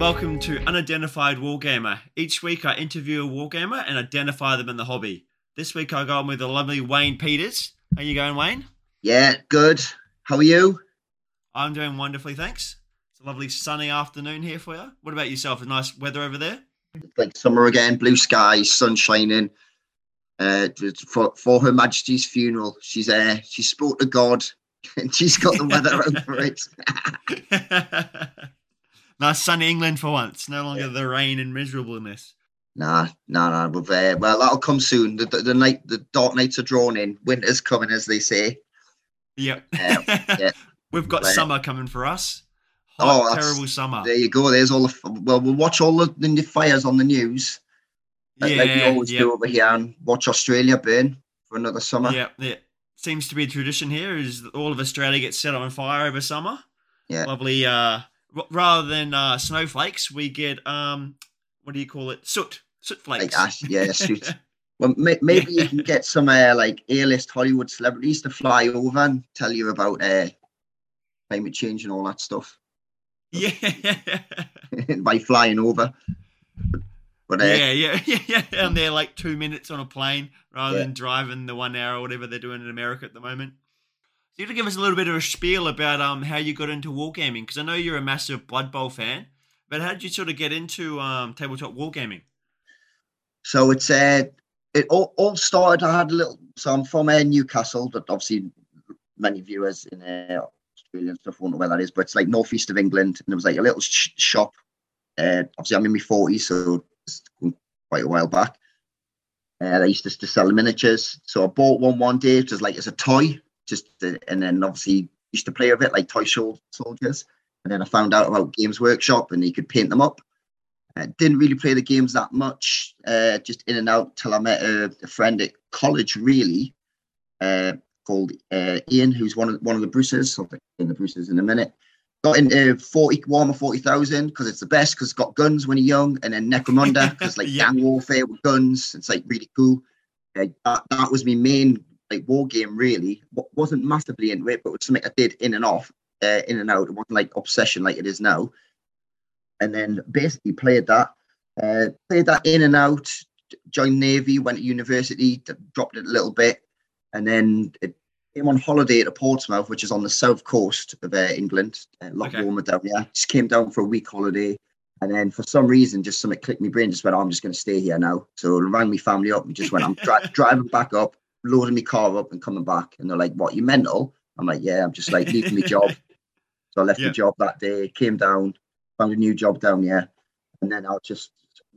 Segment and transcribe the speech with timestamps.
[0.00, 1.98] welcome to Unidentified Wargamer.
[2.16, 5.26] Each week I interview a wargamer and identify them in the hobby.
[5.58, 7.74] This week I go on with the lovely Wayne Peters.
[7.94, 8.64] How you going, Wayne?
[9.02, 9.82] Yeah, good.
[10.22, 10.80] How are you?
[11.54, 12.76] I'm doing wonderfully, thanks.
[13.12, 14.90] It's a lovely sunny afternoon here for you.
[15.02, 15.60] What about yourself?
[15.60, 16.60] A Nice weather over there?
[17.18, 19.50] Like summer again, blue skies, sun shining.
[20.38, 20.68] Uh,
[21.08, 24.46] for, for Her Majesty's funeral, she's uh, she spoke to God,
[24.96, 26.58] and she's got the weather over it.
[29.20, 30.48] nice sunny England for once.
[30.48, 32.34] No longer the rain and miserableness.
[32.74, 33.68] Nah, nah, nah.
[33.68, 35.16] We've, uh, well, that'll come soon.
[35.16, 37.18] The, the, the, night, the dark nights are drawn in.
[37.24, 38.58] Winter's coming, as they say.
[39.36, 39.64] Yep.
[39.78, 39.96] Uh,
[40.38, 40.50] yeah.
[40.92, 42.42] We've got summer coming for us.
[42.98, 44.02] Hot, oh, terrible summer.
[44.04, 44.50] There you go.
[44.50, 45.20] There's all the.
[45.22, 47.60] Well, we'll watch all the, the fires on the news.
[48.38, 52.10] Yeah, like we always do over here, and watch Australia burn for another summer.
[52.10, 52.56] Yeah, yeah.
[52.96, 54.16] Seems to be a tradition here.
[54.16, 56.58] Is all of Australia gets set on fire over summer.
[57.08, 57.24] Yeah.
[57.24, 57.64] Lovely.
[57.64, 58.00] Uh,
[58.50, 61.16] rather than uh, snowflakes, we get um,
[61.64, 62.26] what do you call it?
[62.26, 63.24] Soot, soot flakes.
[63.24, 64.34] Like ash, yeah, soot.
[64.78, 65.62] well, may- maybe yeah.
[65.62, 69.70] you can get some uh, like A-list Hollywood celebrities to fly over and tell you
[69.70, 70.28] about uh,
[71.28, 72.58] climate change and all that stuff.
[73.32, 73.52] Yeah,
[74.98, 75.92] by flying over.
[77.30, 80.78] But, uh, yeah, yeah, yeah, yeah, and they're like two minutes on a plane rather
[80.78, 80.82] yeah.
[80.82, 83.52] than driving the one hour or whatever they're doing in America at the moment.
[84.32, 86.36] So you have to give us a little bit of a spiel about um how
[86.36, 89.26] you got into wargaming because I know you're a massive Blood Bowl fan.
[89.70, 92.22] But how did you sort of get into um, tabletop wargaming?
[93.44, 94.24] So it's uh,
[94.74, 95.86] it all, all started.
[95.86, 96.38] I had a little.
[96.56, 98.50] So I'm from uh, Newcastle, but obviously
[99.16, 100.40] many viewers in uh,
[100.76, 101.92] Australia and stuff won't know where that is.
[101.92, 104.54] But it's like northeast of England, and there was like a little sh- shop.
[105.16, 106.84] Uh, obviously, I'm in my 40s, so
[107.90, 108.56] quite a while back.
[109.60, 112.76] Uh, they used to, to sell miniatures, so I bought one one day just like
[112.76, 113.38] as a toy,
[113.70, 117.24] just to, and then obviously used to play with it like toy soldiers.
[117.64, 120.20] And then I found out about Games Workshop and he could paint them up.
[120.96, 124.40] Uh, didn't really play the games that much, uh, just in and out till I
[124.40, 126.74] met a, a friend at college, really,
[127.40, 130.36] uh, called uh, Ian, who's one of one of the Bruces.
[130.36, 130.48] I'll
[130.80, 131.72] in the Bruces in a minute.
[132.24, 135.86] Got into 40 Warhammer 40,000 because it's the best because it's got guns when you're
[135.86, 137.66] young, and then Necromunda because like yeah.
[137.66, 138.96] gang warfare with guns.
[138.96, 139.80] It's like really cool.
[140.36, 143.22] Uh, that, that was my main like war game really.
[143.54, 146.58] wasn't massively into it, but it was something I did in and off uh, in
[146.58, 146.88] and out.
[146.88, 148.50] It wasn't like obsession like it is now.
[149.60, 151.10] And then basically played that,
[151.62, 153.12] uh, played that in and out.
[153.70, 156.62] Joined Navy, went to university, dropped it a little bit,
[157.12, 157.96] and then it
[158.34, 161.80] came on holiday to Portsmouth, which is on the south coast of uh, England.
[162.00, 162.42] A lot okay.
[162.42, 163.06] warmer down there.
[163.12, 164.56] Just came down for a week holiday.
[165.02, 166.90] And then for some reason, just something clicked my brain.
[166.90, 168.26] Just went, oh, I'm just going to stay here now.
[168.36, 171.82] So rang my family up and just went, I'm dri- driving back up, loading my
[171.82, 172.96] car up and coming back.
[172.98, 174.14] And they're like, what, you mental?
[174.38, 175.92] I'm like, yeah, I'm just like leaving my job.
[176.72, 177.08] So I left yeah.
[177.08, 178.54] the job that day, came down,
[178.96, 180.08] found a new job down here,
[180.62, 181.32] and then I was just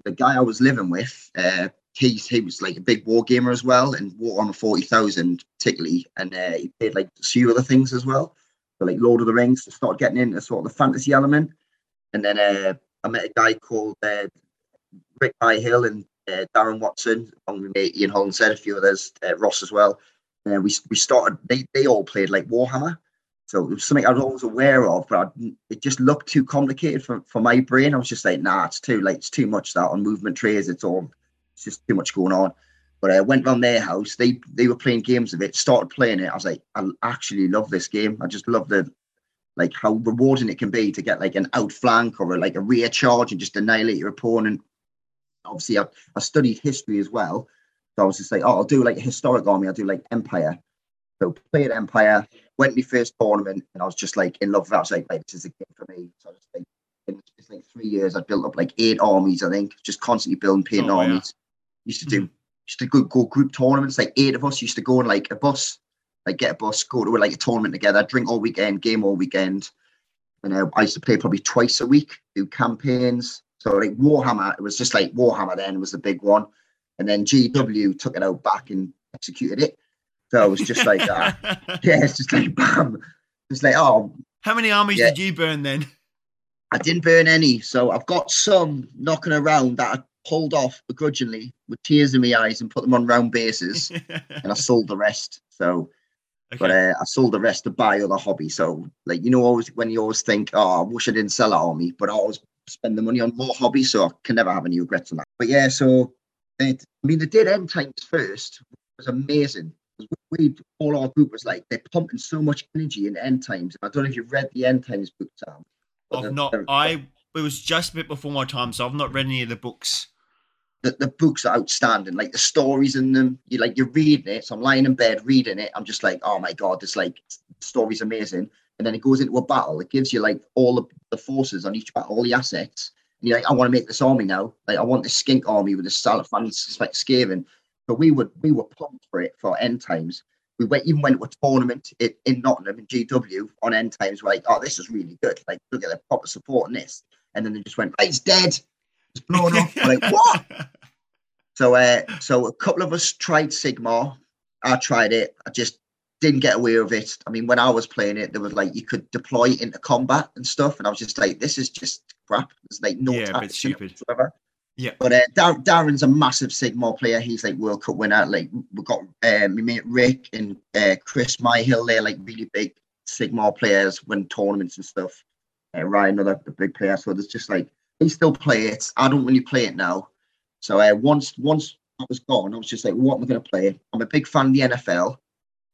[0.06, 1.32] the guy I was living with.
[1.36, 5.44] Uh, he he was like a big war gamer as well, and Warhammer forty thousand
[5.58, 8.36] particularly, and uh, he played like a few other things as well.
[8.78, 11.52] So like Lord of the Rings, to start getting into sort of the fantasy element,
[12.14, 14.28] and then uh, I met a guy called uh,
[15.20, 19.12] Rick Hill and uh, Darren Watson, along with me, Ian Holland said a few others,
[19.28, 20.00] uh, Ross as well.
[20.46, 21.38] And we we started.
[21.48, 22.98] They they all played like Warhammer,
[23.46, 26.44] so it was something I was always aware of, but I, it just looked too
[26.44, 27.94] complicated for, for my brain.
[27.94, 29.18] I was just like, nah, it's too late.
[29.18, 30.70] It's too much that on movement trays.
[30.70, 31.12] It's all,
[31.54, 32.52] it's just too much going on.
[33.00, 34.16] But I went around their house.
[34.16, 35.56] They they were playing games of it.
[35.56, 36.30] Started playing it.
[36.30, 38.18] I was like, I actually love this game.
[38.22, 38.92] I just love the
[39.56, 42.62] like how rewarding it can be to get like an outflank or a, like a
[42.62, 44.62] rear charge and just annihilate your opponent.
[45.46, 47.48] Obviously, I, I studied history as well,
[47.96, 49.68] so I was just like, oh, I'll do like a historic army.
[49.68, 50.58] I'll do like Empire.
[51.22, 52.28] So played Empire,
[52.58, 54.76] went to my first tournament, and I was just like in love with it.
[54.76, 56.10] I was like, like this is a game for me.
[56.20, 56.64] So I just like
[57.08, 59.44] in it's like three years, I built up like eight armies.
[59.44, 61.34] I think just constantly building, painting oh, armies.
[61.86, 61.90] Yeah.
[61.90, 62.34] Used to do mm-hmm.
[62.68, 63.98] used to go, go group tournaments.
[63.98, 65.80] Like eight of us used to go on like a bus,
[66.26, 69.16] like get a bus, go to like a tournament together, drink all weekend, game all
[69.16, 69.70] weekend.
[70.44, 73.44] And uh, I used to play probably twice a week, do campaigns.
[73.64, 76.46] So like Warhammer, it was just like Warhammer then was the big one.
[77.00, 79.80] And then GW took it out back and executed it.
[80.32, 81.38] So it was just like that.
[81.84, 83.02] yeah, it's just like bam.
[83.50, 84.14] It's like, oh.
[84.42, 85.10] How many armies yeah.
[85.10, 85.86] did you burn then?
[86.74, 87.62] I didn't burn any.
[87.62, 92.34] So I've got some knocking around that I pulled off begrudgingly with tears in my
[92.34, 93.92] eyes and put them on round bases.
[94.10, 95.40] and I sold the rest.
[95.48, 95.90] So,
[96.52, 96.58] okay.
[96.60, 98.50] but uh, I sold the rest to buy other hobby.
[98.50, 101.52] So, like, you know, always when you always think, oh, I wish I didn't sell
[101.52, 103.92] that army, but I always spend the money on more hobbies.
[103.92, 105.28] So I can never have any regrets on that.
[105.40, 106.14] But yeah, so
[106.60, 108.64] it, I mean, the did end times first
[108.98, 109.74] was amazing
[110.38, 113.76] we all our group was like they're pumping so much energy in end times.
[113.82, 115.64] I don't know if you've read the end times book, Sam.
[116.12, 116.54] I've not.
[116.68, 117.06] I
[117.36, 119.56] it was just a bit before my time, so I've not read any of the
[119.56, 120.08] books.
[120.84, 122.16] The, the books are outstanding.
[122.16, 124.46] Like the stories in them, you like you're reading it.
[124.46, 125.72] So I'm lying in bed reading it.
[125.76, 128.50] I'm just like, oh my god, this like the story's amazing.
[128.84, 129.80] And then it goes into a battle.
[129.80, 132.92] It gives you like all the, the forces on each battle, all the assets.
[133.22, 134.54] And you're like, I want to make this army now.
[134.68, 137.46] Like I want this skink army with this Salafan Skaven.
[137.88, 140.24] But we would we were pumped for it for end times.
[140.60, 144.22] We went even went to a tournament in, in Nottingham in GW on end times.
[144.22, 145.40] We're like, oh, this is really good.
[145.48, 147.04] Like, look at the proper support in this.
[147.34, 148.60] And then they just went, right, it's dead.
[149.16, 149.74] It's blown up.
[149.78, 150.46] like, what?
[151.56, 154.18] So uh so a couple of us tried Sigmar.
[154.64, 155.36] I tried it.
[155.46, 155.78] I just
[156.24, 157.18] didn't get away with it.
[157.28, 160.30] I mean, when I was playing it, there was like you could deploy into combat
[160.36, 162.50] and stuff, and I was just like, this is just crap.
[162.70, 163.92] There's like no yeah, stupid.
[163.92, 164.32] Whatsoever.
[164.78, 164.92] Yeah.
[165.00, 167.20] But uh, Dar- Darren's a massive Sigmar player.
[167.20, 168.26] He's like World Cup winner.
[168.26, 171.86] Like we've got uh, my mate Rick and uh, Chris Myhill.
[171.86, 172.74] They're like really big
[173.06, 175.12] Sigmar players, win tournaments and stuff.
[175.78, 176.96] Uh, Ryan, another big player.
[176.96, 177.68] So there's just like
[178.00, 178.92] he still play it.
[178.96, 180.08] I don't really play it now.
[180.62, 183.44] So uh, once once I was gone, I was just like, what am I going
[183.44, 183.80] to play?
[183.94, 185.18] I'm a big fan of the NFL.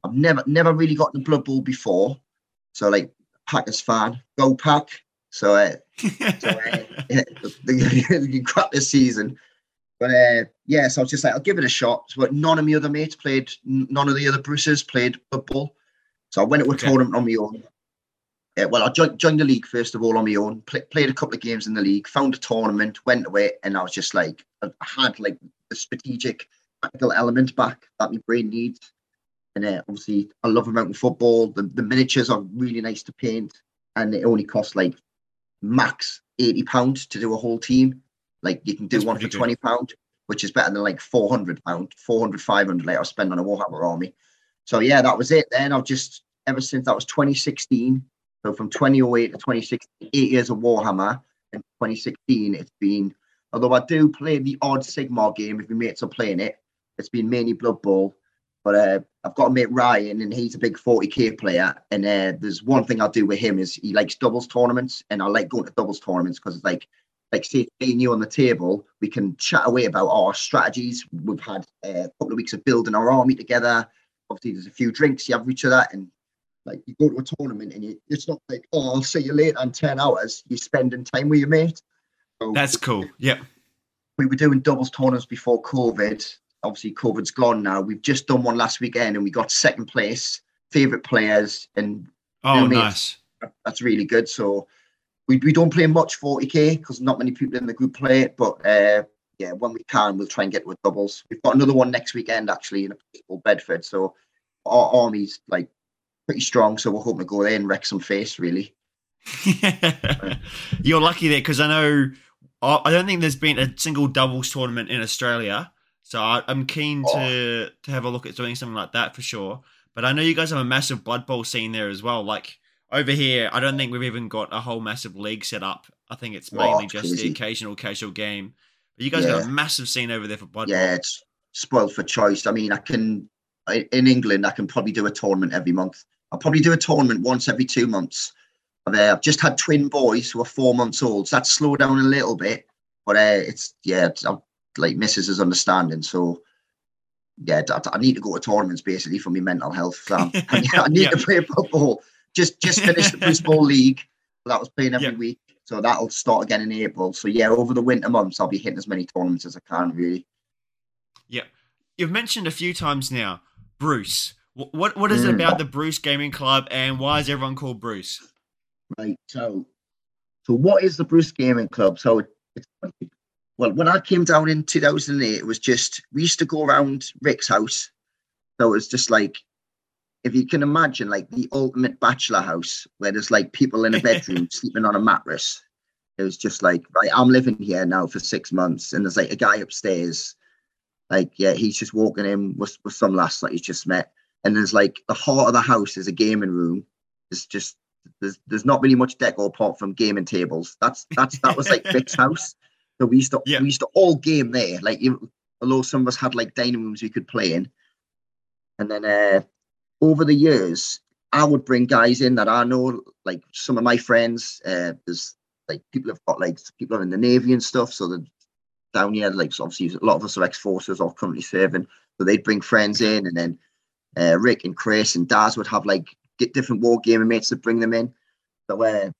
[0.04, 2.18] I've never never really gotten the Blood Bowl before.
[2.72, 3.12] So like
[3.48, 4.88] Packers fan, go pack.
[5.30, 5.76] So, uh,
[6.38, 6.78] so uh,
[7.68, 9.38] you crap this season.
[9.98, 12.12] But uh, yeah, so I was just like, I'll give it a shot.
[12.16, 15.76] But none of my other mates played, none of the other Bruces played football.
[16.30, 16.86] So I went to a okay.
[16.86, 17.62] tournament on my own.
[18.56, 21.10] Yeah, well, I joined, joined the league first of all on my own, play, played
[21.10, 23.92] a couple of games in the league, found a tournament, went away, and I was
[23.92, 25.38] just like, I had like
[25.68, 26.48] the strategic
[26.82, 28.92] tactical element back that my brain needs.
[29.56, 31.48] And uh, obviously, I love American football.
[31.48, 33.52] The, the miniatures are really nice to paint,
[33.96, 34.94] and it only costs like
[35.62, 38.02] max eighty pounds to do a whole team.
[38.42, 39.32] Like you can do That's one for good.
[39.32, 39.94] twenty pound,
[40.26, 43.44] which is better than like four hundred pound, 400, 500 like I spend on a
[43.44, 44.14] Warhammer army.
[44.64, 45.46] So yeah, that was it.
[45.50, 48.04] Then I've just ever since that was 2016.
[48.44, 49.78] So from 2008 to 2016,
[50.12, 51.20] eight years of Warhammer.
[51.52, 53.14] And 2016, it's been
[53.52, 56.56] although I do play the odd Sigmar game if my mates are playing it.
[56.98, 58.14] It's been mainly Blood Bowl.
[58.64, 61.74] But uh, I've got a mate Ryan, and he's a big 40k player.
[61.90, 65.22] And uh, there's one thing I'll do with him is he likes doubles tournaments, and
[65.22, 66.86] I like going to doubles tournaments because it's like,
[67.32, 71.06] like say, you on the table, we can chat away about our strategies.
[71.12, 73.86] We've had uh, a couple of weeks of building our army together.
[74.28, 76.08] Obviously, there's a few drinks you have with each other, and
[76.66, 79.32] like you go to a tournament, and you, it's not like, oh, I'll see you
[79.32, 80.42] later in ten hours.
[80.48, 81.80] You're spending time with your mate.
[82.42, 83.06] So, That's cool.
[83.18, 83.40] Yep.
[84.18, 87.80] We were doing doubles tournaments before COVID, obviously COVID's gone now.
[87.80, 90.40] We've just done one last weekend and we got second place,
[90.70, 92.06] favorite players, and
[92.44, 93.18] oh, nice.
[93.64, 94.28] That's really good.
[94.28, 94.66] So
[95.28, 98.36] we, we don't play much 40k because not many people in the group play it,
[98.36, 99.04] but uh,
[99.38, 101.24] yeah, when we can, we'll try and get with doubles.
[101.30, 103.84] We've got another one next weekend actually in a place called Bedford.
[103.84, 104.14] So
[104.66, 105.68] our army's like
[106.26, 106.76] pretty strong.
[106.78, 108.74] So we're hoping to go there and wreck some face, really.
[110.82, 112.10] You're lucky there because I know
[112.62, 117.04] I don't think there's been a single doubles tournament in Australia so I, am keen
[117.06, 117.14] oh.
[117.14, 119.60] to to have a look at doing something like that for sure.
[119.94, 122.22] But I know you guys have a massive Blood Bowl scene there as well.
[122.22, 122.58] Like
[122.92, 125.86] over here, I don't think we've even got a whole massive league set up.
[126.08, 128.54] I think it's mainly oh, just the occasional casual game.
[128.96, 129.32] But you guys yeah.
[129.32, 130.96] got a massive scene over there for Blood yeah, Bowl.
[130.96, 132.46] it's spoiled for choice.
[132.46, 133.28] I mean, I can
[133.92, 136.04] in England, I can probably do a tournament every month.
[136.32, 138.32] I'll probably do a tournament once every two months.
[138.86, 141.80] I've, uh, I've just had twin boys who are four months old, so that's slowed
[141.80, 142.66] down a little bit.
[143.04, 144.24] But uh, it's yeah, it's,
[144.78, 146.02] like misses his understanding.
[146.02, 146.42] So
[147.42, 149.96] yeah, I, I, need to go to tournaments basically for my mental health.
[149.96, 150.32] So I,
[150.74, 151.10] I, need yeah.
[151.10, 152.02] to play football.
[152.34, 154.00] Just just finished the Bruce Bowl League.
[154.46, 155.14] That was playing every yeah.
[155.14, 155.38] week.
[155.64, 157.12] So that'll start again in April.
[157.12, 159.94] So yeah, over the winter months, I'll be hitting as many tournaments as I can.
[159.94, 160.26] Really.
[161.28, 161.44] Yeah,
[161.96, 163.40] you've mentioned a few times now,
[163.78, 164.34] Bruce.
[164.54, 165.34] What what is it mm.
[165.34, 168.20] about the Bruce Gaming Club, and why is everyone called Bruce?
[168.98, 169.16] Right.
[169.28, 169.66] So,
[170.44, 171.98] so what is the Bruce Gaming Club?
[171.98, 172.18] So
[172.56, 172.66] it's
[173.60, 177.12] well, when I came down in 2008, it was just, we used to go around
[177.20, 177.90] Rick's house.
[178.58, 179.36] So it was just like,
[180.24, 184.00] if you can imagine, like the ultimate bachelor house where there's like people in a
[184.00, 185.62] bedroom sleeping on a mattress.
[186.16, 189.30] It was just like, right, I'm living here now for six months, and there's like
[189.30, 190.36] a guy upstairs.
[191.10, 194.12] Like, yeah, he's just walking in with, with some lass that he's just met.
[194.42, 196.86] And there's like the heart of the house is a gaming room.
[197.30, 197.76] It's just
[198.22, 200.78] there's there's not really much decor apart from gaming tables.
[200.80, 202.54] That's that's that was like Rick's house.
[203.00, 203.60] So we used to yeah.
[203.60, 204.78] we used to all game there.
[204.80, 205.00] Like
[205.62, 207.70] although some of us had like dining rooms we could play in.
[208.78, 209.42] And then uh,
[210.00, 211.00] over the years,
[211.32, 214.60] I would bring guys in that I know, like some of my friends.
[214.64, 215.36] Uh, there's
[215.68, 217.92] like people have got like people are in the navy and stuff.
[217.92, 218.26] So that
[218.92, 221.86] down here, like so obviously a lot of us are ex forces or currently serving.
[222.18, 223.58] So they'd bring friends in, and then
[224.18, 227.56] uh, Rick and Chris and Daz would have like get different war gaming mates to
[227.56, 228.12] bring them in.
[228.68, 229.10] So uh,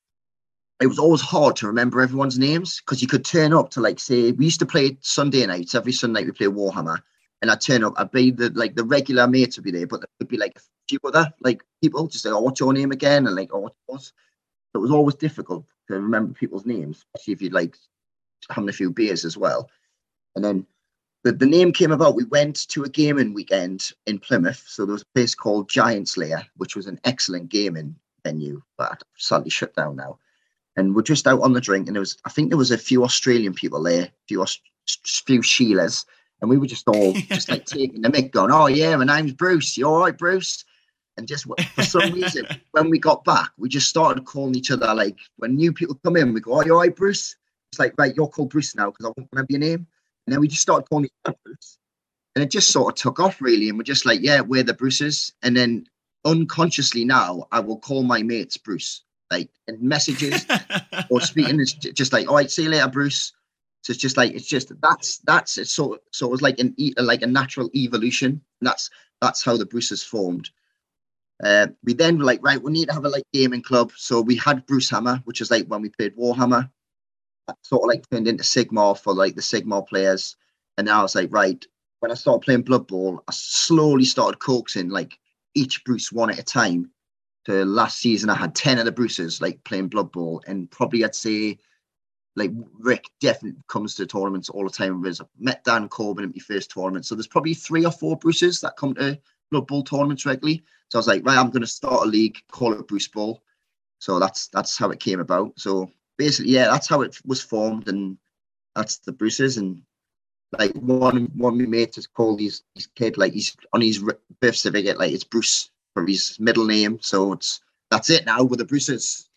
[0.81, 4.01] it was always hard to remember everyone's names because you could turn up to like
[4.01, 5.75] say we used to play Sunday nights.
[5.75, 7.01] Every Sunday night we play Warhammer
[7.43, 10.01] and I'd turn up I'd be the like the regular mates would be there but
[10.01, 12.93] there would be like a few other like people just like oh what's your name
[12.93, 13.27] again?
[13.27, 14.13] and like oh what was
[14.75, 17.77] it was always difficult to remember people's names especially if you'd like
[18.49, 19.69] having a few beers as well.
[20.35, 20.67] And then
[21.25, 24.65] the, the name came about we went to a gaming weekend in Plymouth.
[24.67, 29.03] So there was a place called Giant Slayer which was an excellent gaming venue but
[29.17, 30.19] sadly shut down now
[30.81, 32.79] and we're just out on the drink, and there was I think there was a
[32.79, 34.45] few Australian people there, a few
[35.05, 36.05] few Sheilas,
[36.41, 39.35] and we were just all just like taking the mic, going, "Oh yeah, my name's
[39.35, 39.77] Bruce.
[39.77, 40.65] You all right, Bruce?"
[41.17, 44.93] And just for some reason, when we got back, we just started calling each other
[44.95, 47.37] like when new people come in, we go, "Oh, you all right, Bruce?"
[47.71, 49.87] It's like, right, you're called Bruce now because I won't remember your name.
[50.27, 51.79] And then we just started calling each other Bruce,
[52.35, 53.69] and it just sort of took off really.
[53.69, 55.87] And we're just like, "Yeah, we're the Bruces." And then
[56.25, 60.47] unconsciously now, I will call my mates Bruce like in messages
[61.11, 61.61] or speaking.
[61.61, 63.33] It's just like, all right, see you later, Bruce.
[63.83, 65.69] So it's just like it's just that's that's it.
[65.69, 68.43] So so it was like an like a natural evolution.
[68.61, 70.51] And that's that's how the Bruces formed.
[71.43, 73.93] Uh, we then were like, right, we need to have a like gaming club.
[73.97, 76.71] So we had Bruce Hammer, which is like when we played Warhammer.
[77.47, 80.37] That sort of like turned into Sigmar for like the Sigmar players.
[80.77, 81.65] And now I was like, right,
[82.01, 85.19] when I started playing Blood Bowl, I slowly started coaxing like
[85.55, 86.91] each Bruce one at a time
[87.51, 91.05] to last season, I had 10 of the Bruces like playing Blood Bowl, and probably
[91.05, 91.59] I'd say
[92.37, 95.05] like Rick definitely comes to tournaments all the time.
[95.05, 97.05] I've met Dan Corbin at my first tournament.
[97.05, 99.19] So there's probably three or four Bruces that come to
[99.51, 100.63] Blood Bowl tournaments regularly.
[100.89, 103.43] So I was like, right, I'm going to start a league, call it Bruce Bowl.
[103.99, 105.53] So that's that's how it came about.
[105.59, 108.17] So basically, yeah, that's how it was formed, and
[108.77, 109.59] that's the Bruces.
[109.59, 109.83] And
[110.59, 114.03] like one one of my mates has called his his kid like he's on his
[114.41, 116.99] birth certificate like it's Bruce for his middle name.
[117.01, 119.29] So it's that's it now with the Bruces.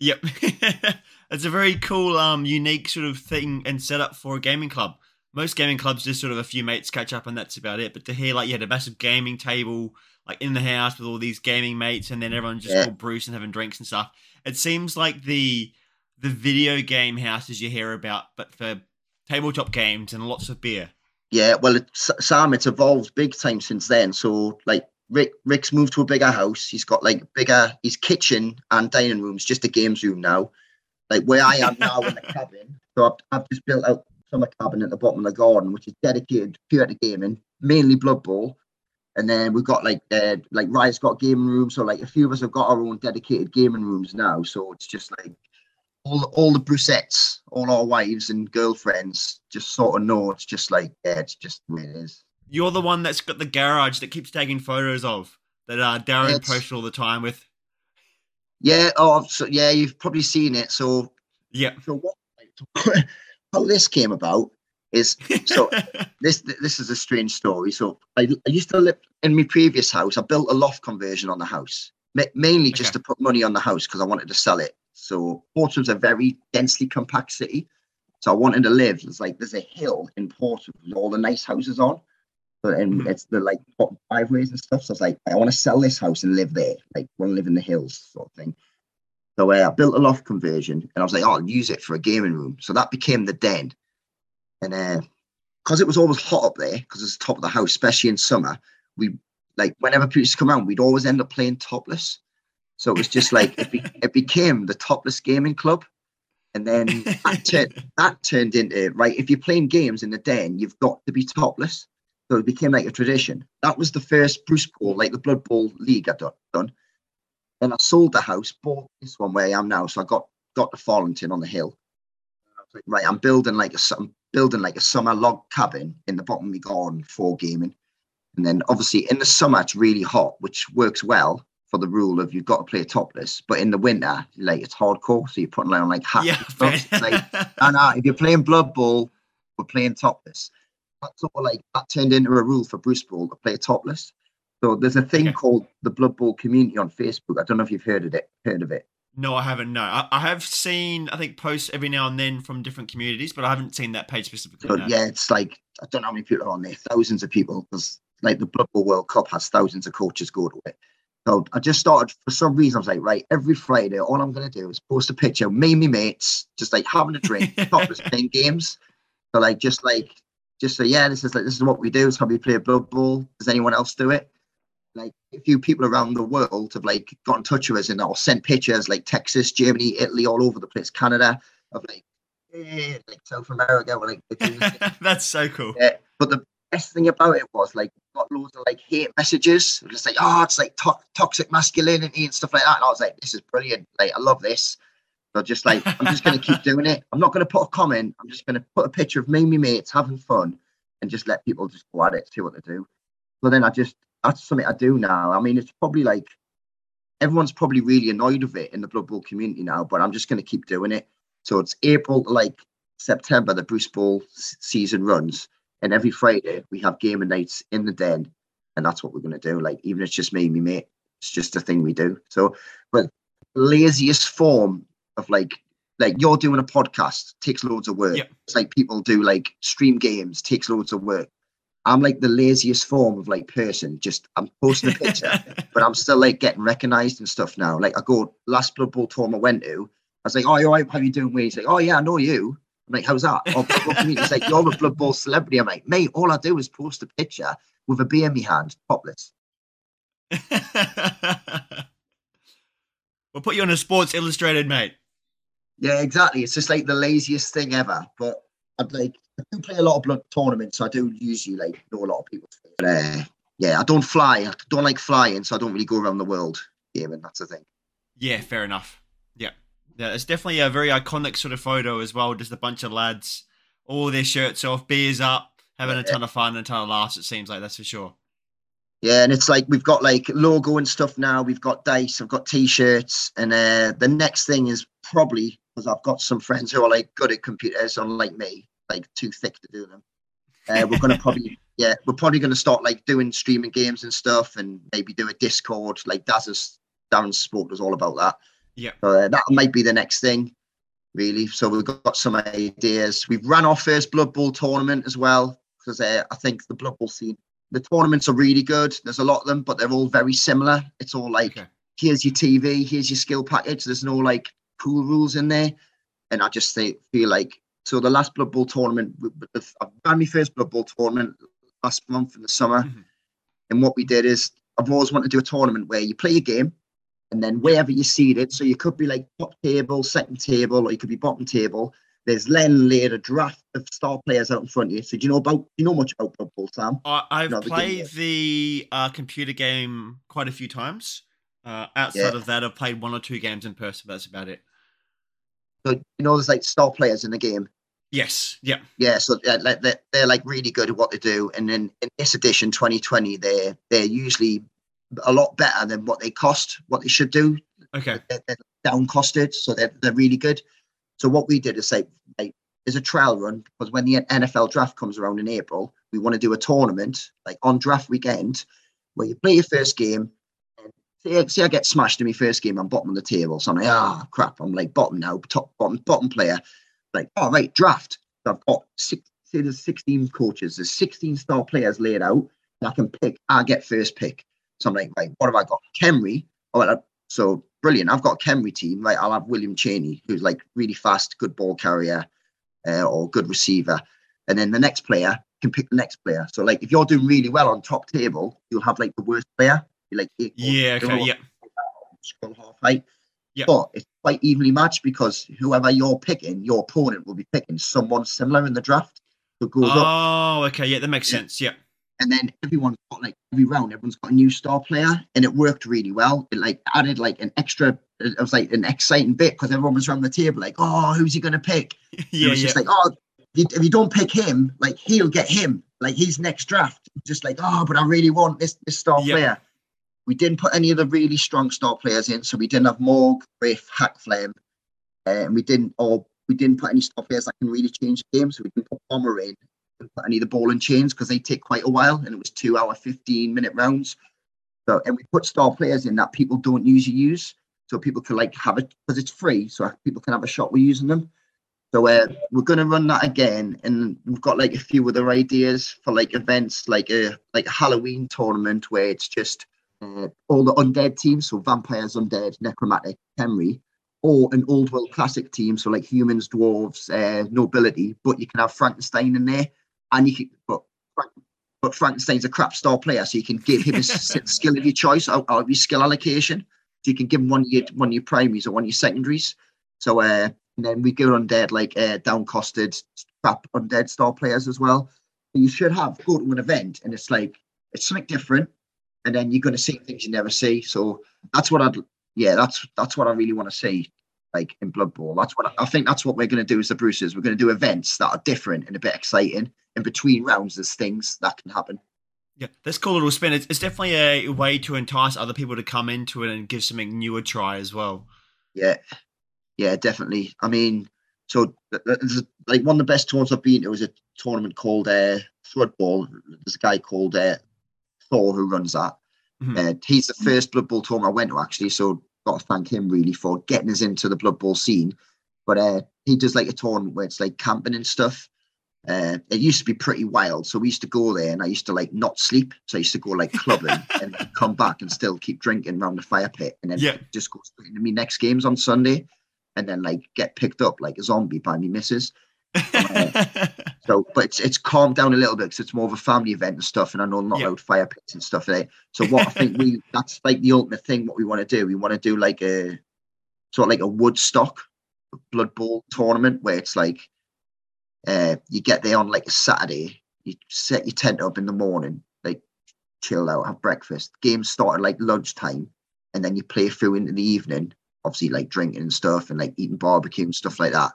[0.00, 0.18] Yep,
[1.30, 4.96] it's a very cool, um, unique sort of thing and setup for a gaming club.
[5.32, 7.92] Most gaming clubs just sort of a few mates catch up and that's about it.
[7.92, 9.94] But to hear like you had a massive gaming table
[10.26, 12.84] like in the house with all these gaming mates and then everyone just yeah.
[12.84, 14.10] called Bruce and having drinks and stuff.
[14.44, 15.72] It seems like the
[16.18, 18.80] the video game houses you hear about, but for
[19.28, 20.90] tabletop games and lots of beer.
[21.30, 24.12] Yeah, well, it's, Sam, it's evolved big time since then.
[24.12, 26.66] So, like, Rick Rick's moved to a bigger house.
[26.66, 30.50] He's got like bigger his kitchen and dining rooms, just a games room now.
[31.10, 32.80] Like where I am now in the cabin.
[32.96, 35.86] So I've, I've just built out summer cabin at the bottom of the garden, which
[35.86, 38.56] is dedicated pure to gaming, mainly Blood Bowl.
[39.16, 42.26] And then we've got like uh, like Riot's got gaming rooms, so like a few
[42.26, 44.42] of us have got our own dedicated gaming rooms now.
[44.42, 45.34] So it's just like
[46.04, 50.72] all all the Brucettes, all our wives and girlfriends just sort of know it's just
[50.72, 52.23] like yeah, it's just the way it is.
[52.48, 56.36] You're the one that's got the garage that keeps taking photos of that uh, Darren
[56.36, 57.46] it's, posts all the time with.
[58.60, 58.90] Yeah.
[58.96, 60.70] Oh, so yeah, you've probably seen it.
[60.70, 61.12] So
[61.52, 61.72] yeah.
[61.84, 62.14] So what?
[63.52, 64.50] How this came about
[64.92, 65.70] is so
[66.20, 67.72] this this is a strange story.
[67.72, 70.16] So I, I used to live in my previous house.
[70.16, 71.92] I built a loft conversion on the house,
[72.34, 72.98] mainly just okay.
[72.98, 74.76] to put money on the house because I wanted to sell it.
[74.92, 77.68] So Portsmouth's a very densely compact city.
[78.20, 79.00] So I wanted to live.
[79.02, 82.00] It's like there's a hill in Portsmouth with all the nice houses on
[82.70, 83.08] and mm-hmm.
[83.08, 83.58] it's the like
[84.10, 84.82] driveways and stuff.
[84.82, 87.30] So I was like, I want to sell this house and live there, like want
[87.30, 88.54] to live in the hills, sort of thing.
[89.38, 91.82] So uh, I built a loft conversion, and I was like, oh, I'll use it
[91.82, 92.56] for a gaming room.
[92.60, 93.72] So that became the den,
[94.62, 95.00] and uh
[95.64, 97.70] because uh, it was always hot up there, because it's the top of the house,
[97.70, 98.58] especially in summer,
[98.96, 99.16] we
[99.56, 102.18] like whenever people come around, we'd always end up playing topless.
[102.76, 105.84] So it was just like it, be- it became the topless gaming club.
[106.54, 109.16] And then that, that turned into right.
[109.16, 111.86] If you're playing games in the den, you've got to be topless.
[112.34, 113.46] So it became like a tradition.
[113.62, 116.18] That was the first Bruce Bowl, like the Blood Bowl League I'd
[116.52, 116.72] done.
[117.60, 119.86] Then I sold the house, bought this one where I am now.
[119.86, 120.26] So I got
[120.56, 121.78] got to Farlington on the hill.
[122.74, 126.24] Like, right, I'm building like a I'm building like a summer log cabin in the
[126.24, 127.72] bottom of my garden for gaming.
[128.36, 132.18] And then obviously in the summer it's really hot, which works well for the rule
[132.18, 133.42] of you've got to play topless.
[133.46, 137.00] But in the winter, like it's hardcore, so you're putting on like hats yeah, and
[137.00, 137.24] like,
[137.60, 139.12] and uh, if you're playing Blood Bowl,
[139.56, 140.50] we're playing topless
[141.16, 144.12] sort of like that turned into a rule for Bruce Bowl to play topless.
[144.62, 145.34] So there's a thing okay.
[145.34, 147.40] called the Blood Bowl community on Facebook.
[147.40, 148.30] I don't know if you've heard of it.
[148.44, 148.86] Heard of it?
[149.16, 149.72] No, I haven't.
[149.72, 153.32] No, I, I have seen I think posts every now and then from different communities,
[153.32, 154.68] but I haven't seen that page specifically.
[154.68, 154.86] So, no.
[154.86, 156.74] Yeah, it's like I don't know how many people are on there.
[156.90, 160.48] Thousands of people because like the Blood Bowl World Cup has thousands of coaches go
[160.48, 160.76] to it.
[161.26, 162.76] So I just started for some reason.
[162.76, 165.48] I was like, right, every Friday, all I'm going to do is post a picture,
[165.48, 168.78] me and my mates, just like having a drink, topless playing games.
[169.34, 170.10] So like, just like
[170.64, 172.08] just say, yeah, this is like this is what we do.
[172.08, 173.28] It's how we play a blood bowl.
[173.38, 174.30] Does anyone else do it?
[174.94, 178.00] like a few people around the world have like got in touch with us and
[178.00, 181.38] or sent pictures like Texas, Germany, Italy, all over the place, Canada,
[181.72, 182.04] of like,
[182.54, 183.96] eh, like South America.
[183.96, 184.20] Like,
[185.00, 185.74] That's so cool.
[185.78, 189.82] Yeah, but the best thing about it was like got loads of like hate messages,
[189.90, 192.76] just like oh, it's like to- toxic masculinity and stuff like that.
[192.76, 193.86] And I was like, this is brilliant.
[193.98, 194.76] Like, I love this.
[195.34, 197.02] So just like I'm just gonna keep doing it.
[197.12, 198.14] I'm not gonna put a comment.
[198.20, 200.58] I'm just gonna put a picture of me and my mates having fun
[201.02, 202.86] and just let people just go at it, see what they do.
[203.42, 205.32] So then I just that's something I do now.
[205.32, 206.26] I mean, it's probably like
[207.20, 210.28] everyone's probably really annoyed of it in the Blood Bowl community now, but I'm just
[210.28, 211.08] going to keep doing it.
[211.42, 212.58] So it's April to like
[212.98, 215.48] September, the Bruce Bowl season runs,
[215.82, 218.30] and every Friday we have gaming nights in the den,
[218.76, 219.60] and that's what we're going to do.
[219.60, 220.88] Like even if it's just me and me mate,
[221.20, 222.18] it's just a thing we do.
[222.30, 222.56] So,
[222.92, 223.10] but
[223.54, 225.54] laziest form of like
[225.98, 228.16] like you're doing a podcast takes loads of work.
[228.16, 228.30] Yep.
[228.46, 231.28] It's like people do like stream games takes loads of work.
[231.86, 234.00] I'm like the laziest form of like person.
[234.00, 235.30] Just I'm posting a picture,
[235.74, 237.78] but I'm still like getting recognized and stuff now.
[237.78, 239.90] Like I go last Blood Bowl tournament I went to,
[240.24, 240.88] I was like, "Oh, right?
[240.90, 241.44] How you doing?" Wayne?
[241.44, 242.56] He's like, "Oh yeah, I know you."
[242.88, 243.62] I'm like, "How's that?" Oh,
[244.04, 247.02] He's like, "You're a Blood Bowl celebrity." I'm like, "Mate, all I do is post
[247.02, 247.54] a picture
[247.86, 249.32] with a beer in my hand, topless."
[253.34, 254.94] we'll put you on a Sports Illustrated, mate.
[255.78, 256.42] Yeah, exactly.
[256.42, 258.06] It's just like the laziest thing ever.
[258.18, 258.42] But
[258.78, 260.78] I'd like I do play a lot of blood tournaments.
[260.78, 262.48] So I do usually like know a lot of people.
[262.78, 263.22] But uh,
[263.58, 264.38] yeah, I don't fly.
[264.40, 266.60] I don't like flying, so I don't really go around the world
[266.94, 267.20] gaming.
[267.20, 267.64] That's the thing.
[268.18, 269.02] Yeah, fair enough.
[269.36, 269.50] Yeah,
[269.96, 270.14] yeah.
[270.14, 272.34] It's definitely a very iconic sort of photo as well.
[272.34, 273.44] Just a bunch of lads,
[273.86, 276.02] all their shirts off, beers up, having yeah.
[276.02, 277.16] a ton of fun, and a ton of laughs.
[277.16, 278.14] It seems like that's for sure.
[279.04, 281.42] Yeah, and it's like we've got like logo and stuff now.
[281.42, 282.22] We've got dice.
[282.22, 286.72] I've got t-shirts, and uh, the next thing is probably because I've got some friends
[286.72, 290.02] who are like good at computers, unlike me like too thick to do them.
[290.70, 294.56] Uh, we're gonna probably yeah, we're probably gonna start like doing streaming games and stuff,
[294.56, 296.00] and maybe do a Discord.
[296.06, 296.78] Like Daz's
[297.12, 298.38] Darren's sport was all about that.
[298.74, 300.54] Yeah, so, uh, that might be the next thing,
[301.14, 301.46] really.
[301.46, 303.28] So we've got some ideas.
[303.28, 306.96] We've run our first Blood Bowl tournament as well because uh, I think the Blood
[306.96, 307.36] Bowl scene,
[307.74, 308.96] the tournaments are really good.
[309.04, 310.84] There's a lot of them, but they're all very similar.
[311.00, 311.66] It's all like okay.
[311.98, 313.84] here's your TV, here's your skill package.
[313.84, 314.48] There's no like
[314.80, 315.72] pool rules in there,
[316.30, 319.14] and I just say, feel like so the last Blood Bowl tournament,
[319.54, 321.36] I've ran my first Blood Bowl tournament
[321.82, 322.82] last month in the summer.
[322.82, 323.00] Mm-hmm.
[323.70, 326.36] And what we did is I've always wanted to do a tournament where you play
[326.36, 326.72] a game
[327.30, 330.86] and then wherever you seed it, so you could be like top table, second table,
[330.86, 331.92] or you could be bottom table.
[332.26, 335.02] There's Len laid a draft of star players out in front of you.
[335.02, 337.00] So do you know about do you know much about Blood Bowl, Sam?
[337.04, 341.22] I've you know, played the, the uh, computer game quite a few times.
[341.64, 342.36] Uh, outside yeah.
[342.36, 344.60] of that, I've played one or two games in person, but that's about it.
[345.86, 347.68] So you know, there's like star players in the game.
[348.10, 348.58] Yes.
[348.62, 348.78] Yeah.
[348.96, 349.18] Yeah.
[349.18, 352.34] So they're, they're, they're like really good at what they do, and then in this
[352.34, 354.62] edition, 2020, they're they're usually
[355.24, 357.58] a lot better than what they cost, what they should do.
[357.94, 358.18] Okay.
[358.28, 360.62] They're, they're down costed, so they're they're really good.
[361.18, 362.04] So what we did is say,
[362.38, 366.18] like, there's a trial run because when the NFL draft comes around in April, we
[366.18, 368.64] want to do a tournament like on draft weekend
[369.14, 370.30] where you play your first game.
[371.22, 372.78] See, see, I get smashed in my first game.
[372.78, 374.60] I'm bottom of the table, so I'm like, ah, oh, crap.
[374.60, 376.58] I'm like bottom now, top bottom bottom player
[377.14, 378.18] like, oh, right, draft.
[378.44, 382.48] So I've got six, say there's 16 coaches, there's 16 star players laid out,
[382.80, 384.44] and I can pick, I get first pick.
[384.80, 385.80] So I'm like, right, what have I got?
[386.00, 386.44] Khemri.
[386.74, 388.10] Oh, so brilliant.
[388.10, 389.02] I've got a Khemri team.
[389.02, 392.24] Right, I'll have Wilhelm Chaney, who's like really fast, good ball carrier,
[392.88, 394.00] uh, or good receiver.
[394.48, 396.46] And then the next player can pick the next player.
[396.50, 399.46] So like, if you're doing really well on top table, you'll have like the worst
[399.58, 399.84] player.
[400.10, 401.34] You're like, yeah, okay, yeah.
[402.24, 403.04] Skrull Halfheight.
[403.54, 403.66] Yep.
[403.66, 408.24] But it's quite evenly matched because whoever you're picking, your opponent will be picking someone
[408.24, 409.20] similar in the draft.
[409.60, 410.72] So goes oh, up.
[410.72, 411.38] okay, yeah, that makes yeah.
[411.38, 411.60] sense.
[411.60, 411.72] Yeah.
[412.24, 415.52] And then everyone's got like every round, everyone's got a new star player, and it
[415.52, 416.48] worked really well.
[416.50, 417.98] It like added like an extra.
[418.18, 421.34] It was like an exciting bit because everyone was around the table like, "Oh, who's
[421.34, 421.96] he going to pick?"
[422.30, 422.66] yeah, it was yeah.
[422.66, 423.10] just like, "Oh,
[423.54, 425.82] if you don't pick him, like he'll get him.
[426.00, 429.58] Like he's next draft." Just like, "Oh, but I really want this this star player."
[430.26, 433.00] We didn't put any of the really strong star players in, so we didn't have
[433.00, 434.52] Morg, Griff, Hakflem,
[435.26, 438.22] uh, and we didn't or we didn't put any star players that can really change
[438.32, 438.50] the game.
[438.50, 439.54] So we didn't put Bomber in,
[440.26, 442.50] any of the ball and chains because they take quite a while, and it was
[442.50, 444.16] two hour, fifteen minute rounds.
[444.88, 447.54] So and we put star players in that people don't usually use,
[447.86, 450.72] so people can like have it because it's free, so people can have a shot
[450.72, 451.30] We're using them.
[451.92, 455.30] So uh, we're going to run that again, and we've got like a few other
[455.30, 459.66] ideas for like events, like a like a Halloween tournament where it's just
[460.02, 463.80] uh, all the undead teams, so vampires, undead, necromantic, Khemri,
[464.22, 468.58] or an old world classic team, so like humans, dwarves, uh, nobility, but you can
[468.58, 469.68] have Frankenstein in there,
[470.14, 470.82] and you can but
[471.82, 474.94] but Frankenstein's a crap star player, so you can give him a skill of your
[474.94, 476.64] choice out, out of your skill allocation.
[477.04, 478.88] So you can give him one of your one of your primaries or one of
[478.88, 479.54] your secondaries.
[479.98, 483.00] So uh, and then we go undead like uh, down costed
[483.42, 485.10] crap undead star players as well.
[485.52, 487.58] But you should have go to an event and it's like
[487.92, 488.70] it's something different,
[489.26, 490.80] and then you're going to see things you never see.
[490.80, 491.20] So
[491.52, 491.96] that's what I'd
[492.34, 494.10] yeah that's that's what I really want to see
[494.54, 495.34] like in Blood Bowl.
[495.34, 496.06] That's what I, think.
[496.06, 497.34] That's what we're going to do as the Bruces.
[497.34, 499.72] We're going to do events that are different and a bit exciting.
[499.96, 501.98] In between rounds, there's things that can happen.
[502.56, 503.52] Yeah, this cool little spin.
[503.52, 506.84] It's, it's definitely a way to entice other people to come into it and give
[506.84, 508.26] something new a try as well.
[508.74, 508.96] Yeah,
[509.76, 510.52] yeah, definitely.
[510.60, 511.08] I mean,
[511.48, 511.74] so
[512.66, 515.38] like one of the best tournaments I've been to was a tournament called uh,
[515.98, 516.28] Ball.
[516.64, 517.56] There's a guy called uh,
[518.30, 519.16] Thor who runs that.
[519.62, 519.76] Mm-hmm.
[519.76, 521.88] Uh, he's the first Blood Bowl tournament I went to actually.
[521.88, 525.16] So got to thank him really for getting us into the Blood Bowl scene.
[525.66, 528.48] But uh, he does like a tournament where it's like camping and stuff.
[529.06, 531.66] Uh, it used to be pretty wild, so we used to go there, and I
[531.66, 532.72] used to like not sleep.
[532.86, 536.16] So I used to go like clubbing and come back and still keep drinking around
[536.16, 537.18] the fire pit, and then yeah.
[537.32, 539.26] just go straight into me next games on Sunday,
[539.76, 542.32] and then like get picked up like a zombie by me missus.
[544.06, 546.52] So, but it's it's calmed down a little bit because it's more of a family
[546.52, 547.68] event and stuff, and I know not yeah.
[547.68, 548.88] allowed fire pits and stuff there.
[549.12, 551.26] So, what I think we that's like the ultimate thing.
[551.26, 552.98] What we want to do, we want to do like a
[553.72, 554.82] sort of like a Woodstock
[555.52, 557.18] Blood Bowl tournament where it's like
[558.26, 561.72] uh, you get there on like a Saturday, you set your tent up in the
[561.72, 562.60] morning, like
[563.22, 564.32] chill out, have breakfast.
[564.42, 565.88] Games start at like lunchtime,
[566.34, 567.94] and then you play through into the evening.
[568.26, 571.12] Obviously, like drinking and stuff, and like eating barbecue and stuff like that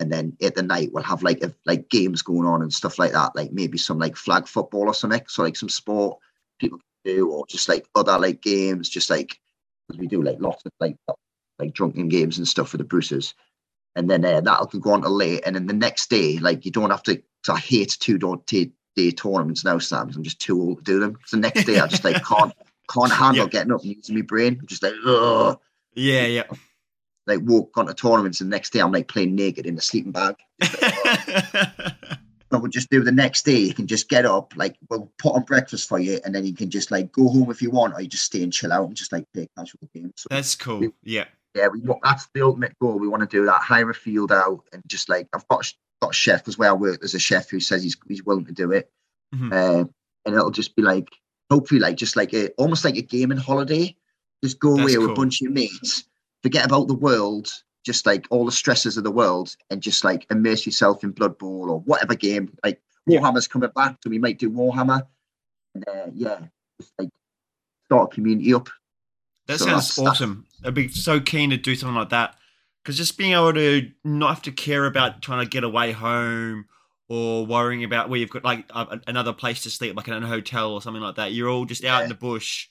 [0.00, 2.98] and then at the night we'll have like a, like games going on and stuff
[2.98, 6.18] like that, like maybe some like flag football or something, so like some sport
[6.58, 9.38] people can do, or just like other like games, just like
[9.86, 10.96] because we do like lots of like
[11.58, 13.34] like drunken games and stuff for the Bruces,
[13.96, 16.70] and then uh, that'll go on to late, and then the next day, like you
[16.70, 17.20] don't have to.
[17.46, 20.10] Cause I hate two day, day tournaments now, Sam.
[20.14, 21.16] I'm just too old to do them.
[21.24, 22.52] So the next day, I just like can't
[22.92, 23.50] can't handle yeah.
[23.50, 24.58] getting up and using my brain.
[24.60, 25.58] I'm just like, Ugh.
[25.94, 26.44] yeah, yeah
[27.28, 30.12] like walk onto tournaments and the next day I'm like playing naked in a sleeping
[30.12, 30.36] bag.
[32.50, 33.58] but we'll just do the next day.
[33.58, 36.54] You can just get up, like we'll put on breakfast for you, and then you
[36.54, 38.86] can just like go home if you want, or you just stay and chill out
[38.86, 40.14] and just like play casual games.
[40.16, 40.78] So that's cool.
[40.78, 41.68] We, yeah, yeah.
[41.68, 42.98] We want that's the ultimate goal.
[42.98, 46.10] We want to do that, hire a field out, and just like I've got got
[46.10, 46.74] a chef as well.
[46.74, 48.90] I work as a chef who says he's he's willing to do it,
[49.34, 49.52] mm-hmm.
[49.52, 49.84] uh,
[50.24, 51.08] and it'll just be like
[51.50, 53.94] hopefully like just like a almost like a gaming holiday.
[54.42, 55.02] Just go that's away cool.
[55.02, 56.04] with a bunch of your mates
[56.42, 57.50] forget about the world,
[57.84, 61.38] just like all the stresses of the world, and just like immerse yourself in Blood
[61.38, 62.56] Bowl or whatever game.
[62.64, 65.02] Like Warhammer's coming back, so we might do Warhammer.
[65.74, 66.40] And uh, yeah,
[66.80, 67.10] just like
[67.86, 68.68] start a community up.
[69.46, 70.46] That so sounds that's, awesome.
[70.60, 70.68] That's...
[70.68, 72.36] I'd be so keen to do something like that
[72.82, 76.66] because just being able to not have to care about trying to get away home
[77.08, 80.26] or worrying about where you've got like a, another place to sleep, like in a
[80.26, 81.32] hotel or something like that.
[81.32, 82.02] You're all just out yeah.
[82.04, 82.68] in the bush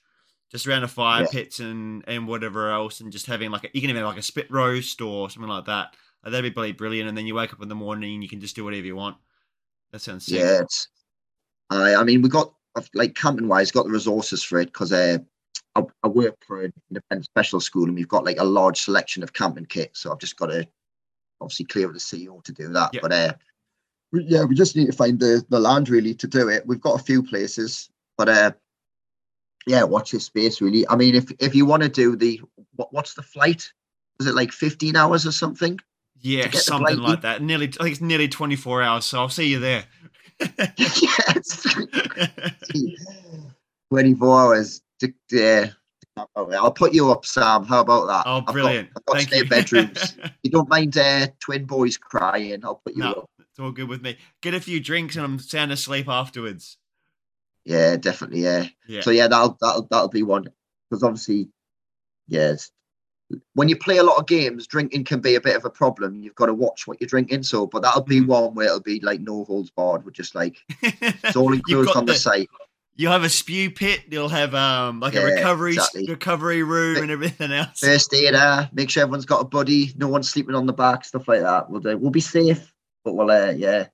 [0.52, 1.30] just around a fire yeah.
[1.32, 4.20] pits and and whatever else, and just having like a, you can even have like
[4.20, 5.96] a spit roast or something like that.
[6.24, 7.08] That'd be bloody brilliant.
[7.08, 8.96] And then you wake up in the morning and you can just do whatever you
[8.96, 9.18] want.
[9.92, 10.40] That sounds sick.
[10.40, 10.62] yeah.
[10.62, 10.90] It's,
[11.70, 12.54] I I mean we got
[12.94, 15.18] like camping wise got the resources for it because uh,
[15.76, 19.24] I, I work for an independent special school and we've got like a large selection
[19.24, 19.92] of camping kit.
[19.94, 20.68] So I've just got to
[21.42, 22.92] obviously clear with the CEO to do that.
[23.02, 23.34] But uh,
[24.14, 26.66] yeah, we just need to find the the land really to do it.
[26.66, 28.52] We've got a few places, but uh,
[29.68, 30.88] yeah, watch this space really.
[30.88, 32.42] I mean, if if you want to do the
[32.76, 33.72] what, what's the flight?
[34.18, 35.80] Was it like 15 hours or something?
[36.20, 37.44] Yeah, something like that.
[37.44, 39.06] Nearly, I think it's nearly 24 hours.
[39.06, 39.86] So I'll see you there.
[40.78, 41.68] yes,
[43.92, 44.82] 24 hours.
[45.02, 45.68] To, yeah.
[46.36, 47.66] I'll put you up, Sam.
[47.66, 48.24] How about that?
[48.26, 48.90] Oh, brilliant!
[48.96, 49.50] I've got, I've got Thank you.
[49.50, 50.18] bedrooms.
[50.44, 52.64] you don't mind uh, twin boys crying?
[52.64, 53.30] I'll put you no, up.
[53.40, 54.18] It's all good with me.
[54.42, 56.78] Get a few drinks and I'm sound asleep afterwards.
[57.68, 58.44] Yeah, definitely.
[58.44, 58.68] Yeah.
[58.88, 59.02] yeah.
[59.02, 60.46] So yeah, that'll that'll that'll be one
[60.90, 61.50] because obviously,
[62.26, 62.72] yes,
[63.56, 66.24] when you play a lot of games, drinking can be a bit of a problem.
[66.24, 67.44] You've got to watch what you're drinking.
[67.44, 68.32] So, but that'll be mm-hmm.
[68.32, 70.06] one where it'll be like no holds barred.
[70.06, 72.48] With just like it's all included on the, the, site.
[72.96, 74.04] You'll have a spew pit.
[74.10, 76.06] You'll have um like yeah, a recovery exactly.
[76.08, 77.80] recovery room and everything else.
[77.80, 78.70] First aider.
[78.72, 79.92] Make sure everyone's got a buddy.
[79.98, 81.04] No one's sleeping on the back.
[81.04, 81.70] Stuff like that.
[81.70, 81.98] We'll do.
[81.98, 83.88] We'll be safe, but we'll uh, yeah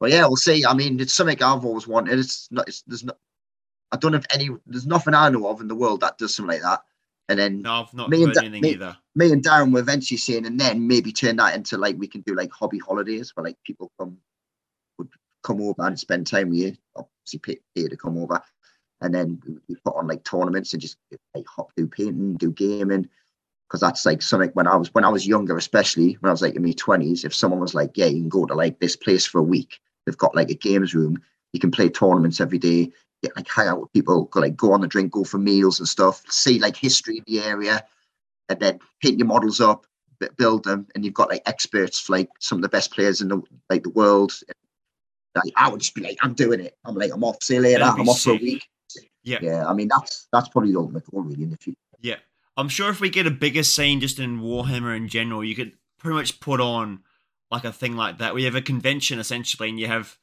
[0.00, 0.64] but yeah, we'll see.
[0.64, 2.18] I mean, it's something I've always wanted.
[2.18, 2.68] It's not.
[2.68, 3.18] It's, there's not.
[3.92, 4.50] I don't have any.
[4.66, 6.82] There's nothing I know of in the world that does something like that.
[7.28, 8.96] And then no, I've not me and anything me, either.
[9.14, 12.20] Me and Darren were eventually saying, and then maybe turn that into like we can
[12.20, 14.18] do like hobby holidays where like people come
[14.98, 15.08] would
[15.42, 16.76] come over and spend time with you.
[16.94, 18.40] Obviously, pay, pay to come over,
[19.00, 20.98] and then we put on like tournaments and just
[21.34, 23.08] like hop do painting, do gaming
[23.66, 26.42] because that's like something when I was when I was younger, especially when I was
[26.42, 27.24] like in my twenties.
[27.24, 29.80] If someone was like, "Yeah, you can go to like this place for a week,"
[30.06, 31.20] they've got like a games room,
[31.52, 32.92] You can play tournaments every day,
[33.22, 35.78] get like hang out with people, go like go on the drink, go for meals
[35.78, 37.84] and stuff, see like history of the area,
[38.48, 39.86] and then paint your models up,
[40.36, 43.42] build them, and you've got like experts, like some of the best players in the
[43.68, 44.32] like the world.
[45.34, 46.76] Like I would just be like, I'm doing it.
[46.84, 47.42] I'm like, I'm off.
[47.42, 47.84] See you later.
[47.84, 48.38] I'm off sick.
[48.38, 48.66] for a week.
[49.22, 49.66] Yeah, yeah.
[49.66, 51.76] I mean, that's that's probably the ultimate goal, really, in the future.
[52.00, 52.16] Yeah,
[52.56, 55.72] I'm sure if we get a bigger scene just in Warhammer in general, you could
[55.98, 57.00] pretty much put on
[57.50, 58.34] like a thing like that.
[58.34, 60.16] We have a convention essentially, and you have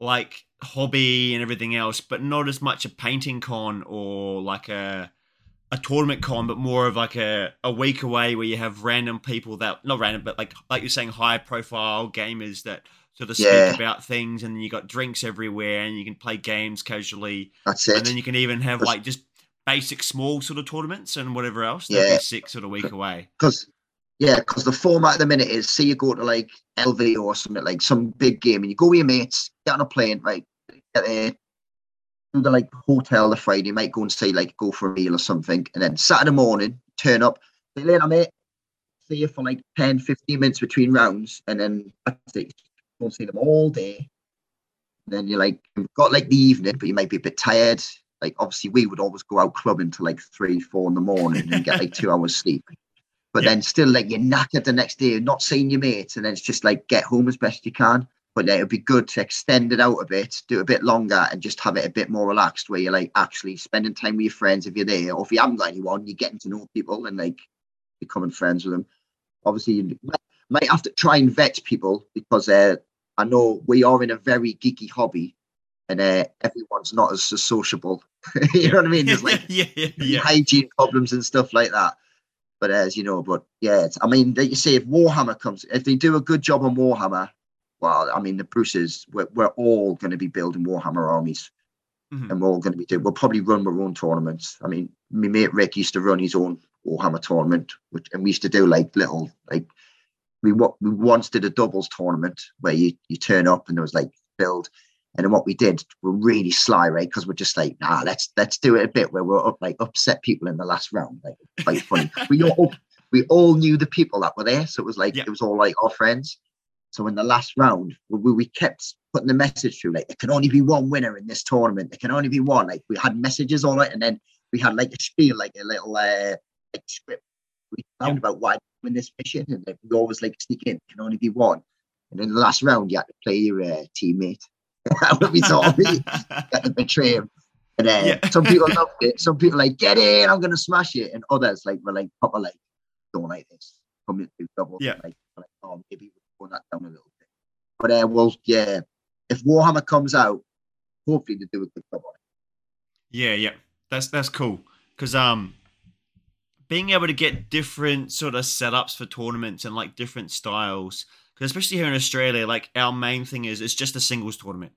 [0.00, 5.10] like hobby and everything else, but not as much a painting con or like a
[5.70, 9.20] a tournament con, but more of like a, a week away where you have random
[9.20, 12.82] people that not random, but like like you're saying, high profile gamers that
[13.14, 13.74] sort of speak yeah.
[13.74, 17.52] about things, and you got drinks everywhere, and you can play games casually.
[17.66, 17.98] That's it.
[17.98, 19.20] And then you can even have like just
[19.66, 21.90] basic small sort of tournaments and whatever else.
[21.90, 23.28] Yeah, six sort of week away.
[23.38, 23.70] Because
[24.18, 27.34] yeah, because the format at the minute is say you go to like LV or
[27.34, 30.20] something like some big game, and you go with your mates, get on a plane,
[30.22, 30.44] right,
[30.94, 31.32] get there,
[32.34, 34.94] do the like hotel the Friday, you might go and say like go for a
[34.94, 37.38] meal or something, and then Saturday morning turn up,
[37.76, 38.28] say later mate,
[39.08, 42.52] see you for like 10, 15 minutes between rounds, and then that's it.
[43.00, 44.08] Don't see them all day.
[45.06, 47.38] And then you're like, you've got like the evening, but you might be a bit
[47.38, 47.82] tired.
[48.20, 51.52] Like obviously we would always go out clubbing till like three, four in the morning
[51.52, 52.64] and get like two hours sleep.
[53.32, 53.50] But yeah.
[53.50, 56.42] then still like you're knackered the next day, not seeing your mates, and then it's
[56.42, 58.08] just like get home as best you can.
[58.34, 60.84] But yeah, it'd be good to extend it out a bit, do it a bit
[60.84, 64.16] longer, and just have it a bit more relaxed, where you're like actually spending time
[64.16, 66.48] with your friends if you're there, or if you haven't got anyone, you're getting to
[66.48, 67.38] know people and like
[68.00, 68.86] becoming friends with them.
[69.44, 69.98] Obviously, you
[70.50, 72.76] might have to try and vet people because uh,
[73.16, 75.34] I know we are in a very geeky hobby,
[75.88, 78.02] and uh, everyone's not as sociable.
[78.54, 79.06] you know what I mean?
[79.06, 80.20] There's like yeah, yeah, yeah.
[80.20, 81.96] hygiene problems and stuff like that.
[82.60, 85.94] But as you know, but yeah, I mean, you say, if Warhammer comes, if they
[85.94, 87.30] do a good job on Warhammer,
[87.80, 91.50] well, I mean, the Bruces, we're, we're all going to be building Warhammer armies.
[92.12, 92.30] Mm-hmm.
[92.30, 93.02] And we're all going to be doing.
[93.02, 94.56] We'll probably run our own tournaments.
[94.62, 98.30] I mean, my mate Rick used to run his own Warhammer tournament, which, and we
[98.30, 99.66] used to do like little like
[100.42, 103.82] we what we once did a doubles tournament where you you turn up and there
[103.82, 104.68] was like build
[105.16, 107.08] and then what we did, we're really sly, right?
[107.08, 109.76] Because we're just like, nah, let's let's do it a bit where we're up like
[109.80, 112.10] upset people in the last round, like quite funny.
[112.30, 112.72] we all
[113.12, 115.56] we all knew the people that were there, so it was like it was all
[115.56, 116.38] like our friends.
[116.90, 120.30] So in the last round, we, we kept putting the message through, like there can
[120.30, 121.90] only be one winner in this tournament.
[121.90, 122.66] There can only be one.
[122.66, 124.20] Like we had messages all right, and then
[124.52, 126.36] we had like a spiel, like a little uh,
[126.74, 127.22] like script.
[127.76, 128.18] We found yep.
[128.18, 130.78] about why win this mission, and like, we always like sneak in.
[130.90, 131.62] Can only be one.
[132.10, 134.40] And in the last round, you had to play your uh, teammate
[135.18, 136.00] when we saw me
[136.52, 137.30] get to betray him.
[137.78, 138.30] And then yeah.
[138.30, 139.20] some people loved it.
[139.20, 141.12] Some people like, get in, I'm gonna smash it.
[141.12, 142.54] And others like were like proper like,
[143.12, 143.74] don't like this.
[144.06, 144.78] Come into double.
[144.80, 144.94] Yeah.
[145.04, 147.28] Like, like, oh, maybe we'll that down a little bit.
[147.78, 148.80] But uh, well, yeah.
[149.30, 150.42] If Warhammer comes out,
[151.06, 153.16] hopefully they do a good job on it.
[153.16, 153.52] Yeah, yeah.
[153.90, 154.60] That's that's cool.
[154.96, 155.54] Cause um
[156.68, 161.06] being able to get different sort of setups for tournaments and like different styles
[161.38, 164.72] because especially here in Australia, like our main thing is it's just a singles tournament.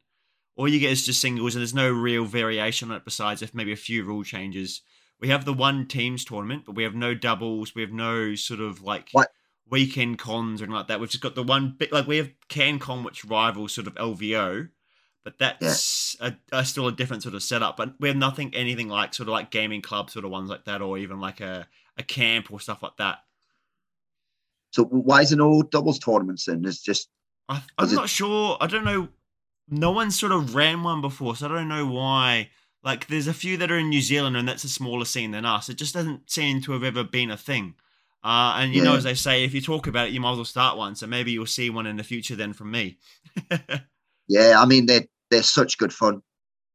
[0.56, 3.56] All you get is just singles, and there's no real variation on it besides if
[3.56, 4.82] maybe a few rule changes.
[5.20, 7.74] We have the one teams tournament, but we have no doubles.
[7.74, 9.32] We have no sort of like what?
[9.72, 11.00] weekend cons or anything like that.
[11.00, 14.70] We've just got the one bit like we have CanCon, which rivals sort of LVO,
[15.24, 16.32] but that's yeah.
[16.52, 17.78] a, a, still a different sort of setup.
[17.78, 20.66] But we have nothing, anything like sort of like gaming club sort of ones like
[20.66, 23.20] that, or even like a, a camp or stuff like that.
[24.72, 26.64] So why is there no doubles tournaments then?
[26.66, 27.10] It's just
[27.50, 28.58] I, am not sure.
[28.62, 29.10] I don't know.
[29.70, 32.50] No one sort of ran one before, so I don't know why.
[32.84, 35.46] Like, there's a few that are in New Zealand, and that's a smaller scene than
[35.46, 35.70] us.
[35.70, 37.76] It just doesn't seem to have ever been a thing.
[38.24, 38.90] Uh, and you yeah.
[38.90, 40.96] know, as they say, if you talk about it, you might as well start one.
[40.96, 42.98] So maybe you'll see one in the future then from me.
[44.28, 46.22] yeah, I mean they're they're such good fun.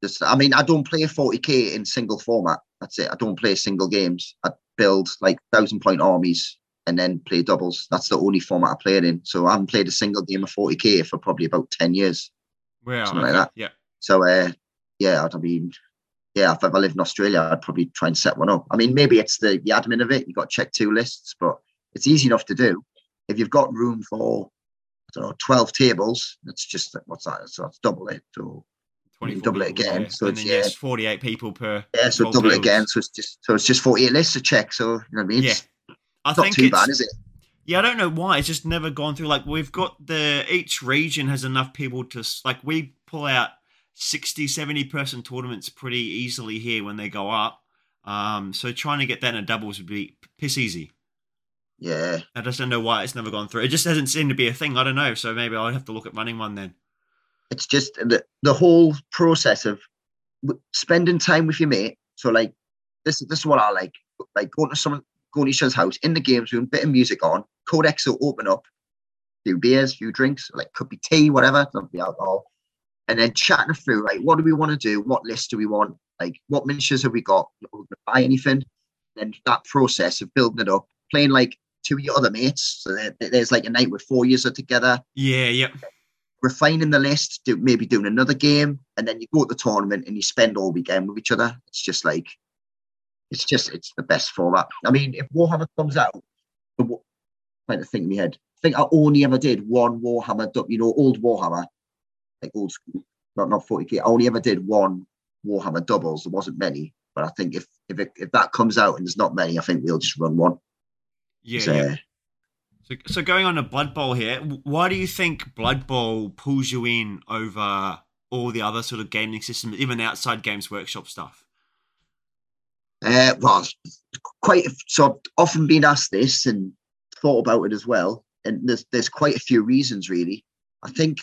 [0.03, 2.59] Just, I mean, I don't play 40k in single format.
[2.81, 3.09] That's it.
[3.11, 4.37] I don't play single games.
[4.45, 7.87] I build like thousand point armies and then play doubles.
[7.91, 9.21] That's the only format I played in.
[9.25, 12.31] So I haven't played a single game of 40k for probably about 10 years.
[12.85, 13.33] Wow, something okay.
[13.33, 13.53] like that.
[13.55, 13.69] Yeah.
[14.01, 14.51] So uh,
[14.99, 15.73] yeah, I mean,
[16.35, 18.67] yeah, if I lived in Australia, I'd probably try and set one up.
[18.71, 20.27] I mean, maybe it's the, the admin of it.
[20.27, 21.57] You've got to check two lists, but
[21.95, 22.85] it's easy enough to do.
[23.29, 24.51] If you've got room for,
[25.23, 27.49] know, 12 tables, that's just, what's that?
[27.49, 28.23] So it's double it.
[28.33, 28.65] So
[29.43, 30.03] double it again.
[30.03, 30.09] Yeah.
[30.09, 31.85] So and it's yeah, yes, 48 people per.
[31.95, 32.87] Yeah, so double it again.
[32.87, 34.73] So it's just, so it's just 48 lists to check.
[34.73, 35.43] So, you know what I mean?
[35.43, 35.51] Yeah.
[35.51, 35.69] It's,
[36.25, 37.09] I not think too bad, is it?
[37.67, 38.39] Yeah, I don't know why.
[38.39, 39.27] It's just never gone through.
[39.27, 43.51] Like we've got the each region has enough people to like we pull out
[43.95, 47.63] 60, 70 person tournaments pretty easily here when they go up.
[48.05, 50.93] Um, so trying to get that in a doubles would be piss easy.
[51.79, 52.21] Yeah.
[52.35, 53.63] I just don't know why it's never gone through.
[53.63, 54.77] It just hasn't seemed to be a thing.
[54.77, 55.15] I don't know.
[55.15, 56.75] So maybe I'll have to look at running one then.
[57.51, 59.81] it's just the the whole process of
[60.73, 61.99] spending time with your mate.
[62.17, 62.53] So like
[63.05, 63.95] this this is what I like.
[64.35, 66.91] Like going to someone going to each other's house in the games room, bit of
[66.91, 68.63] music on, codex will open up,
[69.45, 72.45] few beers, few drinks, like could be tea, whatever, not be alcohol.
[73.09, 75.01] And then chatting through, right, what do we want to do?
[75.01, 75.97] What list do we want?
[76.21, 77.49] Like what miniatures have we got?
[77.73, 78.65] Are we gonna buy anything?
[79.17, 82.81] Then that process of building it up, playing like two of your other mates.
[82.83, 85.01] So there's like a night where four years are together.
[85.15, 85.69] Yeah, yeah.
[86.43, 90.05] Refining the list, do maybe doing another game, and then you go to the tournament
[90.07, 91.57] and you spend all weekend with each other.
[91.69, 92.27] It's just like,
[93.31, 94.69] it's just it's the best format.
[94.85, 96.23] I mean, if Warhammer comes out,
[96.79, 96.85] the,
[97.67, 100.79] trying to think in my head, I think I only ever did one Warhammer, you
[100.79, 101.65] know, old Warhammer,
[102.43, 103.05] like old school,
[103.37, 103.99] not not 40k.
[103.99, 105.07] I only ever did one
[105.47, 106.25] Warhammer doubles.
[106.25, 109.17] There wasn't many, but I think if if it, if that comes out and there's
[109.17, 110.59] not many, I think we'll just run one.
[111.47, 111.61] Yeah.
[111.61, 111.95] So.
[112.83, 116.71] So, so going on to Blood Bowl here, why do you think Blood Bowl pulls
[116.71, 121.45] you in over all the other sort of gaming systems, even outside Games Workshop stuff?
[123.05, 123.67] Uh, well,
[124.41, 125.07] quite so.
[125.07, 126.73] I've often been asked this and
[127.21, 130.45] thought about it as well, and there's there's quite a few reasons really.
[130.85, 131.19] I think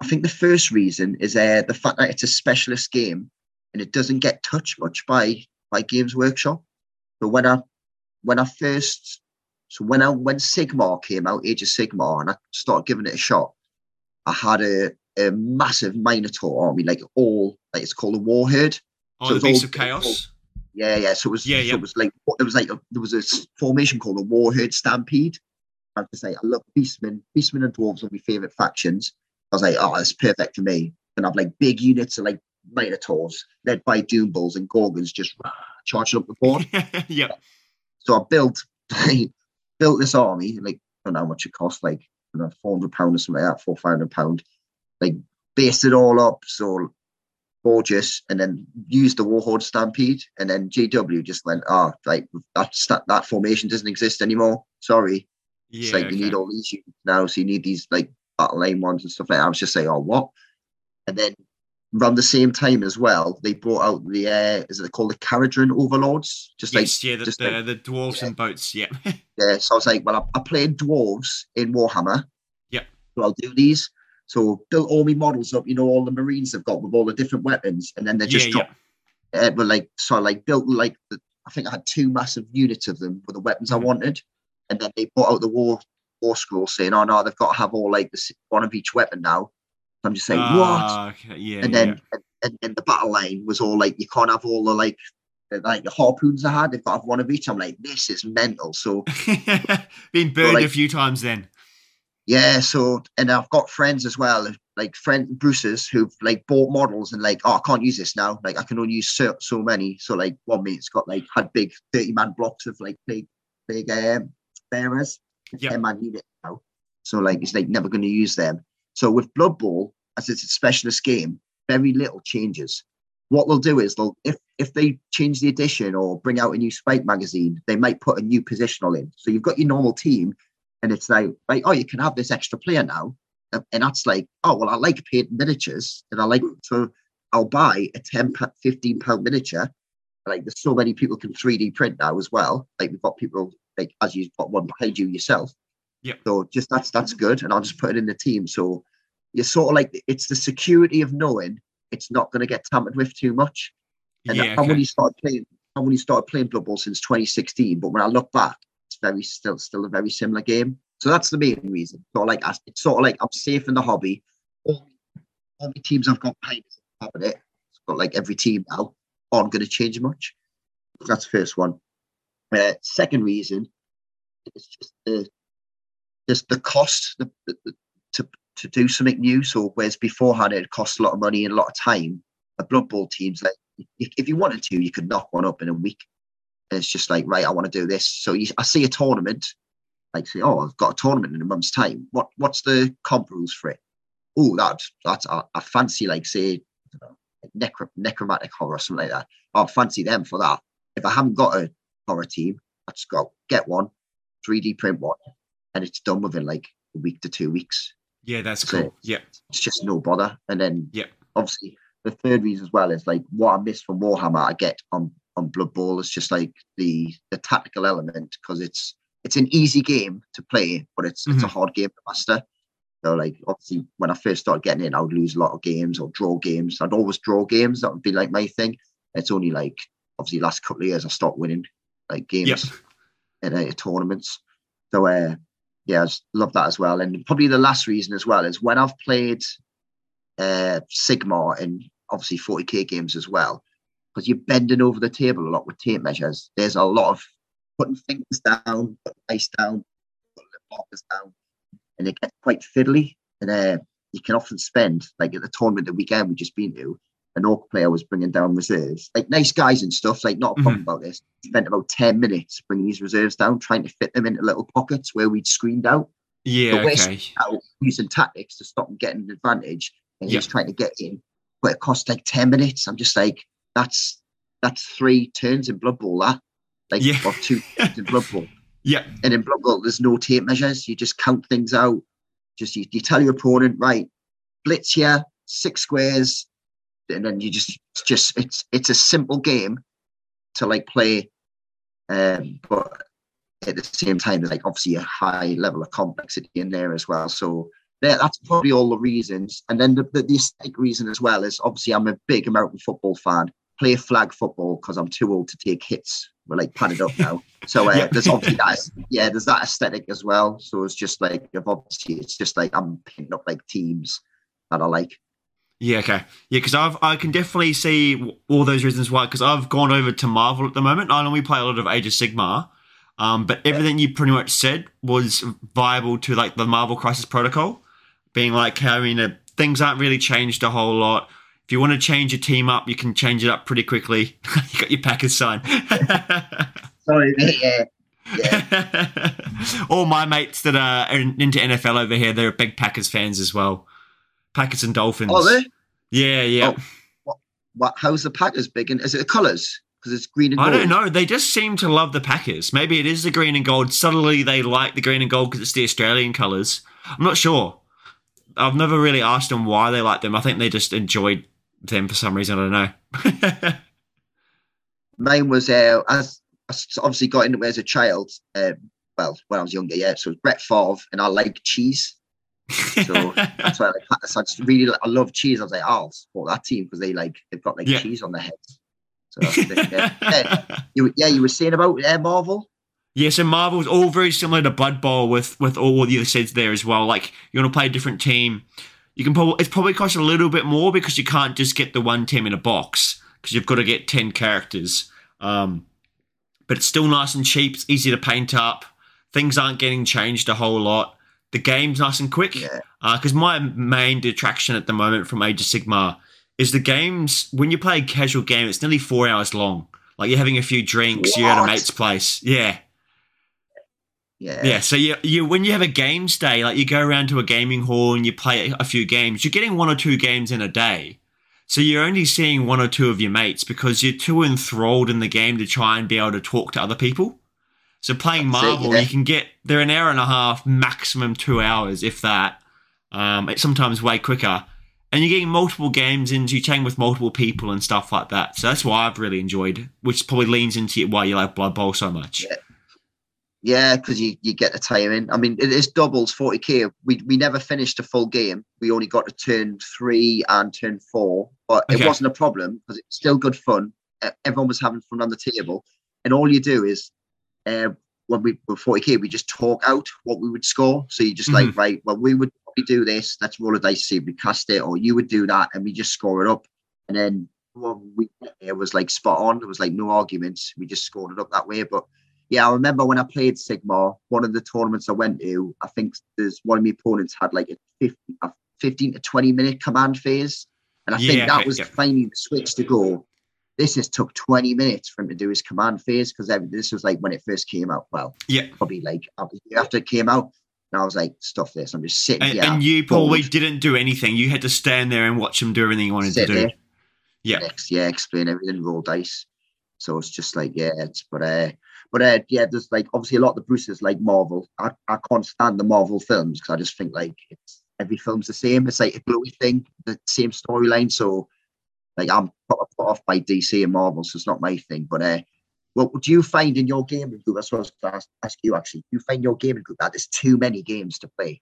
[0.00, 3.30] I think the first reason is uh, the fact that it's a specialist game
[3.72, 6.62] and it doesn't get touched much by by Games Workshop.
[7.20, 7.58] But when I
[8.22, 9.20] when I first
[9.74, 13.14] so when I when Sigmar came out, Age of Sigmar, and I started giving it
[13.14, 13.54] a shot,
[14.24, 18.80] I had a, a massive Minotaur army, like all like it's called a Warherd.
[19.20, 20.06] Oh, so the Beast of Chaos.
[20.06, 21.14] All, yeah, yeah.
[21.14, 21.72] So it was yeah, yeah.
[21.72, 23.22] So it was like it was like a, there was a
[23.58, 25.38] formation called a Warherd Stampede.
[25.96, 27.18] I have to say, I love Beastmen.
[27.36, 29.12] Beastmen and Dwarves are my favorite factions.
[29.50, 30.92] I was like, oh, that's perfect for me.
[31.16, 32.38] And I've like big units of like
[32.72, 35.34] Minotaurs led by Doom Bulls and Ghorgons just
[35.84, 36.64] charging up the board.
[37.08, 37.32] yeah.
[37.98, 38.64] So I built
[39.78, 42.00] built this army, like I don't know how much it cost, like
[42.32, 44.42] you know, four hundred pound or something like that, four five hundred pound.
[45.00, 45.14] Like
[45.56, 46.92] based it all up, so
[47.64, 53.02] gorgeous, and then used the Warherd Stampede, and then GW just went, oh, like that
[53.08, 54.64] that formation doesn't exist anymore.
[54.80, 55.28] Sorry.
[55.70, 56.14] Yeah, it's like okay.
[56.14, 59.10] you need all these units now, so you need these like battle line ones and
[59.10, 59.44] stuff like that.
[59.44, 60.28] I was just saying, oh, what?
[61.06, 61.34] And then
[62.00, 65.18] around the same time as well, they brought out the uh, is it called the
[65.18, 66.54] Kharadron Overlords?
[66.58, 68.26] Just yes, like yeah, the, the, like, the dwarves yeah.
[68.26, 68.86] and boats, yeah.
[69.04, 72.24] yeah, so I was like, well, I, I played dwarves in Warhammer.
[72.70, 72.82] Yeah.
[73.14, 73.90] So I'll do these.
[74.26, 77.04] So built all my models up, you know, all the Marines have got with all
[77.04, 78.70] the different weapons, and then they just yeah, drop.
[79.32, 79.40] Yeah.
[79.40, 82.46] Uh, but like, so I like built like the, I think I had two massive
[82.52, 83.82] units of them with the weapons mm-hmm.
[83.82, 84.20] I wanted,
[84.70, 85.78] and then they brought out the war
[86.22, 88.94] war scroll saying, "Oh no, they've got to have all like this one of each
[88.94, 89.50] weapon now."
[90.04, 91.08] I'm just saying, uh, what?
[91.14, 91.38] Okay.
[91.38, 91.60] Yeah.
[91.64, 92.18] And then yeah.
[92.42, 94.98] And, and the battle line was all like, you can't have all the like
[95.62, 97.48] like the harpoons I had, they've got to have one of each.
[97.48, 98.72] I'm like, this is mental.
[98.72, 99.02] So
[100.12, 101.48] been burned so, like, a few times then.
[102.26, 107.12] Yeah, so and I've got friends as well, like friend Bruce's who've like bought models
[107.12, 108.40] and like, oh, I can't use this now.
[108.42, 109.98] Like I can only use so, so many.
[110.00, 113.26] So like one mate's got like had big 30 man blocks of like big
[113.68, 114.30] big um
[114.70, 115.20] bearers,
[115.52, 115.72] yep.
[115.72, 116.62] 10 man unit now.
[117.02, 118.64] So like it's like never gonna use them.
[118.94, 122.84] So with Blood Bowl, as it's a specialist game, very little changes.
[123.28, 126.58] What they'll do is they'll if if they change the edition or bring out a
[126.58, 129.12] new Spike magazine, they might put a new positional in.
[129.16, 130.34] So you've got your normal team,
[130.82, 133.16] and it's like, like oh, you can have this extra player now,
[133.52, 136.90] uh, and that's like, oh well, I like paint miniatures, and I like so
[137.32, 139.68] I'll buy a 10 15 pound miniature.
[140.26, 142.68] Like there's so many people can 3D print now as well.
[142.78, 145.52] Like we've got people like as you've got one behind you yourself.
[146.04, 146.14] Yeah.
[146.24, 148.46] So just that's that's good, and I'll just put it in the team.
[148.46, 148.84] So
[149.32, 151.58] you're sort of like it's the security of knowing
[151.90, 153.72] it's not going to get tampered with too much.
[154.28, 155.46] And yeah, I've only started playing.
[155.74, 158.56] I've only started playing Blood Bowl since 2016, but when I look back,
[158.88, 160.78] it's very still still a very similar game.
[161.00, 162.04] So that's the main reason.
[162.14, 164.22] So like it's sort of like I'm safe in the hobby.
[164.64, 164.86] All,
[165.58, 166.36] all the teams I've got
[167.00, 167.36] top of it.
[167.36, 168.94] It's got like every team now
[169.32, 170.34] aren't going to change much.
[171.06, 171.80] That's the first one.
[172.54, 173.68] Uh, second reason
[174.54, 175.26] it's just the
[176.28, 177.30] just the cost the,
[178.14, 179.42] to to do something new.
[179.42, 182.22] So whereas beforehand it cost a lot of money and a lot of time,
[182.58, 183.54] a Blood Bowl team's like
[183.98, 185.98] if you wanted to, you could knock one up in a week.
[186.70, 188.06] And it's just like right, I want to do this.
[188.06, 189.46] So you, I see a tournament,
[190.14, 192.06] like say, oh, I've got a tournament in a month's time.
[192.12, 193.80] What what's the comp rules for it?
[194.36, 196.62] Oh, that that's I, I fancy like say
[197.02, 197.16] know,
[197.56, 199.26] necro, necromantic horror or something like that.
[199.54, 200.60] I fancy them for that.
[200.96, 201.70] If I haven't got a
[202.06, 203.88] horror team, let's go get one,
[204.48, 205.16] 3D print one,
[205.74, 206.66] and it's done within like
[206.96, 207.94] a week to two weeks.
[208.24, 208.94] Yeah, that's so cool.
[209.02, 209.18] Yeah,
[209.50, 210.38] it's just no bother.
[210.48, 211.06] And then yeah,
[211.36, 214.80] obviously the third reason as well is like what I miss from Warhammer, I get
[214.92, 216.00] on on Blood Bowl.
[216.00, 218.94] It's just like the the tactical element because it's
[219.24, 221.36] it's an easy game to play, but it's mm-hmm.
[221.36, 221.58] it's a mm-hmm.
[221.58, 222.42] hard game to master.
[223.04, 225.62] So like obviously when I first started getting in, I would lose a lot of
[225.62, 226.78] games or draw games.
[226.80, 227.80] I'd always draw games.
[227.80, 228.76] That would be like my thing.
[229.14, 229.76] It's only like
[230.18, 231.64] obviously last couple of years I stopped winning
[232.10, 233.52] like games yep.
[233.52, 234.40] in uh, tournaments.
[234.92, 235.36] So uh,
[235.86, 237.00] yeah, I love that as well.
[237.00, 239.42] And probably the last reason as well is when I've played
[240.38, 243.62] uh, Sigmar and obviously 40k games as well,
[244.14, 246.50] because you're bending over the table a lot with tape measures.
[246.56, 247.22] There's a lot of
[247.78, 249.84] putting things down, putting ice down,
[250.36, 251.34] putting markers down,
[251.98, 253.14] and it gets quite fiddly.
[253.40, 253.78] And uh,
[254.12, 256.98] you can often spend, like at the tournament the weekend we just been to,
[257.36, 260.62] an orc player was bringing down reserves, like nice guys and stuff, like not a
[260.62, 260.90] problem mm-hmm.
[260.90, 261.20] about this.
[261.44, 265.14] Spent about 10 minutes bringing these reserves down, trying to fit them into little pockets
[265.14, 266.08] where we'd screened out.
[266.44, 267.20] Yeah, okay.
[267.40, 269.92] Out using tactics to stop getting an advantage.
[270.20, 270.42] And yep.
[270.42, 271.20] he's trying to get in,
[271.60, 272.86] but it cost like 10 minutes.
[272.86, 274.20] I'm just like, that's
[274.62, 276.40] that's three turns in Blood Bowl, that.
[276.90, 277.18] Like, yeah.
[277.24, 278.46] or two turns in Blood Bowl.
[278.86, 279.02] Yeah.
[279.24, 280.86] And in Blood Bowl, there's no tape measures.
[280.86, 282.02] You just count things out.
[282.58, 284.06] Just you, you tell your opponent, right,
[284.62, 286.46] blitz here, six squares,
[287.08, 289.78] and then you just just it's it's a simple game
[290.56, 291.30] to like play,
[292.08, 293.02] um, but
[293.66, 297.08] at the same time, there's like obviously a high level of complexity in there as
[297.08, 297.28] well.
[297.28, 297.70] So
[298.02, 299.62] yeah, that's probably all the reasons.
[299.68, 302.78] And then the, the, the aesthetic reason as well is obviously I'm a big American
[302.78, 303.50] football fan.
[303.78, 306.30] Play flag football because I'm too old to take hits.
[306.46, 307.42] We're like padded up now.
[307.66, 308.06] So uh, yeah.
[308.08, 308.78] there's obviously that.
[309.08, 310.58] Yeah, there's that aesthetic as well.
[310.60, 314.20] So it's just like obviously it's just like I'm picking up like teams
[314.70, 315.16] that I like.
[315.80, 316.24] Yeah, okay.
[316.48, 319.26] Yeah, because I've I can definitely see all those reasons why.
[319.26, 321.10] Because I've gone over to Marvel at the moment.
[321.10, 322.68] I we play a lot of Age of Sigmar,
[323.18, 325.44] um, but everything you pretty much said was
[325.74, 327.82] viable to like the Marvel Crisis Protocol,
[328.32, 331.28] being like having a things aren't really changed a whole lot.
[331.64, 334.38] If you want to change your team up, you can change it up pretty quickly.
[334.70, 335.62] you got your Packers sign.
[337.04, 337.84] Sorry, yeah.
[338.38, 339.30] Yeah.
[339.90, 343.86] All my mates that are into NFL over here, they're big Packers fans as well.
[344.54, 345.32] Packers and Dolphins.
[345.32, 345.66] Are they?
[346.10, 346.74] Yeah, yeah.
[346.76, 346.82] Oh,
[347.24, 347.36] what,
[347.76, 348.90] what, how's the Packers big?
[348.90, 349.80] And is it the colours?
[350.00, 350.68] Because it's green and gold.
[350.68, 351.08] I don't know.
[351.08, 352.72] They just seem to love the Packers.
[352.72, 353.92] Maybe it is the green and gold.
[353.92, 356.82] Suddenly they like the green and gold because it's the Australian colours.
[357.06, 357.80] I'm not sure.
[358.56, 360.36] I've never really asked them why they like them.
[360.36, 361.44] I think they just enjoyed
[361.82, 362.58] them for some reason.
[362.58, 363.72] I don't know.
[365.18, 368.30] Mine was uh, as I obviously got into it as a child.
[368.54, 368.72] Uh,
[369.16, 370.14] well, when I was younger, yeah.
[370.16, 372.14] So Brett Favre, and I like cheese.
[372.70, 375.60] So that's why I like So I just really I love cheese.
[375.60, 378.00] I was like, oh, I'll support that team because they like they've got like yeah.
[378.00, 378.78] cheese on their heads.
[379.30, 380.14] So yeah.
[380.22, 380.64] yeah.
[380.94, 382.70] You, yeah, you were saying about uh, Marvel.
[383.16, 386.52] Yeah, so Marvel's all very similar to Blood Bowl with with all the other sets
[386.52, 387.06] there as well.
[387.06, 388.62] Like you want to play a different team,
[389.14, 391.92] you can probably it's probably cost a little bit more because you can't just get
[391.92, 395.10] the one team in a box because you've got to get ten characters.
[395.40, 395.86] Um,
[396.66, 397.74] but it's still nice and cheap.
[397.74, 398.84] It's easy to paint up.
[399.32, 401.16] Things aren't getting changed a whole lot
[401.54, 402.54] the game's nice and quick.
[402.54, 403.30] Because yeah.
[403.30, 406.16] uh, my main detraction at the moment from Age of Sigmar
[406.58, 407.48] is the games.
[407.52, 409.86] When you play a casual game, it's nearly four hours long.
[410.18, 411.38] Like you're having a few drinks, what?
[411.38, 412.42] you're at a mate's place.
[412.42, 412.78] Yeah.
[414.40, 414.66] Yeah.
[414.66, 414.80] Yeah.
[414.80, 417.44] So you you when you have a games day, like you go around to a
[417.44, 420.60] gaming hall and you play a few games, you're getting one or two games in
[420.60, 421.20] a day.
[421.68, 425.20] So you're only seeing one or two of your mates because you're too enthralled in
[425.20, 427.38] the game to try and be able to talk to other people.
[428.04, 429.00] So playing Marvel, yeah.
[429.00, 432.60] you can get they're an hour and a half, maximum two hours, if that.
[433.10, 434.66] Um, it's sometimes way quicker,
[435.10, 438.58] and you're getting multiple games into you chatting with multiple people and stuff like that.
[438.58, 441.94] So that's why I've really enjoyed, which probably leans into why you like Blood Bowl
[441.94, 442.44] so much.
[443.62, 443.96] Yeah.
[443.96, 445.30] because you, you get the time in.
[445.30, 446.92] I mean, it is doubles 40k.
[447.06, 448.66] We we never finished a full game.
[448.82, 452.04] We only got to turn three and turn four, but okay.
[452.04, 453.94] it wasn't a problem because it's still good fun.
[454.44, 455.86] Everyone was having fun on the table,
[456.22, 457.10] and all you do is
[457.66, 457.90] uh,
[458.26, 461.06] when we were 40k, we just talk out what we would score.
[461.10, 461.66] So you just mm-hmm.
[461.66, 463.36] like, right, well, we would probably do this.
[463.40, 465.84] Let's roll a dice, see if we cast it, or you would do that, and
[465.84, 466.66] we just score it up.
[467.08, 469.58] And then when we it was like spot on.
[469.58, 470.72] There was like no arguments.
[470.76, 471.82] We just scored it up that way.
[471.82, 472.04] But
[472.48, 475.88] yeah, I remember when I played Sigmar, one of the tournaments I went to, I
[475.88, 478.50] think there's one of my opponents had like a 50, a
[478.80, 480.66] 15 to 20 minute command phase.
[481.06, 481.84] And I yeah, think that was yeah.
[481.84, 483.26] finally the switch to go
[483.78, 487.04] this has took 20 minutes for him to do his command phase because this was
[487.04, 488.06] like when it first came out.
[488.12, 489.28] Well, yeah, probably like
[489.76, 490.50] after it came out.
[490.92, 491.92] And I was like, stuff this.
[491.92, 492.62] I'm just sitting and, here.
[492.62, 494.36] And you probably didn't do anything.
[494.36, 496.54] You had to stand there and watch him do everything you wanted to do.
[496.54, 496.72] There,
[497.42, 497.58] yeah.
[497.58, 499.44] Next, yeah, explain everything, roll dice.
[499.98, 501.72] So it's just like, yeah, it's, but, uh,
[502.12, 504.68] but uh, yeah, there's like obviously a lot of the Bruces like Marvel.
[504.78, 508.46] I, I can't stand the Marvel films because I just think like it's every film's
[508.46, 508.86] the same.
[508.86, 511.10] It's like a glowy thing, the same storyline.
[511.10, 511.48] So
[512.16, 515.06] like I'm put, put off by DC and Marvel, so it's not my thing.
[515.10, 515.38] But uh,
[515.94, 517.56] what do you find in your gaming group?
[517.56, 519.00] That's what I was going to ask, you actually.
[519.00, 521.60] Do you find your gaming group that there's too many games to play?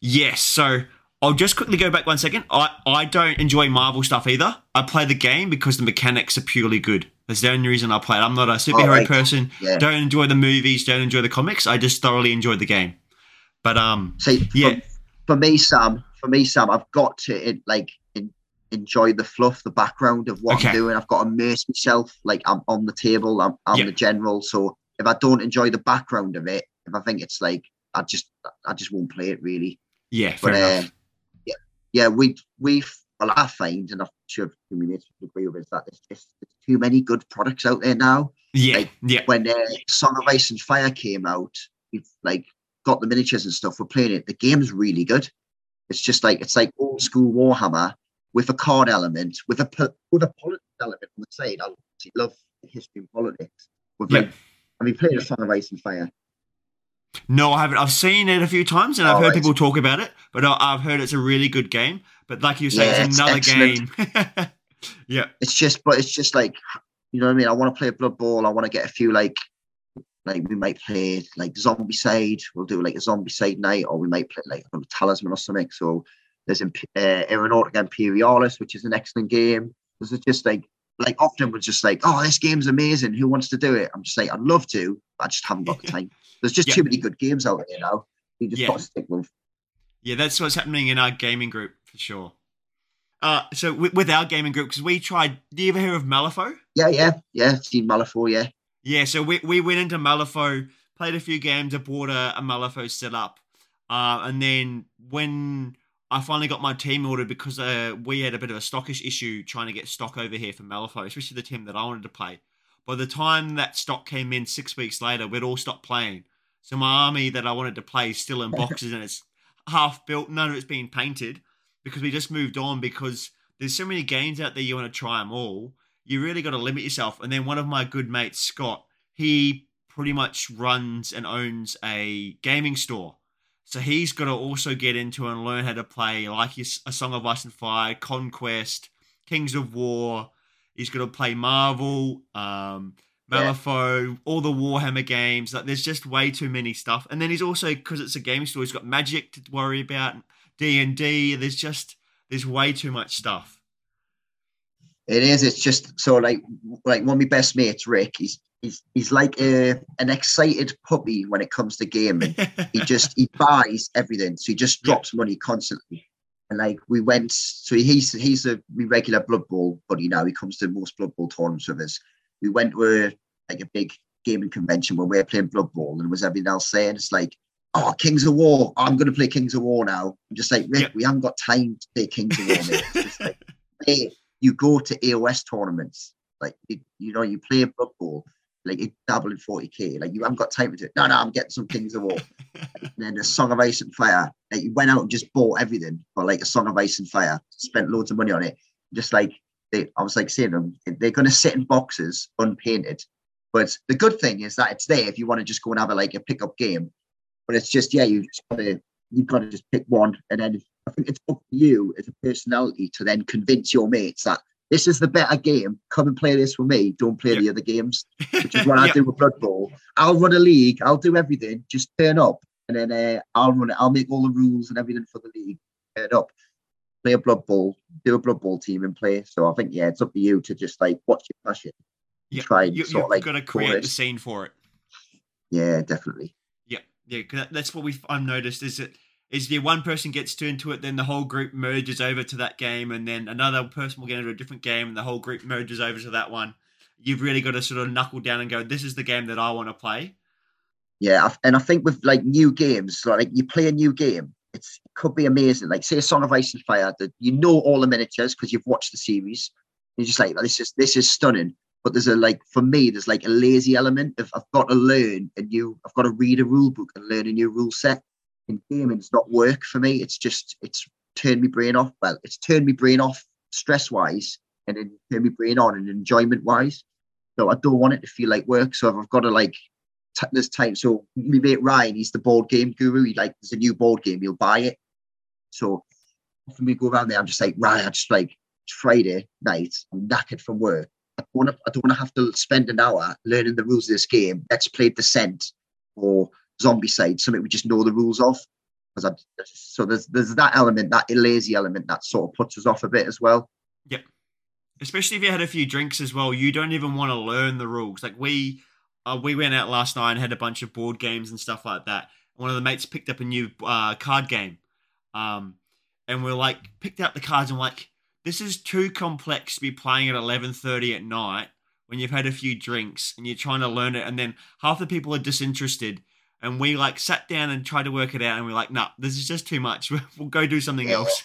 [0.00, 0.40] Yes.
[0.40, 0.80] So
[1.20, 2.44] I'll just quickly go back one second.
[2.50, 4.56] I, I don't enjoy Marvel stuff either.
[4.74, 7.10] I play the game because the mechanics are purely good.
[7.28, 8.20] That's the only reason I play it.
[8.20, 9.08] I'm not a superhero right.
[9.08, 9.50] person.
[9.60, 9.78] Yeah.
[9.78, 10.84] Don't enjoy the movies.
[10.84, 11.66] Don't enjoy the comics.
[11.66, 12.94] I just thoroughly enjoy the game.
[13.62, 14.74] But um, see, yeah.
[14.74, 14.82] For,
[15.28, 17.90] for me, Sam, for me, Sam, I've got to it, like
[18.74, 20.68] enjoy the fluff, the background of what okay.
[20.68, 20.96] I'm doing.
[20.96, 22.16] I've got to immerse myself.
[22.24, 23.40] Like I'm on the table.
[23.40, 23.86] I'm, I'm yeah.
[23.86, 24.42] the general.
[24.42, 27.64] So if I don't enjoy the background of it, if I think it's like
[27.94, 28.26] I just
[28.66, 29.78] I just won't play it really.
[30.10, 30.82] Yeah, but, uh,
[31.46, 31.54] yeah,
[31.92, 35.68] yeah, we we've well, I find, and I'm sure my mates would agree with, is
[35.70, 38.32] that there's just there's too many good products out there now.
[38.52, 39.22] Yeah, like, yeah.
[39.26, 39.54] When uh,
[39.88, 41.56] Song of Ice and Fire came out,
[41.92, 42.44] we've like
[42.84, 43.78] got the miniatures and stuff.
[43.78, 44.26] We're playing it.
[44.26, 45.28] The game's really good.
[45.88, 47.94] It's just like it's like old school Warhammer
[48.34, 51.58] with a card element, with a with a politics element on the side.
[51.62, 51.68] I
[52.16, 53.68] love history and politics.
[53.98, 56.10] With like, have you played a Song of Ice and Fire?
[57.28, 57.78] No, I haven't.
[57.78, 60.44] I've seen it a few times and I've oh, heard people talk about it, but
[60.44, 62.00] I've heard it's a really good game.
[62.26, 63.88] But like you say, yeah, it's another game.
[65.06, 65.26] yeah.
[65.40, 66.56] It's just, but it's just like,
[67.12, 67.48] you know what I mean?
[67.48, 68.46] I want to play a Blood Bowl.
[68.46, 69.36] I want to get a few like,
[70.26, 74.28] like we might play like Zombicide We'll do like a Zombicide night, or we might
[74.30, 75.70] play like a Talisman or something.
[75.70, 76.04] So
[76.46, 76.66] there's uh,
[76.96, 79.74] Aeronautica Imperialis, which is an excellent game.
[80.00, 80.64] There's just like,
[80.98, 83.14] like often we're just like, oh, this game's amazing.
[83.14, 83.90] Who wants to do it?
[83.94, 86.10] I'm just like, I'd love to, I just haven't got the time.
[86.42, 88.06] There's just too many good games out there now.
[88.38, 89.28] You just got to stick with.
[90.02, 92.32] Yeah, that's what's happening in our gaming group for sure.
[93.22, 95.38] Uh, so with, with our gaming group, because we tried.
[95.54, 96.54] Do you ever hear of Malifaux?
[96.74, 97.54] Yeah, yeah, yeah.
[97.54, 98.48] Seen Malifaux, yeah.
[98.82, 100.68] Yeah, so we, we went into Malifaux,
[100.98, 103.40] played a few games, I bought a, a Malifaux set up,
[103.88, 105.74] uh, and then when
[106.14, 109.04] I finally got my team ordered because uh, we had a bit of a stockish
[109.04, 112.04] issue trying to get stock over here for Malifaux, especially the team that I wanted
[112.04, 112.38] to play.
[112.86, 116.22] By the time that stock came in six weeks later, we'd all stopped playing.
[116.62, 119.24] So my army that I wanted to play is still in boxes and it's
[119.68, 120.30] half built.
[120.30, 121.40] None of it's been painted
[121.82, 124.96] because we just moved on because there's so many games out there you want to
[124.96, 125.74] try them all.
[126.04, 127.20] You really got to limit yourself.
[127.24, 128.84] And then one of my good mates, Scott,
[129.14, 133.16] he pretty much runs and owns a gaming store.
[133.64, 137.14] So he's got to also get into and learn how to play like a Song
[137.14, 138.90] of Ice and Fire, Conquest,
[139.26, 140.30] Kings of War.
[140.74, 142.94] He's got to play Marvel, um,
[143.30, 144.16] Malifaux, yeah.
[144.24, 145.54] all the Warhammer games.
[145.54, 147.06] Like, there's just way too many stuff.
[147.10, 150.16] And then he's also because it's a gaming store, he's got Magic to worry about.
[150.58, 151.34] D and D.
[151.34, 151.96] There's just
[152.30, 153.60] there's way too much stuff.
[155.06, 155.42] It is.
[155.42, 156.40] It's just so like
[156.84, 158.14] like one of my best mates, Rick.
[158.18, 162.34] He's he's he's like a an excited puppy when it comes to gaming.
[162.72, 165.18] he just he buys everything, so he just drops yeah.
[165.18, 166.06] money constantly.
[166.50, 170.24] And like we went, so he's he's a regular Blood Bowl buddy now.
[170.24, 172.00] He comes to most Blood Bowl tournaments with us.
[172.40, 173.18] We went to a,
[173.50, 173.92] like a big
[174.24, 177.36] gaming convention where we are playing Blood Bowl, and was everything else saying it's like
[177.74, 178.72] oh, Kings of War.
[178.76, 180.16] I'm going to play Kings of War now.
[180.30, 180.88] I'm just like, Rick, yeah.
[180.94, 183.32] we haven't got time to play Kings of War.
[183.86, 184.12] Mate.
[184.44, 186.12] you go to AOS tournaments.
[186.40, 187.64] Like, you, you know, you play
[187.98, 188.24] Bowl,
[188.66, 190.00] like you double in 40k.
[190.00, 190.92] Like, you haven't got time to do it.
[190.94, 192.18] No, no, I'm getting some Kings of War.
[192.54, 194.30] and then a Song of Ice and Fire.
[194.52, 197.08] Like, you went out and just bought everything for like a Song of Ice and
[197.08, 198.58] Fire, spent loads of money on it.
[198.92, 199.32] Just like,
[199.72, 203.02] they, I was like saying them, they're going to sit in boxes unpainted.
[203.54, 205.80] But the good thing is that it's there if you want to just go and
[205.80, 206.92] have a like a pickup game
[207.46, 208.80] but it's just yeah, you just gotta
[209.10, 212.08] you've got to just pick one, and then I think it's up to you as
[212.08, 215.78] a personality to then convince your mates that this is the better game.
[215.90, 216.92] Come and play this with me.
[216.92, 217.40] Don't play yep.
[217.40, 219.72] the other games, which is what I do with Blood Bowl.
[219.96, 220.82] I'll run a league.
[220.82, 221.64] I'll do everything.
[221.70, 223.76] Just turn up, and then uh, I'll run it.
[223.78, 225.58] I'll make all the rules and everything for the league.
[225.96, 226.30] Turn up,
[227.02, 229.22] play a Blood Bowl, do a Blood Bowl team, and play.
[229.24, 231.72] So I think yeah, it's up to you to just like watch your passion.
[232.30, 234.52] Yeah, try and you, sort of like got to create the scene for it.
[235.50, 236.34] Yeah, definitely
[237.06, 237.44] yeah, yeah.
[237.50, 238.96] that's what we've I've noticed is that
[239.34, 242.36] is the one person gets turned to it, then the whole group merges over to
[242.36, 245.18] that game, and then another person will get into a different game, and the whole
[245.18, 246.54] group merges over to that one.
[247.02, 249.38] You've really got to sort of knuckle down and go, "This is the game that
[249.38, 250.14] I want to play."
[251.00, 254.64] Yeah, and I think with like new games, like you play a new game, it
[254.94, 255.68] could be amazing.
[255.68, 258.52] Like say a Song of Ice and Fire, that you know all the miniatures because
[258.52, 259.50] you've watched the series.
[259.96, 263.06] You're just like, this is this is stunning but there's a like for me there's
[263.06, 266.40] like a lazy element of I've got to learn a new I've got to read
[266.40, 268.02] a rule book and learn a new rule set.
[268.48, 270.02] In gaming, it's not work for me.
[270.02, 270.86] It's just it's
[271.16, 271.92] turned my brain off.
[272.02, 275.88] Well, it's turned my brain off stress wise and then turned my brain on and
[275.88, 276.84] enjoyment wise.
[277.38, 278.74] So I don't want it to feel like work.
[278.74, 279.54] So I've got to like
[280.18, 280.74] t- this time.
[280.74, 283.04] So my mate Ryan, he's the board game guru.
[283.04, 284.78] He like there's a new board game, he'll buy it.
[285.50, 285.84] So
[286.48, 288.36] often we go around there, I'm just like, Ryan, I just like
[288.68, 290.88] Friday night, I'm knackered from work.
[291.18, 293.64] I don't want to, I don't want to have to spend an hour learning the
[293.64, 294.44] rules of this game.
[294.50, 295.52] Let's play Descent
[295.96, 296.28] or
[296.62, 298.38] Zombicide, something we just know the rules of.
[298.94, 302.66] because I so there's there's that element, that lazy element that sort of puts us
[302.66, 303.48] off a bit as well.
[303.88, 304.02] Yep.
[304.80, 307.58] Especially if you had a few drinks as well, you don't even want to learn
[307.58, 308.02] the rules.
[308.02, 308.62] Like we,
[309.06, 311.64] uh, we went out last night and had a bunch of board games and stuff
[311.64, 312.08] like that.
[312.36, 314.58] One of the mates picked up a new uh, card game,
[315.14, 315.56] um,
[316.08, 317.90] and we're like picked up the cards and like
[318.24, 321.48] this is too complex to be playing at eleven thirty at night
[321.86, 324.78] when you've had a few drinks and you're trying to learn it, and then half
[324.78, 326.02] the people are disinterested.
[326.44, 328.82] And we like sat down and tried to work it out, and we're like, "No,
[328.82, 329.90] nah, this is just too much.
[330.18, 330.94] We'll go do something Yeah.
[330.96, 331.22] else."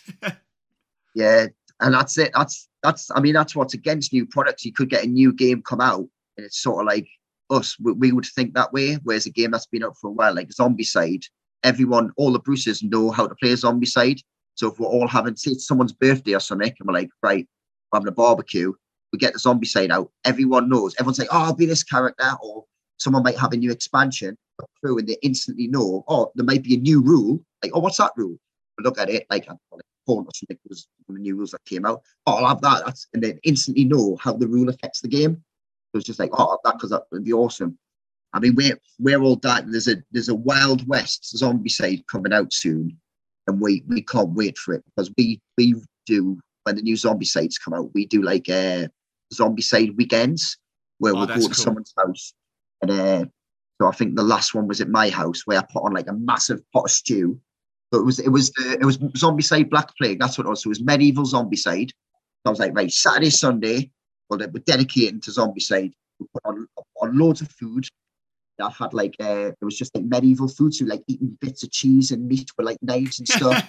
[1.15, 1.47] Yeah,
[1.80, 2.32] and that's it.
[2.36, 3.09] That's that's.
[3.13, 4.63] I mean, that's what's against new products.
[4.65, 6.07] You could get a new game come out,
[6.38, 7.07] and it's sort of like
[7.49, 7.76] us.
[7.80, 8.95] We, we would think that way.
[9.03, 11.26] Whereas a game that's been out for a while, like Zombicide
[11.63, 14.22] everyone, all the Bruces know how to play Zombicide
[14.55, 17.45] So if we're all having, say, it's someone's birthday or something, and we're like, right,
[17.91, 18.72] we're having a barbecue,
[19.11, 20.09] we get the Zombicide out.
[20.24, 20.95] Everyone knows.
[20.97, 22.63] Everyone's like, oh, I'll be this character, or
[22.97, 24.38] someone might have a new expansion
[24.82, 27.43] through, and they instantly know, oh, there might be a new rule.
[27.64, 28.38] Like, oh, what's that rule?
[28.80, 31.36] Look at it, like, I don't know, Porn or something was one of the new
[31.36, 32.01] rules that came out.
[32.26, 32.86] Oh, I'll have that.
[32.86, 35.43] That's, and then instantly know how the rule affects the game.
[35.91, 37.78] So it's just like, oh, that because that would be awesome.
[38.34, 39.70] I mean, we're we're all that.
[39.70, 42.95] There's a there's a Wild West Zombicide coming out soon,
[43.47, 47.55] and we we can't wait for it because we we do when the new Zombicides
[47.64, 47.93] come out.
[47.93, 48.88] We do like uh,
[49.34, 50.57] Zombicide weekends
[50.99, 51.53] where Oh, we'll go to cool.
[51.53, 52.34] someone's house,
[52.82, 53.26] and uh,
[53.80, 56.09] so I think the last one was at my house where I put on like
[56.09, 57.39] a massive pot of stew.
[57.91, 60.19] But it was it was the, it was Zombicide Black Plague.
[60.19, 60.63] That's what it was.
[60.63, 61.89] So it was medieval Zombicide.
[61.89, 63.91] So I was like, right, Saturday, Sunday,
[64.30, 65.93] well, we're dedicating to Zombicide.
[66.19, 66.67] We put on,
[67.01, 67.86] on loads of food.
[68.61, 71.71] I've had like uh, it was just like medieval food, so like eating bits of
[71.71, 73.65] cheese and meat with like knives and stuff.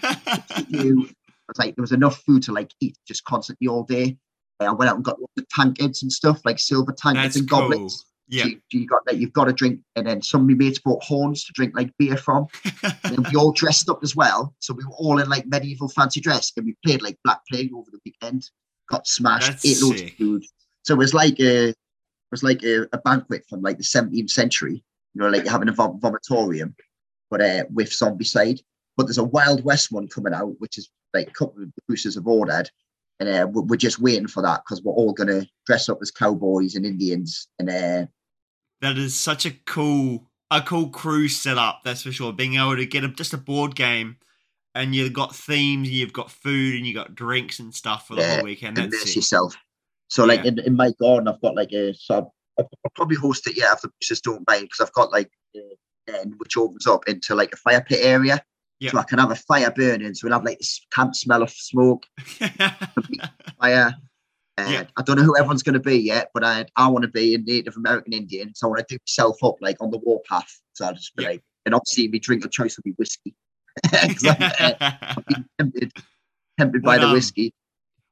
[0.69, 1.09] you,
[1.51, 4.17] was like there was enough food to like eat just constantly all day.
[4.61, 7.51] Uh, I went out and got of tankards and stuff, like silver tankards That's and
[7.51, 7.61] cool.
[7.61, 8.05] goblets.
[8.31, 8.45] Yeah.
[8.45, 10.79] So you, you got like you've got to drink, and then some of my mates
[10.79, 12.47] brought horns to drink like beer from.
[13.05, 16.21] And we all dressed up as well, so we were all in like medieval fancy
[16.21, 18.49] dress, and we played like Black Plague over the weekend.
[18.89, 20.45] Got smashed, That's ate loads of food.
[20.83, 21.77] So it was like a it
[22.31, 24.85] was like a, a banquet from like the 17th century.
[25.15, 26.75] You know, like having a vom- vomitorium,
[27.31, 28.61] but uh, with Zombicide.
[28.97, 32.15] But there's a Wild West one coming out, which is like a couple of boosters
[32.15, 32.71] have ordered,
[33.19, 36.77] and uh, we're, just waiting for that because we're all gonna dress up as cowboys
[36.77, 38.07] and Indians, and uh,
[38.83, 42.33] That is such a cool a cool cruise setup, that's for sure.
[42.33, 44.17] Being able to get a, just a board game
[44.75, 48.23] and you've got themes, you've got food and you've got drinks and stuff for the
[48.23, 48.77] Yeah, whole weekend.
[48.77, 49.17] That's immerse it.
[49.17, 49.57] yourself.
[50.09, 53.47] So like in, in my garden, I've got like a so I'll, I'll probably host
[53.47, 53.57] it.
[53.57, 55.61] Yeah, if the boosters don't mind, because I've got like a
[56.09, 58.43] den which opens up into like a fire pit area,
[58.81, 58.91] Yeah.
[58.91, 60.15] so I can have a fire burning.
[60.15, 62.07] So we'll have like this camp smell of smoke,
[63.61, 63.95] fire.
[64.67, 64.85] And Yeah.
[64.97, 67.35] I don't know who everyone's going to be yet, but I I want to be
[67.35, 70.51] a Native American Indian, so I want to do myself up like on the warpath.
[70.75, 71.31] So I'll just be Yeah.
[71.31, 73.35] like, and obviously my drink of choice will be whiskey.
[73.93, 74.75] uh,
[75.59, 75.93] tempted,
[76.59, 77.53] tempted by the um, whiskey.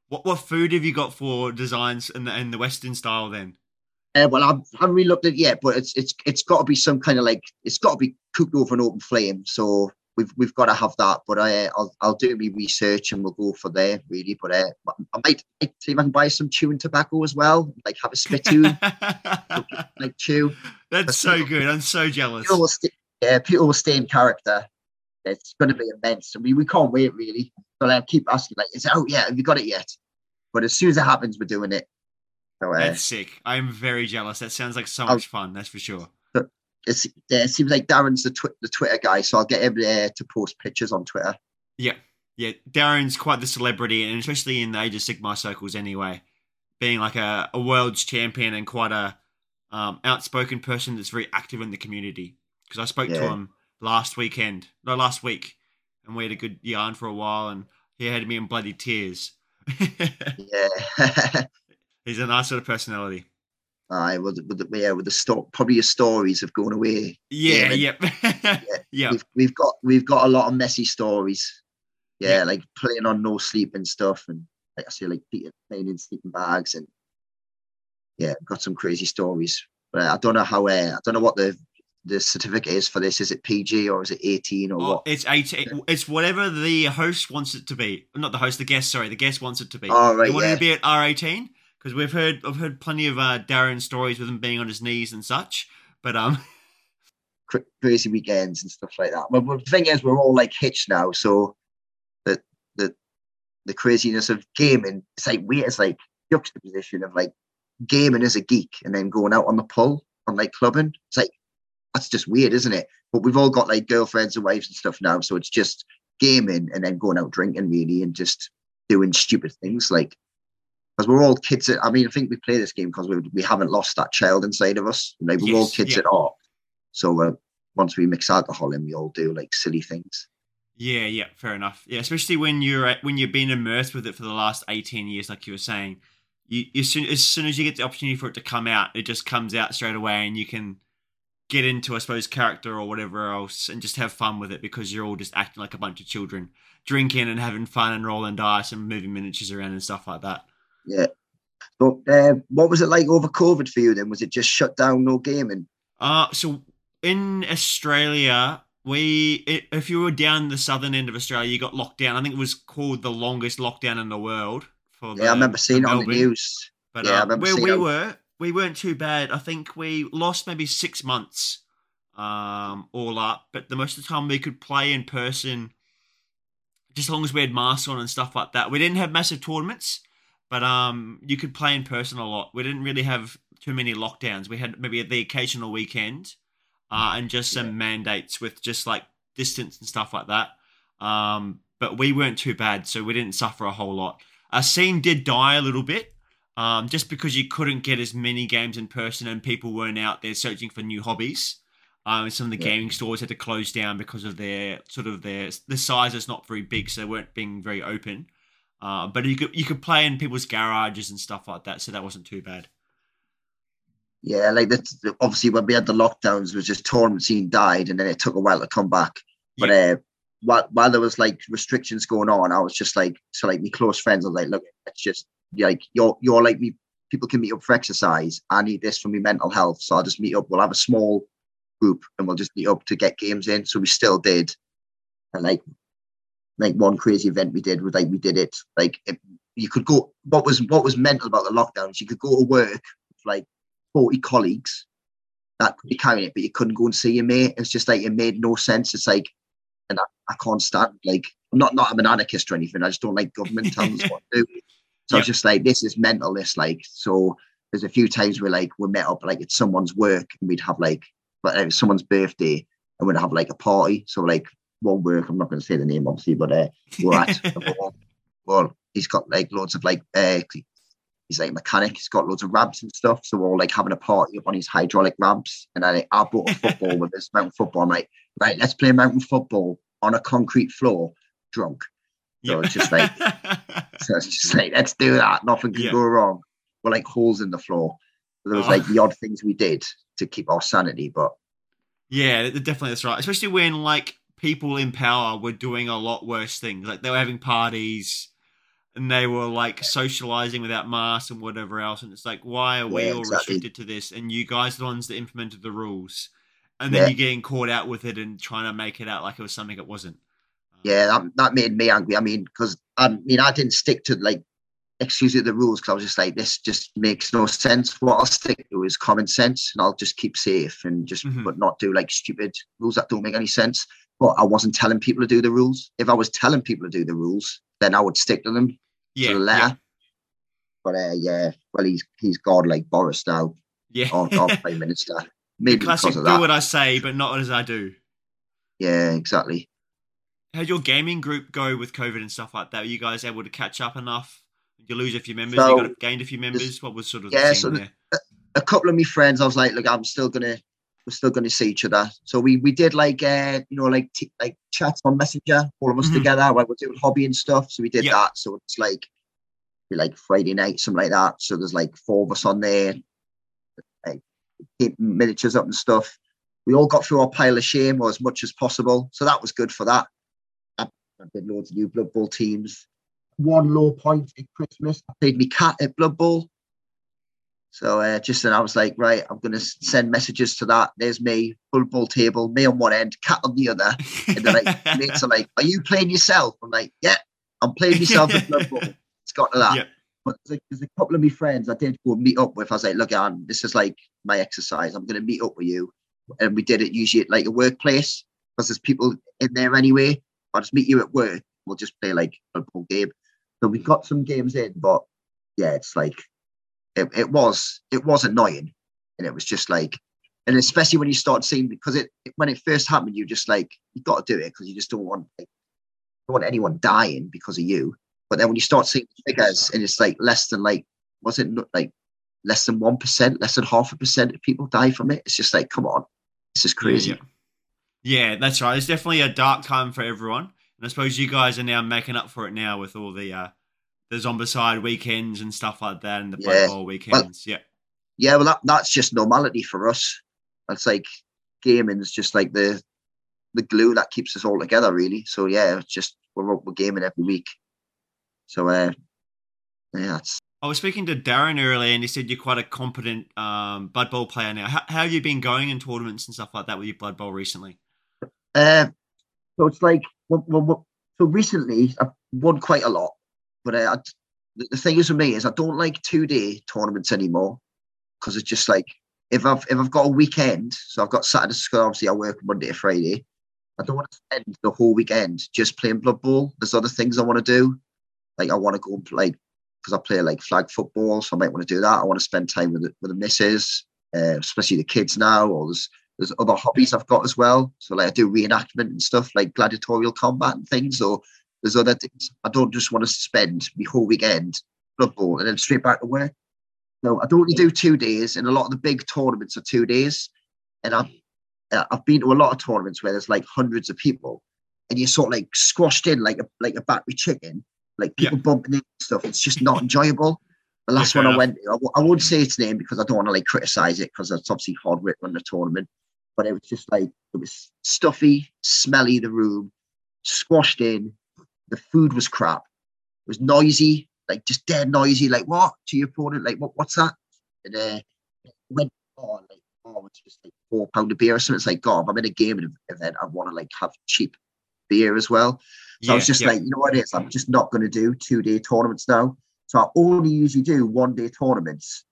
[0.09, 3.57] what what food have you got for designs in the in the Western style then?
[4.15, 6.59] Uh, well, I've, I haven't really looked at it yet, but it's it's it's got
[6.59, 9.43] to be some kind of like it's got to be cooked over an open flame.
[9.45, 11.21] So we've we've got to have that.
[11.27, 14.37] But I I'll I'll do my research and we'll go for there really.
[14.41, 14.65] But uh,
[15.13, 15.43] I might,
[15.79, 18.63] see if I can buy some chewing tobacco as well, like have a spittoon,
[19.99, 20.53] like chew.
[20.91, 21.63] That's so good.
[21.63, 22.43] I'm so jealous.
[22.43, 22.89] People will stay,
[23.21, 24.67] yeah, people will stay in character.
[25.25, 27.53] It's going to be immense, and we, we can't wait really.
[27.79, 29.29] But I keep asking like, is it out yet?
[29.29, 29.87] Have you got it yet?
[30.53, 31.87] But as soon as it happens, we're doing it.
[32.61, 33.39] So uh, That's sick.
[33.45, 34.39] I'm very jealous.
[34.39, 35.53] That sounds like so I'll- much fun.
[35.53, 36.09] That's for sure.
[36.87, 39.77] It's, yeah, it seems like Darren's the, twi- the Twitter guy, so I'll get him
[39.77, 41.35] uh, to post pictures on Twitter.
[41.77, 41.95] Yeah,
[42.37, 42.51] yeah.
[42.69, 46.21] Darren's quite the celebrity, and especially in the Age of Sigmar circles, anyway.
[46.79, 49.17] Being like a, a world's champion and quite a
[49.71, 52.37] um, outspoken person that's very active in the community.
[52.63, 53.49] Because I spoke to him
[53.81, 55.55] last weekend, no, last week,
[56.05, 57.65] and we had a good yarn for a while, and
[57.97, 59.33] he had me in bloody tears.
[60.37, 60.67] Yeah,
[62.05, 63.25] He's a nice sort of personality.
[63.91, 67.19] I with the- with the, yeah with the sto- probably your stories of going away.
[67.29, 69.11] Yeah, Yeah, yep, yeah.
[69.11, 71.61] We've we've got we've got a lot of messy stories.
[72.19, 72.43] Yeah, Yeah.
[72.43, 74.45] like playing on no sleep and stuff, and
[74.77, 76.87] like I say, like playing in sleeping bags, and
[78.17, 79.65] yeah, got some crazy stories.
[79.91, 80.67] But I don't know how.
[80.67, 81.57] Uh, I don't know what the
[82.05, 83.19] the certificate is for this.
[83.21, 85.03] Is it PG or is it eighteen or Oh, what?
[85.07, 85.81] it's eighteen.
[85.87, 88.07] It's whatever the host wants it to be.
[88.15, 88.91] Not the host, the guest.
[88.91, 89.89] Sorry, the guest wants it to be.
[89.89, 91.49] Oh, right, They want it to be at R eighteen
[91.79, 94.81] because we've heard I've heard plenty of uh, Darren stories with him being on his
[94.81, 95.67] knees and such.
[96.03, 96.37] But um,
[97.81, 99.25] crazy weekends and stuff like that.
[99.29, 101.55] But, but the thing is, we're all like hitched now, so
[102.25, 102.41] the
[102.75, 102.93] the
[103.65, 105.67] the craziness of gaming, it's like weird.
[105.67, 105.97] It's like
[106.31, 107.31] juxtaposition of like
[107.87, 110.93] gaming as a geek and then going out on the pull on like clubbing.
[111.09, 111.31] It's like
[111.93, 112.87] that's just weird, isn't it?
[113.11, 115.85] But we've all got like girlfriends and wives and stuff now, so it's just
[116.19, 118.51] gaming and then going out drinking really and just
[118.89, 120.15] doing stupid things like
[120.99, 121.69] because we're all kids.
[121.69, 124.11] At, I mean, I think we play this game because we, we haven't lost that
[124.11, 125.15] child inside of us.
[125.21, 125.99] Like we're yes, all kids yeah.
[125.99, 126.33] at heart.
[126.91, 127.31] So uh,
[127.75, 130.27] once we mix alcohol in, we all do like silly things.
[130.75, 131.85] Yeah, yeah, fair enough.
[131.87, 135.07] Yeah, especially when you're at, when you've been immersed with it for the last eighteen
[135.07, 136.01] years, like you were saying.
[136.51, 138.89] You, as soon as soon as you get the opportunity for it to come out,
[138.95, 140.77] it just comes out straight away, and you can
[141.47, 144.91] get into, I suppose, character or whatever else, and just have fun with it because
[144.91, 146.49] you're all just acting like a bunch of children,
[146.85, 150.41] drinking and having fun and rolling dice and moving miniatures around and stuff like that.
[150.89, 151.07] Yeah.
[151.79, 154.09] But uh, what was it like over COVID for you then?
[154.09, 155.67] Was it just shut down, no gaming?
[155.99, 156.61] Uh, so
[157.01, 161.99] in Australia, we if you were down the southern end of Australia, you got locked
[161.99, 162.15] down.
[162.15, 164.67] I think it was called the longest lockdown in the world.
[164.91, 166.71] For the, yeah, I remember seeing it on the news.
[166.93, 167.79] But yeah, uh, where we it.
[167.79, 169.31] were, we weren't too bad.
[169.31, 171.59] I think we lost maybe six months
[172.17, 175.71] um, all up, but the most of the time we could play in person,
[176.93, 178.71] just as long as we had masks on and stuff like that.
[178.71, 180.01] We didn't have massive tournaments,
[180.49, 182.51] but um, you could play in person a lot.
[182.53, 184.49] We didn't really have too many lockdowns.
[184.49, 186.35] We had maybe the occasional weekend,
[186.91, 187.73] uh, and just some yeah.
[187.73, 189.03] mandates with just like
[189.35, 190.49] distance and stuff like that.
[190.99, 194.21] Um, but we weren't too bad, so we didn't suffer a whole lot.
[194.51, 196.13] Our scene did die a little bit,
[196.57, 200.21] um, just because you couldn't get as many games in person and people weren't out
[200.21, 201.57] there searching for new hobbies.
[202.05, 202.71] Um, some of the yeah.
[202.71, 206.27] gaming stores had to close down because of their sort of their the size is
[206.27, 208.27] not very big, so they weren't being very open.
[208.81, 211.91] Uh, but you could you could play in people's garages and stuff like that, so
[211.91, 212.67] that wasn't too bad.
[214.21, 214.87] Yeah, like that.
[215.21, 218.35] Obviously, when we had the lockdowns, was just tournament scene died, and then it took
[218.35, 219.19] a while to come back.
[219.57, 219.95] But uh,
[220.41, 223.69] while while there was like restrictions going on, I was just like, so like my
[223.69, 225.27] close friends, I was like, look, it's just
[225.57, 226.75] like you're you're like me.
[227.11, 228.39] People can meet up for exercise.
[228.49, 230.45] I need this for my mental health, so I'll just meet up.
[230.49, 231.25] We'll have a small
[231.81, 233.65] group, and we'll just meet up to get games in.
[233.65, 234.55] So we still did,
[235.33, 235.61] and like
[236.59, 239.19] like one crazy event we did was like we did it like it,
[239.55, 242.45] you could go what was what was mental about the lockdowns you could go to
[242.45, 243.45] work with like
[243.93, 244.85] 40 colleagues
[245.59, 247.53] that could be carrying it but you couldn't go and see your mate.
[247.57, 248.93] It's just like it made no sense.
[248.93, 249.27] It's like
[249.89, 252.87] and I, I can't stand like I'm not not I'm an anarchist or anything I
[252.87, 254.59] just don't like government telling us what to do.
[255.09, 257.35] So it's just like this is mental this like so
[257.71, 260.61] there's a few times where like we met up like it's someone's work and we'd
[260.61, 261.03] have like
[261.43, 262.65] but it was someone's birthday
[262.99, 264.05] and we'd have like a party.
[264.07, 264.47] So like
[264.81, 265.29] one work.
[265.29, 266.67] I'm not going to say the name, obviously, but uh,
[267.01, 267.41] we're at.
[268.45, 270.39] well, he's got like loads of like uh,
[271.29, 271.93] he's like a mechanic.
[271.93, 273.21] He's got loads of ramps and stuff.
[273.23, 275.67] So we're all like having a party up on his hydraulic ramps.
[275.75, 277.83] And then I bought a football with this mountain football.
[277.83, 278.09] I'm like,
[278.41, 281.13] right, let's play mountain football on a concrete floor,
[281.53, 281.83] drunk.
[282.45, 282.59] So yeah.
[282.63, 283.11] it's just like,
[284.01, 285.43] so it's just like, let's do that.
[285.43, 285.91] Nothing can yeah.
[285.91, 286.41] go wrong.
[286.83, 287.95] We're like holes in the floor.
[288.43, 288.71] So there was oh.
[288.71, 289.83] like the odd things we did
[290.17, 291.31] to keep our sanity, but
[292.09, 293.19] yeah, definitely that's right.
[293.19, 296.87] Especially when like people in power were doing a lot worse things.
[296.87, 298.29] Like they were having parties
[298.95, 302.01] and they were like socializing without masks and whatever else.
[302.01, 303.55] And it's like, why are we yeah, all exactly.
[303.55, 304.11] restricted to this?
[304.11, 306.29] And you guys are the ones that implemented the rules.
[306.79, 307.07] And then yeah.
[307.09, 309.51] you're getting caught out with it and trying to make it out like it was
[309.51, 310.17] something it wasn't.
[310.83, 312.15] Yeah, that, that made me angry.
[312.15, 314.41] I mean, because I mean, I didn't stick to like
[315.01, 318.01] excuse me the rules because I was just like, this just makes no sense.
[318.01, 321.43] What I'll stick to is common sense, and I'll just keep safe and just mm-hmm.
[321.43, 323.85] but not do like stupid rules that don't make any sense
[324.19, 325.91] but I wasn't telling people to do the rules.
[325.97, 328.77] If I was telling people to do the rules, then I would stick to them
[329.15, 329.67] yeah, to the letter.
[329.67, 329.75] Yeah.
[330.83, 333.55] But uh, yeah, well, he's he's God like Boris now.
[333.91, 335.15] Yeah, or, or Prime Minister.
[335.59, 336.35] Maybe classic, because of that.
[336.35, 337.93] Do what I say, but not as I do.
[338.79, 339.69] Yeah, exactly.
[340.53, 342.81] How'd your gaming group go with COVID and stuff like that?
[342.81, 344.41] Were you guys able to catch up enough?
[344.79, 345.59] Did you lose a few members?
[345.59, 346.81] So, you got gained a few members.
[346.81, 347.53] What was sort of yeah?
[347.53, 348.17] so the, a,
[348.55, 350.57] a couple of my friends, I was like, look, I'm still gonna
[351.09, 352.07] we're still going to see each other.
[352.23, 355.91] So we we did like uh, you know like t- like chats on Messenger, all
[355.91, 356.15] of us mm-hmm.
[356.17, 357.71] together while we're doing hobby and stuff.
[357.71, 358.13] So we did yep.
[358.13, 358.37] that.
[358.37, 359.07] So it's like
[359.91, 361.41] like Friday night, something like that.
[361.41, 362.93] So there's like four of us on there,
[364.05, 364.21] like
[364.99, 366.15] miniatures up and stuff.
[366.67, 369.09] We all got through our pile of shame or as much as possible.
[369.11, 370.05] So that was good for that.
[370.77, 372.85] I, I did loads of new Blood Bowl teams.
[373.37, 375.01] One low point at Christmas.
[375.09, 376.49] I played me cat at Blood Bowl.
[377.71, 380.91] So uh, just then I was like, right, I'm going to send messages to that.
[380.97, 383.91] There's me, full ball table, me on one end, cat on the other.
[384.27, 386.55] And they're like mates are like, are you playing yourself?
[386.63, 387.17] I'm like, yeah,
[387.61, 388.81] I'm playing myself in Blood Bowl.
[389.23, 389.87] It's got to that.
[390.25, 392.71] But there's a, there's a, couple of my friends I did go meet up with.
[392.71, 393.95] I was like, look, Anne, this is like
[394.25, 394.95] my exercise.
[394.95, 395.93] I'm going to meet up with you.
[396.39, 398.25] And we did it usually at like a workplace
[398.57, 400.19] because there's people in there anyway.
[400.53, 401.43] I'll just meet you at work.
[401.67, 403.11] We'll just play like a full game.
[403.61, 405.03] So we got some games in, but
[405.57, 406.15] yeah, it's like
[406.99, 408.73] it, it was it was annoying,
[409.17, 409.97] and it was just like
[410.49, 413.71] and especially when you start seeing because it when it first happened, you just like
[413.93, 415.47] you got to do it because you just don't want like,
[416.27, 417.95] don't want anyone dying because of you.
[418.31, 420.87] But then when you start seeing figures and it's like less than like
[421.21, 421.91] was it like
[422.43, 425.21] less than one percent, less than half a percent of people die from it.
[425.23, 426.03] It's just like, come on,
[426.55, 427.11] this is crazy.
[427.11, 427.17] Yeah,
[428.01, 428.29] yeah.
[428.31, 428.75] yeah, that's right.
[428.75, 430.45] It's definitely a dark time for everyone,
[430.77, 433.33] and I suppose you guys are now making up for it now with all the
[433.33, 433.47] uh,
[434.09, 436.65] the zombicide weekends and stuff like that, and the yeah.
[436.65, 437.43] Blood Bowl weekends.
[437.45, 437.59] Well, yeah,
[438.17, 438.35] yeah.
[438.35, 440.21] Well, that, that's just normality for us.
[440.67, 441.05] That's like
[441.63, 442.81] gaming is just like the
[443.53, 445.25] the glue that keeps us all together, really.
[445.25, 447.47] So yeah, it's just we're we're gaming every week.
[448.47, 448.91] So uh,
[449.93, 453.27] yeah, it's I was speaking to Darren earlier, and he said you're quite a competent
[453.37, 454.67] um, Blood Bowl player now.
[454.67, 457.15] How, how, have you been going in tournaments and stuff like that with your Blood
[457.15, 457.79] Bowl recently?
[458.53, 458.87] Uh,
[459.57, 460.85] so it's like, well, well,
[461.19, 463.11] so recently I've won quite a lot,
[463.63, 463.97] but uh, I,
[464.55, 467.59] the thing is for me is I don't like two day tournaments anymore
[468.19, 468.85] because it's just like
[469.31, 471.81] if I've if I've got a weekend, so I've got Saturday school.
[471.81, 473.25] Obviously, I work Monday to Friday.
[473.79, 476.53] I don't want to spend the whole weekend just playing Blood Bowl.
[476.59, 477.79] There's other things I want to do.
[478.37, 479.33] Like I want to go and play
[479.81, 481.99] because I play like flag football, so I might want to do that.
[481.99, 483.85] I want to spend time with the, with the missus,
[484.15, 485.47] uh, especially the kids now.
[485.47, 487.73] Or there's there's other hobbies I've got as well.
[487.79, 491.01] So like I do reenactment and stuff like gladiatorial combat and things.
[491.01, 491.21] Or
[491.61, 492.31] there's other things.
[492.43, 494.61] I don't just want to spend my whole weekend
[494.97, 496.33] Blood Bowl and then straight back to work.
[497.01, 499.61] No, I don't only do two days, and a lot of the big tournaments are
[499.61, 500.29] two days.
[500.83, 501.09] And I've
[501.71, 504.41] uh, I've been to a lot of tournaments where there's like hundreds of people,
[504.89, 507.63] and you're sort of like squashed in like a like a battery chicken,
[507.97, 508.43] like people yeah.
[508.43, 509.25] bumping into stuff.
[509.25, 510.41] It's just not enjoyable.
[510.87, 513.03] The last one I went to, I w- I won't say its name because I
[513.03, 515.87] don't want to like criticize it because it's obviously hard work on the tournament.
[516.35, 519.19] But it was just like it was stuffy, smelly.
[519.19, 519.71] The room,
[520.23, 521.13] squashed in.
[521.69, 522.63] The food was crap.
[523.25, 525.29] It was noisy, like just dead noisy.
[525.29, 526.43] Like what to your opponent?
[526.43, 526.71] Like what?
[526.75, 527.13] What's that?
[527.65, 527.99] And uh,
[528.69, 531.57] went on like oh, it's just like four pound of beer or something.
[531.57, 533.15] It's like God, I'm in a gaming event.
[533.21, 534.35] I want to like have cheap
[534.89, 535.61] beer as well.
[536.01, 536.47] So yeah, I was just yeah.
[536.47, 537.13] like, you know what it is?
[537.13, 539.37] I'm just not going to do two day tournaments now.
[539.67, 542.05] So I only usually do one day tournaments,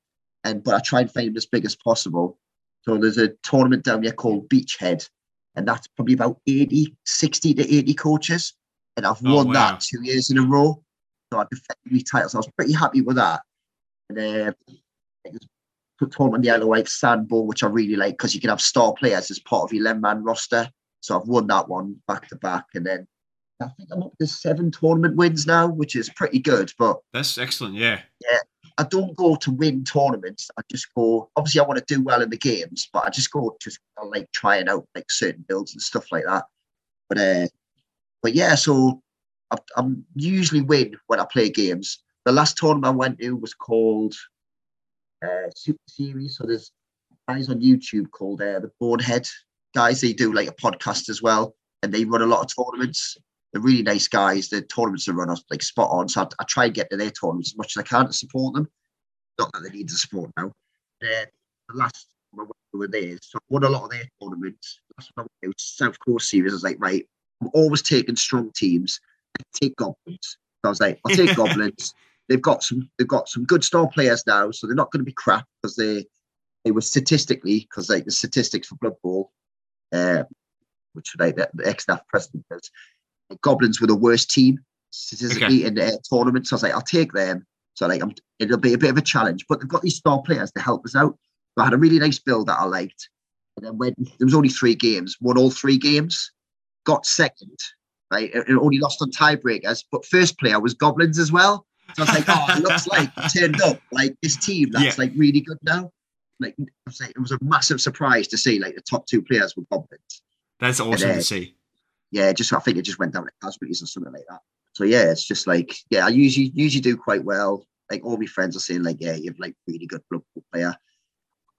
[0.43, 2.37] and but I try and find them as big as possible.
[2.81, 5.09] So there's a tournament down here called Beachhead,
[5.55, 8.53] and that's probably about 80, 60 to 80 coaches.
[8.97, 9.53] And I've oh, won wow.
[9.53, 10.83] that two years in a row.
[11.31, 12.35] So I defended my titles.
[12.35, 13.41] I was pretty happy with that.
[14.09, 14.51] And uh,
[15.99, 18.61] put tournament the Isle of Wight Sandbowl, which I really like because you can have
[18.61, 20.69] star players as part of your 11 man roster.
[21.01, 22.65] So I've won that one back to back.
[22.73, 23.07] And then
[23.61, 26.71] I think I'm up to seven tournament wins now, which is pretty good.
[26.77, 27.75] But that's excellent.
[27.75, 28.01] Yeah.
[28.21, 28.39] Yeah.
[28.79, 30.49] I don't go to win tournaments.
[30.57, 31.29] I just go.
[31.35, 34.31] Obviously, I want to do well in the games, but I just go just like
[34.33, 36.45] trying out like certain builds and stuff like that.
[37.09, 37.47] But uh,
[38.21, 38.55] but yeah.
[38.55, 39.01] So
[39.51, 41.99] I, I'm usually win when I play games.
[42.25, 44.13] The last tournament I went to was called
[45.23, 46.37] uh, Super Series.
[46.37, 46.71] So there's
[47.27, 49.27] guys on YouTube called uh, the Bonehead
[49.73, 50.01] guys.
[50.01, 53.17] They do like a podcast as well, and they run a lot of tournaments
[53.51, 54.49] they're really nice guys.
[54.49, 56.09] The tournaments are run are like spot on.
[56.09, 58.13] So I, I, try and get to their tournaments as much as I can to
[58.13, 58.67] support them.
[59.39, 60.47] Not that they need the support now.
[60.47, 61.25] Uh,
[61.69, 64.79] the last time I went with theirs, so I won a lot of their tournaments.
[64.97, 66.51] Last one I went to South Coast Series.
[66.51, 67.07] I was like, right,
[67.41, 68.99] I'm always taking strong teams.
[69.39, 70.37] I take goblins.
[70.61, 71.93] So I was like, I'll take goblins.
[72.29, 72.89] They've got some.
[72.97, 75.75] They've got some good star players now, so they're not going to be crap because
[75.75, 76.05] they
[76.65, 79.31] they were statistically because like the statistics for Blood Bowl,
[79.93, 80.23] uh,
[80.93, 82.69] which like the, the ex-staff president does,
[83.41, 84.59] Goblins were the worst team
[84.91, 85.65] statistically okay.
[85.65, 86.47] in the tournament.
[86.47, 87.45] So I was like, I'll take them.
[87.73, 89.45] So like, I'm, it'll be a bit of a challenge.
[89.47, 91.17] But they've got these star players to help us out.
[91.57, 93.09] So I had a really nice build that I liked.
[93.55, 96.31] And then when there was only three games, won all three games,
[96.87, 97.57] got second.
[98.09, 101.65] Right, it, only lost on tiebreakers, but first player was Goblins as well.
[101.93, 104.93] So I was like, oh, it looks like turned up like this team that's yeah.
[104.97, 105.91] like really good now.
[106.39, 106.55] Like
[107.01, 110.21] like, it was a massive surprise to see like the top two players were Goblins.
[110.59, 111.57] That's awesome to see
[112.11, 114.41] yeah, just I think it just went down to casualties or something like that.
[114.73, 117.65] So yeah, it's just like yeah, I usually usually do quite well.
[117.91, 120.75] Like all my friends are saying, like yeah, you're like really good football player.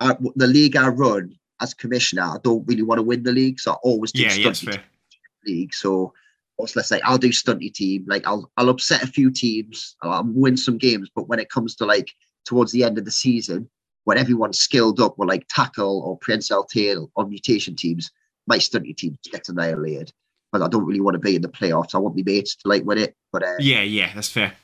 [0.01, 3.33] Uh, I, the league I run as commissioner, I don't really want to win the
[3.33, 4.81] league, so I always do yeah, stunty
[5.49, 5.75] league.
[5.75, 6.13] So
[6.59, 8.05] let's say I'll do stunty team.
[8.07, 11.75] Like I'll I'll upset a few teams, I'll win some games, but when it comes
[11.77, 12.13] to like
[12.45, 13.69] towards the end of the season,
[14.05, 18.11] when everyone's skilled up with like tackle or prehensile tail or mutation teams,
[18.47, 20.13] my stunty team gets annihilated
[20.53, 21.95] but I don't really want to be in the playoffs.
[21.95, 23.15] I want my mates to like win it.
[23.33, 24.55] But uh, yeah, yeah, that's fair.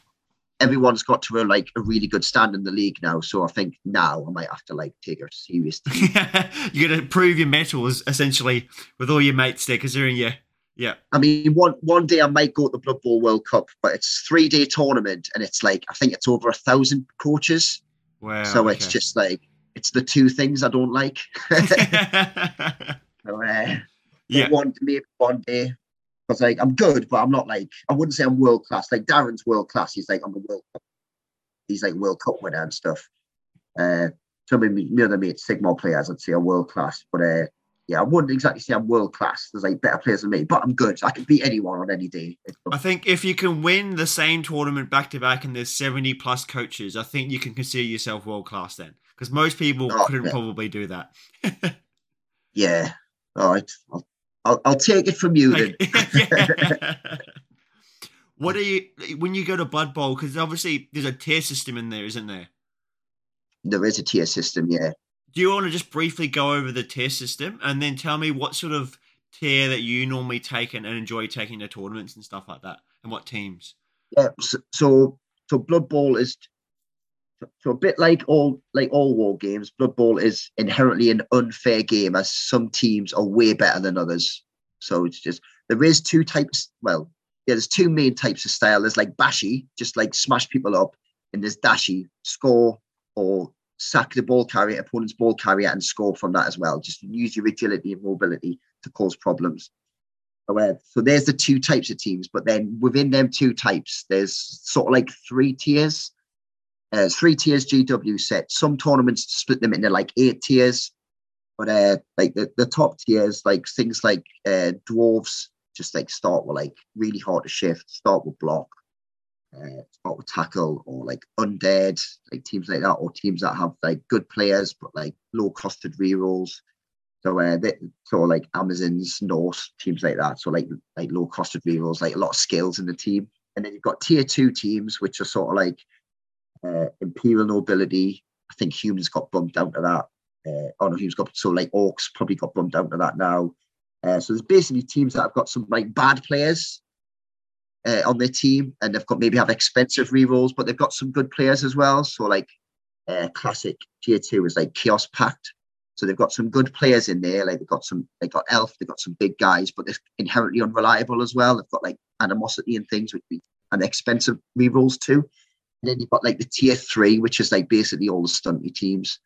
[0.60, 3.48] Everyone's got to a like a really good stand in the league now, so I
[3.48, 5.80] think now I might have to like take it serious.
[6.72, 8.68] you got to prove your mettle essentially
[8.98, 10.34] with all your mates there, because they're in your
[10.76, 10.94] yeah.
[11.12, 13.94] I mean, one one day I might go to the Blood Bowl World Cup, but
[13.94, 17.80] it's three day tournament, and it's like I think it's over a thousand coaches.
[18.20, 18.44] Wow.
[18.44, 18.76] So okay.
[18.76, 19.40] it's just like
[19.74, 21.18] it's the two things I don't like.
[21.48, 23.76] so, uh,
[24.28, 24.48] yeah.
[24.48, 25.74] One maybe one day
[26.26, 28.90] because like I'm good, but I'm not like I wouldn't say I'm world class.
[28.90, 29.92] Like Darren's world class.
[29.92, 30.82] He's like I'm a world cup.
[31.68, 33.08] He's like World Cup winner and stuff.
[33.78, 34.08] Uh,
[34.48, 37.04] some of me, other mates, Sigmar players, I'd say are world class.
[37.10, 37.46] But uh,
[37.86, 39.50] yeah, I wouldn't exactly say I'm world class.
[39.52, 40.98] There's like better players than me, but I'm good.
[41.02, 42.38] I can beat anyone on any day.
[42.72, 46.14] I think if you can win the same tournament back to back and there's 70
[46.14, 48.94] plus coaches, I think you can consider yourself world class then.
[49.14, 50.30] Because most people oh, couldn't yeah.
[50.30, 51.14] probably do that.
[52.54, 52.92] yeah.
[53.36, 53.70] All right.
[53.92, 54.06] I'll,
[54.46, 55.76] I'll, I'll, take it from you then.
[58.38, 58.86] what are you,
[59.18, 62.26] when you go to Blood Bowl, because obviously there's a tier system in there, isn't
[62.26, 62.48] there?
[63.62, 64.92] There is a tier system, yeah
[65.34, 68.30] do you want to just briefly go over the tier system and then tell me
[68.30, 68.98] what sort of
[69.32, 73.10] tier that you normally take and, enjoy taking to tournaments and stuff like that, and
[73.10, 73.74] what teams?
[74.16, 75.18] Yeah, so
[75.48, 76.36] so Blood Bowl is
[77.58, 79.70] so a bit like all like all war games.
[79.70, 84.44] Blood Bowl is inherently an unfair game, as some teams are way better than others.
[84.78, 86.70] So it's just there is two types.
[86.82, 87.10] Well,
[87.46, 88.82] yeah, there's two main types of style.
[88.82, 90.96] There's like bashy, just like smash people up,
[91.32, 92.78] and there's dashy, score
[93.16, 93.52] or
[93.90, 96.80] sack the ball carrier, opponent's ball carrier, and score from that as well.
[96.80, 99.70] Just use your agility and mobility to cause problems.
[100.48, 104.88] So there's the two types of teams, but then within them two types, there's sort
[104.88, 106.10] of like three tiers.
[106.92, 108.52] Uh, three tiers GW set.
[108.52, 110.92] Some tournaments split them into like eight tiers,
[111.58, 116.46] but uh, like the, the top tiers, like things like uh, dwarves, just like start
[116.46, 118.68] with like really hard to shift, start with block,
[119.56, 122.00] uh, spot tackle or like undead,
[122.32, 125.96] like teams like that, or teams that have like good players but like low costed
[125.96, 126.50] rerolls.
[127.20, 127.74] So uh, they,
[128.04, 130.40] so like Amazons, Norse, teams like that.
[130.40, 133.28] So like like low costed rerolls, like a lot of skills in the team.
[133.56, 135.78] And then you've got tier two teams, which are sort of like
[136.66, 138.24] uh, Imperial Nobility.
[138.50, 140.06] I think humans got bumped out of that.
[140.46, 143.54] Uh, oh no, humans got so like orcs probably got bumped out of that now.
[144.02, 146.82] Uh, so there's basically teams that have got some like bad players
[147.86, 151.10] uh, on their team, and they've got maybe have expensive rerolls, but they've got some
[151.10, 152.04] good players as well.
[152.04, 152.48] So like
[153.08, 155.52] uh, classic tier two is like Chaos Pact.
[155.96, 157.46] So they've got some good players in there.
[157.46, 160.60] Like they've got some, they've got Elf, they've got some big guys, but they're inherently
[160.60, 161.56] unreliable as well.
[161.56, 163.40] They've got like animosity and things, which be
[163.72, 165.28] and expensive rerolls too.
[165.82, 168.74] And then you've got like the tier three, which is like basically all the stunty
[168.74, 169.20] teams.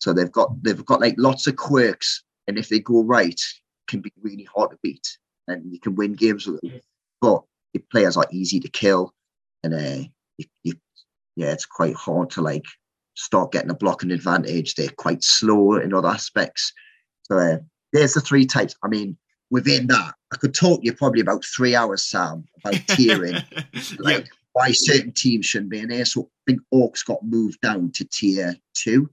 [0.00, 3.40] So they've got they've got like lots of quirks, and if they go right,
[3.88, 5.16] can be really hard to beat,
[5.48, 6.80] and you can win games with them.
[7.20, 7.42] But
[7.90, 9.14] players are easy to kill,
[9.62, 10.08] and uh,
[10.38, 10.74] you, you,
[11.36, 12.64] yeah, it's quite hard to like
[13.14, 14.74] start getting a blocking advantage.
[14.74, 16.72] They're quite slow in other aspects.
[17.24, 17.58] So uh,
[17.92, 18.74] there's the three types.
[18.82, 19.16] I mean,
[19.50, 23.44] within that, I could talk you probably about three hours, Sam, about tiering,
[24.00, 24.28] like yep.
[24.52, 26.04] why certain teams shouldn't be in there.
[26.04, 29.10] So I think Orcs got moved down to tier two,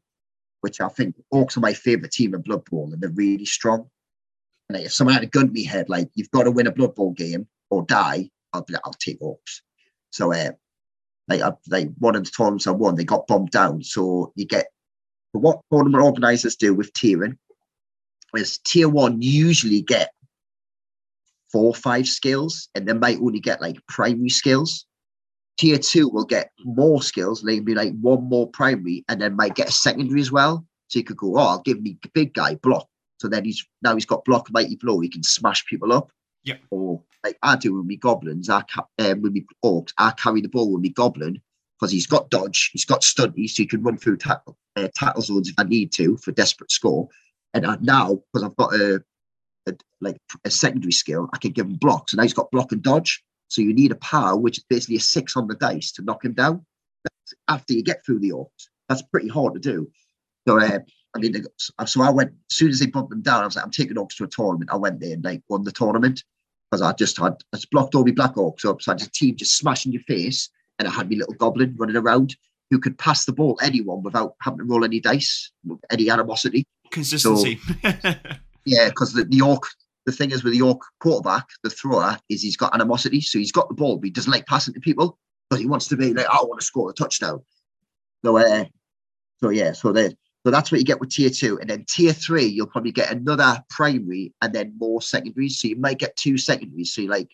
[0.61, 3.89] which I think Orcs are my favourite team in Blood Bowl, and they're really strong.
[4.69, 6.71] And if someone had a gun to my head, like you've got to win a
[6.71, 9.61] Blood Bowl game or die, I'll be I'll take Orcs.
[10.11, 10.51] So uh,
[11.27, 13.83] like I, like one of the tournaments I won, they got bombed down.
[13.83, 14.67] So you get
[15.33, 17.37] but what tournament organisers do with tiering
[18.35, 20.11] is tier one usually get
[21.51, 24.85] four or five skills, and they might only get like primary skills.
[25.57, 29.55] Tier two will get more skills, they be like one more primary, and then might
[29.55, 30.65] get a secondary as well.
[30.87, 32.87] So you could go, oh, I'll give me big guy block.
[33.19, 34.99] So then he's now he's got block mighty blow.
[34.99, 36.11] He can smash people up.
[36.43, 36.55] Yeah.
[36.71, 38.63] Or like I do with me goblins, I
[38.99, 41.41] um, with me orcs, I carry the ball with me goblin
[41.79, 45.21] because he's got dodge, he's got stunty, so he can run through tackle uh, tackle
[45.21, 47.09] zones if I need to for desperate score.
[47.53, 49.03] And I, now because I've got a,
[49.67, 52.71] a, like a secondary skill, I can give him blocks, and now he's got block
[52.71, 53.23] and dodge.
[53.49, 56.23] So you need a power, which is basically a six on the dice to knock
[56.23, 56.65] him down.
[57.03, 59.89] That's after you get through the orcs, that's pretty hard to do.
[60.47, 60.79] So uh,
[61.15, 63.41] I mean, so I went as soon as they bumped them down.
[63.41, 64.69] I was like, I'm taking Orcs to a tournament.
[64.71, 66.23] I went there and like won the tournament
[66.69, 68.81] because I just had I just blocked all my Black Orcs up.
[68.81, 71.75] So I had a team just smashing your face, and I had my little goblin
[71.77, 72.35] running around
[72.69, 75.51] who could pass the ball anyone without having to roll any dice,
[75.89, 76.65] any animosity.
[76.91, 77.59] Consistency.
[77.81, 77.91] So,
[78.65, 79.63] yeah, because the, the Orc,
[80.05, 83.21] the thing is with the Orc quarterback, the thrower, is he's got animosity.
[83.21, 85.17] So he's got the ball, but he doesn't like passing to people,
[85.49, 87.41] but he wants to be like, I want to score a touchdown.
[88.23, 88.65] So, uh,
[89.41, 90.15] so yeah, so they
[90.45, 91.59] so that's what you get with tier two.
[91.59, 95.59] And then tier three, you'll probably get another primary and then more secondaries.
[95.59, 96.93] So you might get two secondaries.
[96.93, 97.29] So like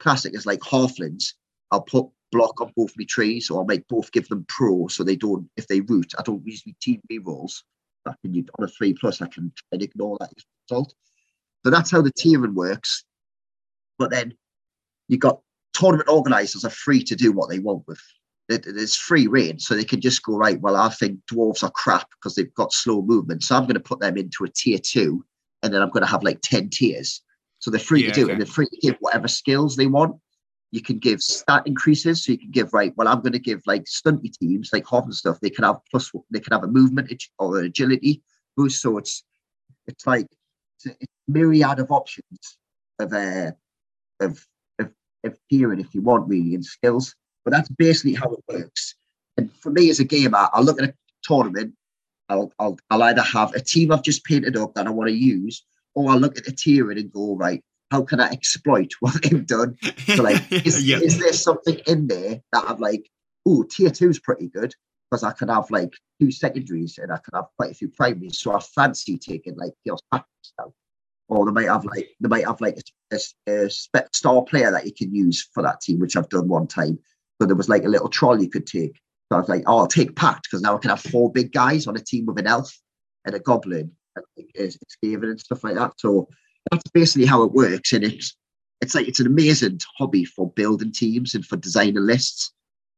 [0.00, 1.34] classic is like halflings.
[1.70, 5.02] I'll put block on both my trees, or I'll make both give them pro so
[5.02, 7.64] they don't, if they root, I don't usually team B rolls.
[8.06, 10.32] I can on a three plus, I can and ignore that
[10.70, 10.94] result.
[11.64, 13.04] So that's how the tiering works.
[13.98, 14.34] But then
[15.08, 15.40] you've got
[15.74, 18.00] tournament organizers are free to do what they want with
[18.48, 20.60] it, it's free reign, so they can just go right.
[20.60, 23.80] Well, I think dwarves are crap because they've got slow movement, so I'm going to
[23.80, 25.24] put them into a tier two,
[25.62, 27.22] and then I'm going to have like ten tiers.
[27.60, 28.32] So they're free yeah, to do, okay.
[28.32, 30.16] and they're free to give whatever skills they want.
[30.70, 32.92] You can give stat increases, so you can give right.
[32.96, 35.40] Well, I'm going to give like stunty teams like Hoff and stuff.
[35.40, 38.22] They can have plus, they can have a movement or agility
[38.56, 38.82] boost.
[38.82, 39.24] So it's
[39.86, 40.26] it's like
[40.76, 42.58] it's a, it's a myriad of options
[42.98, 43.52] of uh,
[44.20, 44.46] of
[44.78, 44.92] of
[45.24, 47.14] of tiering if you want really and skills.
[47.48, 48.94] But that's basically how it works.
[49.38, 51.72] And for me as a gamer, I look at a tournament.
[52.28, 55.16] I'll, I'll, I'll either have a team I've just painted up that I want to
[55.16, 59.22] use, or I'll look at the tiering and go, right, how can I exploit what
[59.22, 59.78] they've done?
[60.14, 60.98] So like, is, yeah.
[60.98, 63.08] is there something in there that I'm like,
[63.46, 64.74] oh, tier two is pretty good
[65.10, 68.40] because I can have like two secondaries and I can have quite a few primaries.
[68.40, 70.74] So I fancy taking like your tactics down.
[71.28, 72.78] Or they might have like they might have like
[73.10, 73.70] a, a, a
[74.12, 76.98] star player that you can use for that team, which I've done one time.
[77.40, 79.00] So there was like a little troll you could take.
[79.30, 81.52] So I was like, oh, I'll take Pact because now I can have four big
[81.52, 82.76] guys on a team with an elf
[83.24, 85.92] and a goblin and it's Skaven and stuff like that.
[85.98, 86.28] So
[86.70, 87.92] that's basically how it works.
[87.92, 88.36] And it's
[88.80, 92.52] it's like it's an amazing hobby for building teams and for designing lists.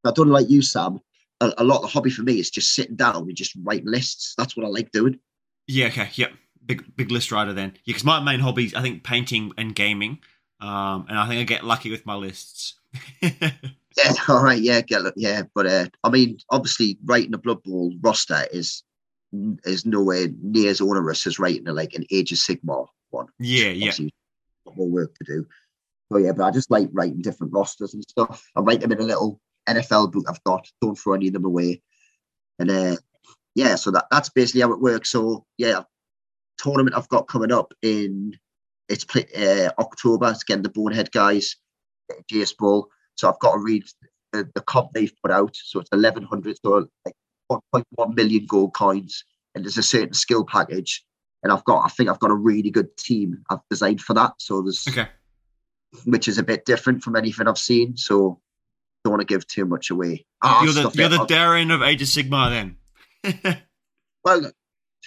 [0.05, 1.01] I don't like you, Sam.
[1.41, 3.91] A, a lot of the hobby for me is just sitting down and just writing
[3.91, 4.35] lists.
[4.37, 5.19] That's what I like doing.
[5.67, 6.33] Yeah, okay, yep.
[6.65, 7.73] Big big list writer then.
[7.85, 10.19] Yeah, because my main hobby is I think painting and gaming.
[10.61, 12.75] Um, and I think I get lucky with my lists.
[13.97, 17.93] Yeah, all right, yeah, get yeah, but uh, I mean, obviously, writing a Blood Bowl
[18.01, 18.83] roster is
[19.65, 23.27] is nowhere near as onerous as writing a, like an Age of Sigmar one.
[23.39, 23.93] Yeah, yeah,
[24.77, 25.47] more work to do.
[26.11, 28.45] So yeah, but I just like writing different rosters and stuff.
[28.57, 30.69] I write them in a little NFL book I've got.
[30.81, 31.83] Don't throw any of them away.
[32.59, 32.97] And uh,
[33.55, 35.11] yeah, so that that's basically how it works.
[35.11, 35.83] So yeah,
[36.59, 38.37] tournament I've got coming up in
[38.89, 40.31] it's uh, October.
[40.31, 41.57] It's again the Bonehead guys,
[42.11, 42.89] Ageas Bowl.
[43.21, 43.85] So I've got to read
[44.33, 45.55] the, the comp they've put out.
[45.55, 47.15] So it's 1100, so like
[47.53, 51.05] 1.1 million gold coins, and there's a certain skill package.
[51.43, 54.33] And I've got, I think I've got a really good team I've designed for that.
[54.39, 55.09] So there's, okay.
[56.07, 57.97] which is a bit different from anything I've seen.
[57.99, 58.41] So
[59.05, 60.25] don't want to give too much away.
[60.43, 62.77] Oh, you're ah, the, you're the Darren of Age of Sigmar
[63.23, 63.57] then.
[64.25, 64.51] well,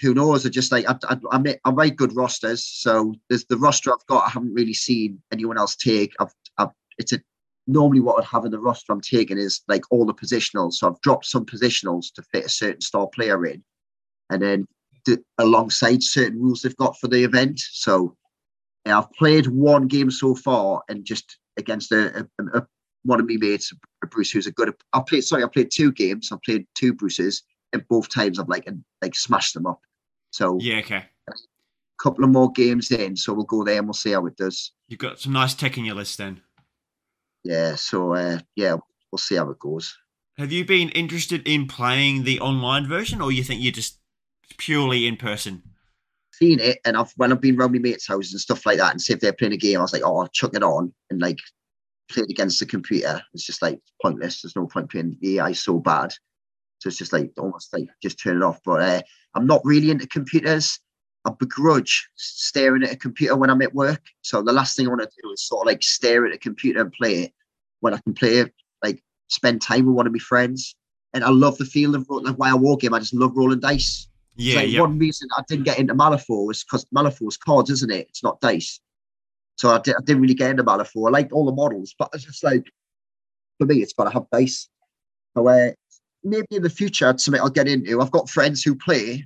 [0.01, 0.45] who knows?
[0.45, 2.63] I just like I, I, I, make, I write good rosters.
[2.63, 4.27] So there's the roster I've got.
[4.27, 6.13] I haven't really seen anyone else take.
[6.19, 7.19] I've, I've it's a
[7.67, 10.73] normally what I'd have in the roster I'm taking is like all the positionals.
[10.73, 13.63] So I've dropped some positionals to fit a certain star player in,
[14.29, 14.67] and then
[15.37, 17.59] alongside certain rules they've got for the event.
[17.59, 18.15] So
[18.85, 22.67] yeah, I've played one game so far, and just against a, a, a
[23.03, 23.73] one of my mates,
[24.09, 24.73] Bruce, who's a good.
[24.93, 26.31] I played sorry, I played two games.
[26.31, 29.81] I played two Bruces, and both times I've like and like smashed them up.
[30.31, 31.05] So yeah, okay.
[31.29, 34.35] A couple of more games in, so we'll go there and we'll see how it
[34.35, 34.73] does.
[34.89, 36.41] You've got some nice tech in your list then
[37.43, 38.75] yeah, so uh, yeah,
[39.11, 39.97] we'll see how it goes.
[40.37, 43.99] Have you been interested in playing the online version, or you think you're just
[44.57, 45.61] purely in person?
[46.31, 48.91] Seen it, and I've when I've been around my mates' houses and stuff like that,
[48.91, 50.93] and see if they're playing a game, I was like, oh, I'll chuck it on
[51.09, 51.39] and like
[52.09, 53.21] play it against the computer.
[53.33, 54.41] It's just like pointless.
[54.41, 56.13] There's no point playing the AI so bad.
[56.79, 58.59] So it's just like almost like just turn it off.
[58.65, 59.01] But uh,
[59.35, 60.79] I'm not really into computers.
[61.25, 64.01] I begrudge staring at a computer when I'm at work.
[64.21, 66.37] So the last thing I want to do is sort of like stare at a
[66.37, 67.33] computer and play it
[67.79, 68.53] when I can play it,
[68.83, 70.75] like spend time with one of my friends.
[71.13, 72.93] And I love the feel of like why I war game.
[72.93, 74.07] I just love rolling dice.
[74.35, 74.81] Yeah, like yeah.
[74.81, 78.07] One reason I didn't get into Malifaux was because Malifaux is cards, isn't it?
[78.09, 78.79] It's not dice.
[79.57, 81.07] So I, did, I didn't really get into Malifaux.
[81.07, 82.65] I liked all the models, but it's just like
[83.59, 84.67] for me, it's got to have dice.
[85.37, 85.71] So uh,
[86.23, 88.01] maybe in the future, it's something I'll get into.
[88.01, 89.25] I've got friends who play,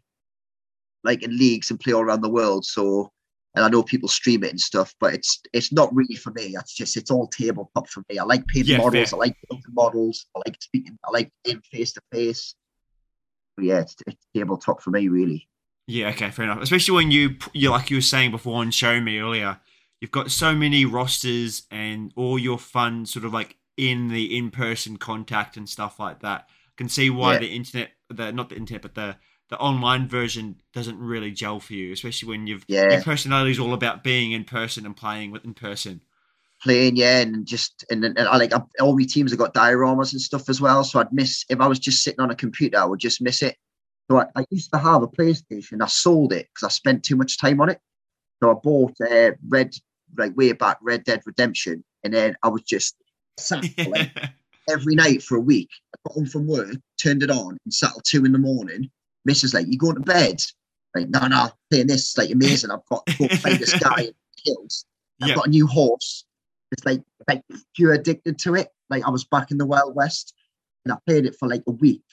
[1.07, 2.65] like in leagues and play all around the world.
[2.65, 3.11] So
[3.57, 6.55] and I know people stream it and stuff, but it's it's not really for me.
[6.55, 8.19] It's just it's all tabletop for me.
[8.19, 9.17] I like painting yeah, models, fair.
[9.17, 12.53] I like building models, I like speaking, I like in face to face.
[13.59, 15.49] Yeah, it's, it's tabletop for me, really.
[15.87, 16.61] Yeah, okay, fair enough.
[16.61, 19.59] Especially when you you like you were saying before and showing me earlier,
[19.99, 24.51] you've got so many rosters and all your fun sort of like in the in
[24.51, 26.47] person contact and stuff like that.
[26.47, 27.39] I can see why yeah.
[27.39, 29.15] the internet, the not the internet, but the
[29.49, 32.91] the online version doesn't really gel for you, especially when you've yeah.
[32.91, 36.01] your personality is all about being in person and playing with in person.
[36.63, 38.51] Playing, yeah, and just and, and I like
[38.81, 40.83] all my teams have got dioramas and stuff as well.
[40.83, 43.41] So I'd miss if I was just sitting on a computer, I would just miss
[43.41, 43.55] it.
[44.09, 45.81] So I, I used to have a PlayStation.
[45.81, 47.79] I sold it because I spent too much time on it.
[48.41, 49.73] So I bought uh, Red,
[50.17, 52.95] like way back, Red Dead Redemption, and then I was just
[53.37, 54.11] sat like,
[54.69, 55.69] every night for a week.
[55.93, 58.89] I got home from work, turned it on, and sat till two in the morning
[59.27, 59.53] Mrs.
[59.53, 60.41] like, you going to bed?
[60.95, 62.71] Like, no, no, playing this is like amazing.
[62.71, 64.13] I've got to play this guy in
[64.45, 64.85] hills.
[65.21, 66.25] I've got a new horse.
[66.71, 67.43] It's like like
[67.77, 68.69] you're addicted to it.
[68.89, 70.33] Like I was back in the Wild West.
[70.85, 72.03] and I played it for like a week.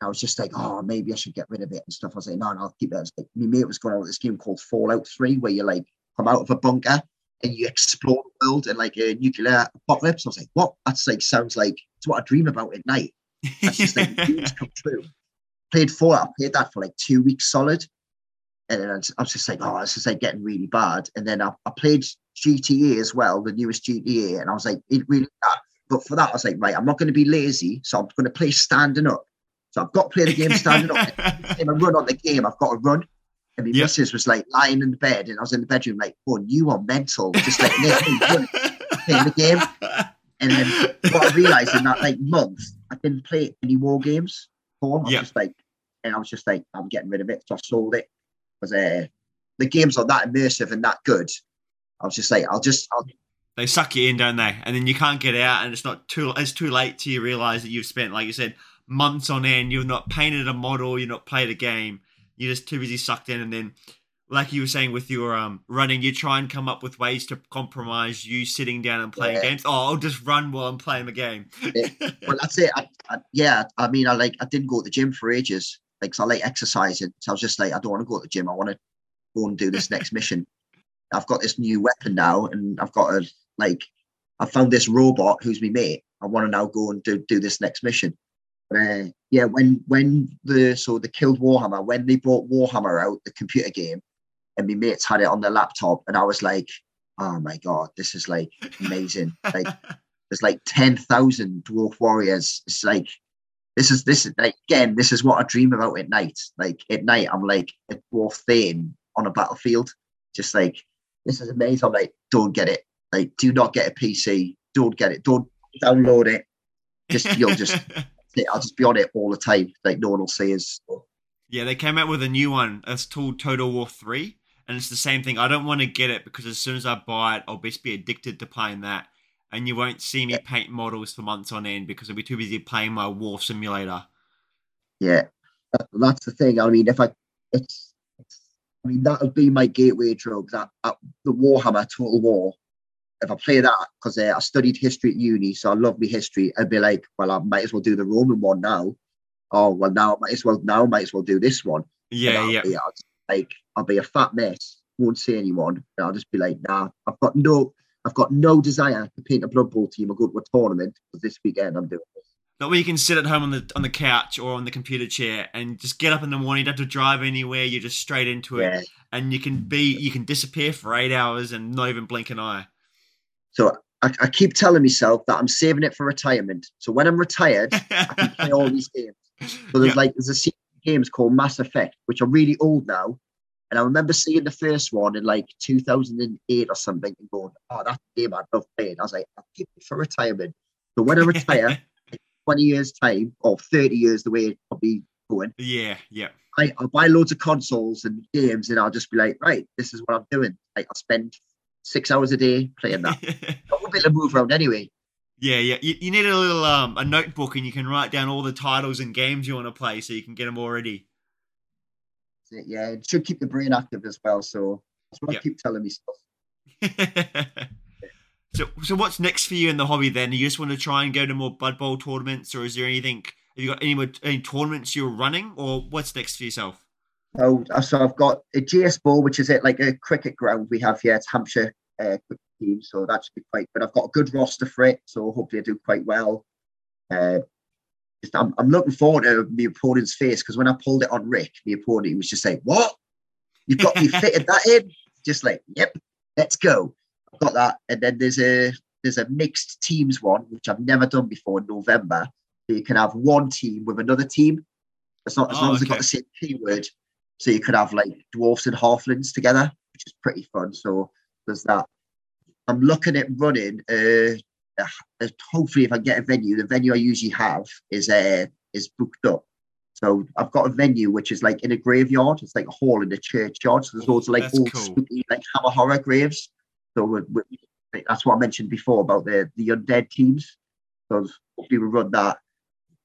[0.00, 2.12] I was just like, oh, maybe I should get rid of it and stuff.
[2.14, 3.10] I was like, no, no, I'll keep it.
[3.16, 5.86] Like, my mate was going on with this game called Fallout 3, where you like
[6.16, 7.02] come out of a bunker
[7.42, 10.24] and you explore the world and like a nuclear apocalypse.
[10.24, 10.74] I was like, what?
[10.86, 13.12] That's like sounds like it's what I dream about at night.
[13.62, 15.02] That's just like dreams come true.
[15.72, 16.14] Played four.
[16.14, 17.84] I played that for like two weeks solid.
[18.70, 21.08] And then I was just like, oh, this is like getting really bad.
[21.16, 22.04] And then I, I played
[22.36, 25.58] GTA as well, the newest GTA, and I was like, it really bad.
[25.88, 28.08] But for that, I was like, right, I'm not going to be lazy, so I'm
[28.16, 29.24] going to play standing up.
[29.70, 31.08] So I've got to play the game standing up.
[31.58, 33.04] If I run on the game, I've got to run.
[33.56, 33.84] And my yep.
[33.84, 36.38] missus was like lying in the bed, and I was in the bedroom like, "Oh,
[36.46, 39.58] you are mental!" Just like playing the game.
[40.40, 42.60] And then what I realised in that like month,
[42.92, 44.48] I didn't play any war games.
[44.82, 45.00] Home.
[45.00, 45.22] I was yep.
[45.22, 45.52] just like,
[46.04, 47.42] and I was just like, I'm getting rid of it.
[47.46, 48.08] So I sold it
[48.60, 49.06] because uh,
[49.58, 51.28] the games are that immersive and that good.
[52.00, 53.06] I was just like, I'll just, I'll,
[53.56, 54.56] they suck you in, don't they?
[54.62, 57.20] And then you can't get out, and it's not too it's too late till you
[57.20, 58.54] realize that you've spent, like you said,
[58.86, 59.72] months on end.
[59.72, 62.00] You've not painted a model, you've not played a game.
[62.36, 63.74] You're just too busy sucked in, and then,
[64.30, 67.26] like you were saying with your um running, you try and come up with ways
[67.26, 69.42] to compromise you sitting down and playing yeah.
[69.42, 69.62] games.
[69.64, 71.46] Oh, I'll just run while I'm playing the game.
[71.74, 71.88] yeah.
[72.26, 72.70] Well, that's it.
[72.76, 75.80] I, I, yeah, I mean, I like I didn't go to the gym for ages.
[76.02, 77.12] Like, so I like exercising.
[77.18, 78.48] So I was just like, I don't want to go to the gym.
[78.48, 78.78] I want to
[79.36, 80.46] go and do this next mission.
[81.12, 83.26] I've got this new weapon now, and I've got a
[83.56, 83.84] like
[84.40, 86.04] I found this robot who's my mate.
[86.20, 88.16] I want to now go and do, do this next mission.
[88.76, 93.32] Uh, yeah, when when the so the killed Warhammer when they brought Warhammer out, the
[93.32, 94.02] computer game,
[94.58, 96.68] and my mates had it on their laptop, and I was like,
[97.18, 99.32] oh my god, this is like amazing.
[99.54, 99.66] like
[100.30, 102.62] there's like ten thousand dwarf warriors.
[102.66, 103.08] It's like
[103.76, 106.38] this is this is like again, this is what I dream about at night.
[106.58, 109.90] Like at night, I'm like a dwarf thing on a battlefield,
[110.34, 110.84] just like
[111.24, 111.86] this is amazing.
[111.86, 112.84] I'm like, don't get it.
[113.12, 114.56] Like, do not get a PC.
[114.74, 115.22] Don't get it.
[115.22, 115.48] Don't
[115.82, 116.44] download it.
[117.10, 117.78] Just you'll just
[118.52, 119.72] I'll just be on it all the time.
[119.84, 120.80] Like no one will see us.
[121.48, 122.82] Yeah, they came out with a new one.
[122.86, 124.37] It's called Total War Three,
[124.68, 125.38] and it's the same thing.
[125.38, 127.82] I don't want to get it because as soon as I buy it, I'll just
[127.82, 129.08] be addicted to playing that,
[129.50, 130.40] and you won't see me yeah.
[130.44, 134.04] paint models for months on end because I'll be too busy playing my war simulator.
[135.00, 135.24] Yeah,
[135.92, 136.60] that's the thing.
[136.60, 137.10] I mean, if I,
[137.52, 138.40] it's, it's
[138.84, 140.50] I mean, that would be my gateway drug.
[140.50, 142.52] That, that the Warhammer Total War
[143.22, 146.06] if I play that because uh, I studied history at uni, so I love my
[146.06, 148.94] history, I'd be like, well, I might as well do the Roman one now.
[149.50, 151.82] Oh well, now I might as well now I might as well do this one.
[152.10, 152.62] Yeah, yeah.
[152.62, 152.92] Be, I'll
[153.28, 156.88] like I'll be a fat mess, won't see anyone, and I'll just be like, nah,
[157.06, 157.72] I've got no,
[158.04, 160.98] I've got no desire to paint a Blood Bowl team or go to a tournament
[161.12, 162.24] because this weekend I'm doing this.
[162.60, 164.72] Not where you can sit at home on the on the couch or on the
[164.72, 166.62] computer chair and just get up in the morning.
[166.62, 167.64] You don't have to drive anywhere.
[167.64, 168.80] You're just straight into it, yeah.
[169.12, 172.40] and you can be you can disappear for eight hours and not even blink an
[172.40, 172.66] eye.
[173.52, 176.66] So I, I, keep telling myself that I'm saving it for retirement.
[176.78, 179.16] So when I'm retired, I can play all these games.
[179.72, 179.94] So there's yeah.
[179.94, 180.34] like there's a
[180.88, 183.18] games called Mass Effect, which are really old now.
[183.70, 187.82] And I remember seeing the first one in like 2008 or something and going, oh,
[187.84, 188.96] that's a game I'd love playing.
[188.98, 190.54] I was like, I'll keep it for retirement.
[190.96, 191.68] So when I retire,
[192.10, 195.52] like 20 years' time or 30 years, the way I'll be going.
[195.58, 196.28] Yeah, yeah.
[196.58, 199.92] I, I'll buy loads of consoles and games and I'll just be like, right, this
[199.92, 200.56] is what I'm doing.
[200.74, 201.34] Like I'll spend
[201.82, 203.18] six hours a day playing that.
[203.22, 204.90] I won't be able to move around anyway.
[205.40, 205.76] Yeah, yeah.
[205.80, 208.52] You, you need a little um a notebook and you can write down all the
[208.52, 211.06] titles and games you want to play so you can get them all ready.
[212.50, 214.42] Yeah, it should keep the brain active as well.
[214.42, 215.40] So that's what yep.
[215.40, 216.16] I keep telling myself.
[218.54, 220.30] so, so what's next for you in the hobby then?
[220.30, 222.74] Do you just want to try and go to more Blood Bowl tournaments, or is
[222.74, 223.24] there anything?
[223.56, 226.86] Have you got any more any tournaments you're running, or what's next for yourself?
[227.38, 230.80] Oh, so I've got a Ageas Bowl, which is it like a cricket ground we
[230.80, 231.14] have here.
[231.14, 232.16] It's Hampshire uh,
[232.60, 233.82] team, so that should be quite good.
[233.82, 236.44] I've got a good roster for it, so hopefully I do quite well.
[237.10, 237.38] Uh,
[238.22, 241.28] just, I'm, I'm looking forward to my opponent's face because when I pulled it on
[241.28, 242.94] Rick, the opponent was just like, "What?
[243.66, 244.90] You've got me fitted that in?"
[245.26, 245.98] Just like, "Yep,
[246.36, 246.94] let's go."
[247.32, 248.72] I've got that, and then there's a
[249.02, 252.28] there's a mixed teams one which I've never done before in November.
[252.68, 254.64] So you can have one team with another team.
[255.26, 256.86] It's not as oh, long as they've got the same keyword.
[257.38, 260.74] So you could have like dwarfs and halflings together, which is pretty fun.
[260.74, 261.10] So
[261.48, 261.86] there's that.
[262.68, 263.80] I'm looking at running.
[263.90, 264.36] Uh,
[264.80, 268.88] uh, hopefully, if I get a venue, the venue I usually have is uh, is
[268.98, 269.44] booked up.
[269.94, 272.40] So I've got a venue which is like in a graveyard.
[272.42, 273.84] It's like a hall in a churchyard.
[273.84, 274.82] So there's of like that's old cool.
[274.82, 276.50] spooky, like Hammer horror graves.
[276.96, 277.44] So we're, we're,
[278.08, 280.56] that's what I mentioned before about the the undead teams.
[281.10, 281.26] So
[281.56, 282.38] hopefully we run that.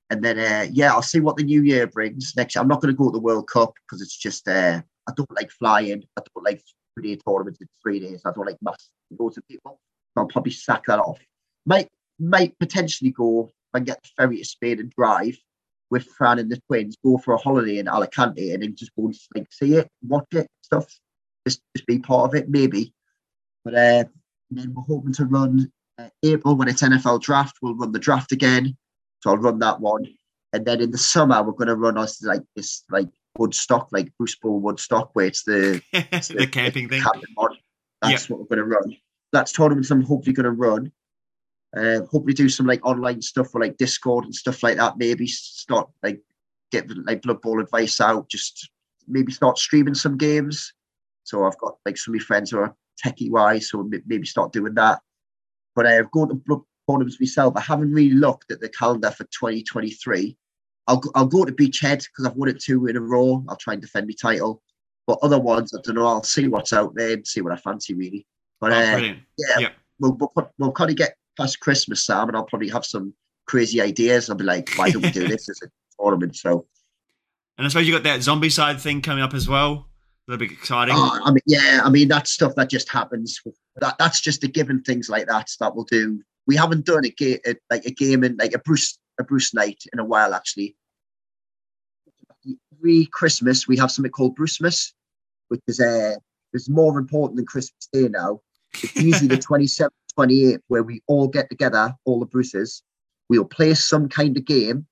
[0.09, 2.61] And then, uh, yeah, I'll see what the new year brings next year.
[2.61, 5.35] I'm not going to go to the World Cup because it's just, uh, I don't
[5.35, 6.03] like flying.
[6.15, 6.61] I don't like
[6.95, 8.21] three day tournaments in three days.
[8.25, 9.79] I don't like mass loads of people.
[10.15, 11.19] I'll probably sack that off.
[11.65, 11.89] Might,
[12.19, 15.37] might potentially go and get the ferry to Spain and drive
[15.89, 19.05] with Fran and the twins, go for a holiday in Alicante, and then just go
[19.05, 20.87] and like see it, watch it, stuff.
[21.47, 22.93] Just just be part of it, maybe.
[23.63, 24.03] But uh,
[24.49, 27.57] then we're hoping to run uh, April when it's NFL draft.
[27.61, 28.75] We'll run the draft again,
[29.21, 30.05] so I'll run that one.
[30.51, 34.11] And then in the summer, we're going to run us like this, like Woodstock, like
[34.17, 37.03] Bruce Bowl Woodstock, where it's the it's the, the, camping the thing.
[38.01, 38.29] That's yep.
[38.29, 38.97] what we're going to run.
[39.31, 40.91] That's tournaments I'm hopefully going to run.
[41.75, 44.97] Uh, hopefully do some like online stuff for like Discord and stuff like that.
[44.97, 46.21] Maybe start like
[46.71, 48.29] get like Blood Bowl advice out.
[48.29, 48.69] Just
[49.07, 50.73] maybe start streaming some games.
[51.23, 54.53] So I've got like some of my friends who are techie wise, so maybe start
[54.53, 55.01] doing that.
[55.75, 57.55] But I've gone to Blood tournaments myself.
[57.55, 60.37] I haven't really looked at the calendar for 2023.
[60.87, 63.43] I'll I'll go to Beachhead because I've won it two in a row.
[63.47, 64.61] I'll try and defend my title.
[65.05, 66.07] But other ones, I don't know.
[66.07, 68.25] I'll see what's out there and see what I fancy really.
[68.61, 68.97] But oh, uh,
[69.37, 69.73] yeah, yep.
[69.99, 73.13] we'll, we'll, we'll kind of get past Christmas, Sam, and I'll probably have some
[73.45, 74.29] crazy ideas.
[74.29, 75.67] I'll be like, why don't we do this as a
[75.99, 76.37] tournament?
[76.37, 76.67] So,
[77.57, 79.89] and I suppose you got that Zombicide thing coming up as well.
[80.27, 80.95] That'll be exciting.
[80.97, 83.41] Oh, I mean, yeah, I mean that's stuff that just happens.
[83.81, 84.81] That that's just a given.
[84.81, 86.21] Things like that that we'll do.
[86.47, 87.39] We haven't done a game
[87.69, 90.75] like a game in like a Bruce a Bruce night in a while actually.
[92.77, 94.93] Every Christmas we have something called Brucemas,
[95.47, 96.15] which is uh,
[96.53, 98.41] is more important than Christmas Day now.
[98.81, 102.83] It's usually the 27th, 28th, where we all get together, all the Bruces.
[103.29, 104.85] We'll play some kind of game,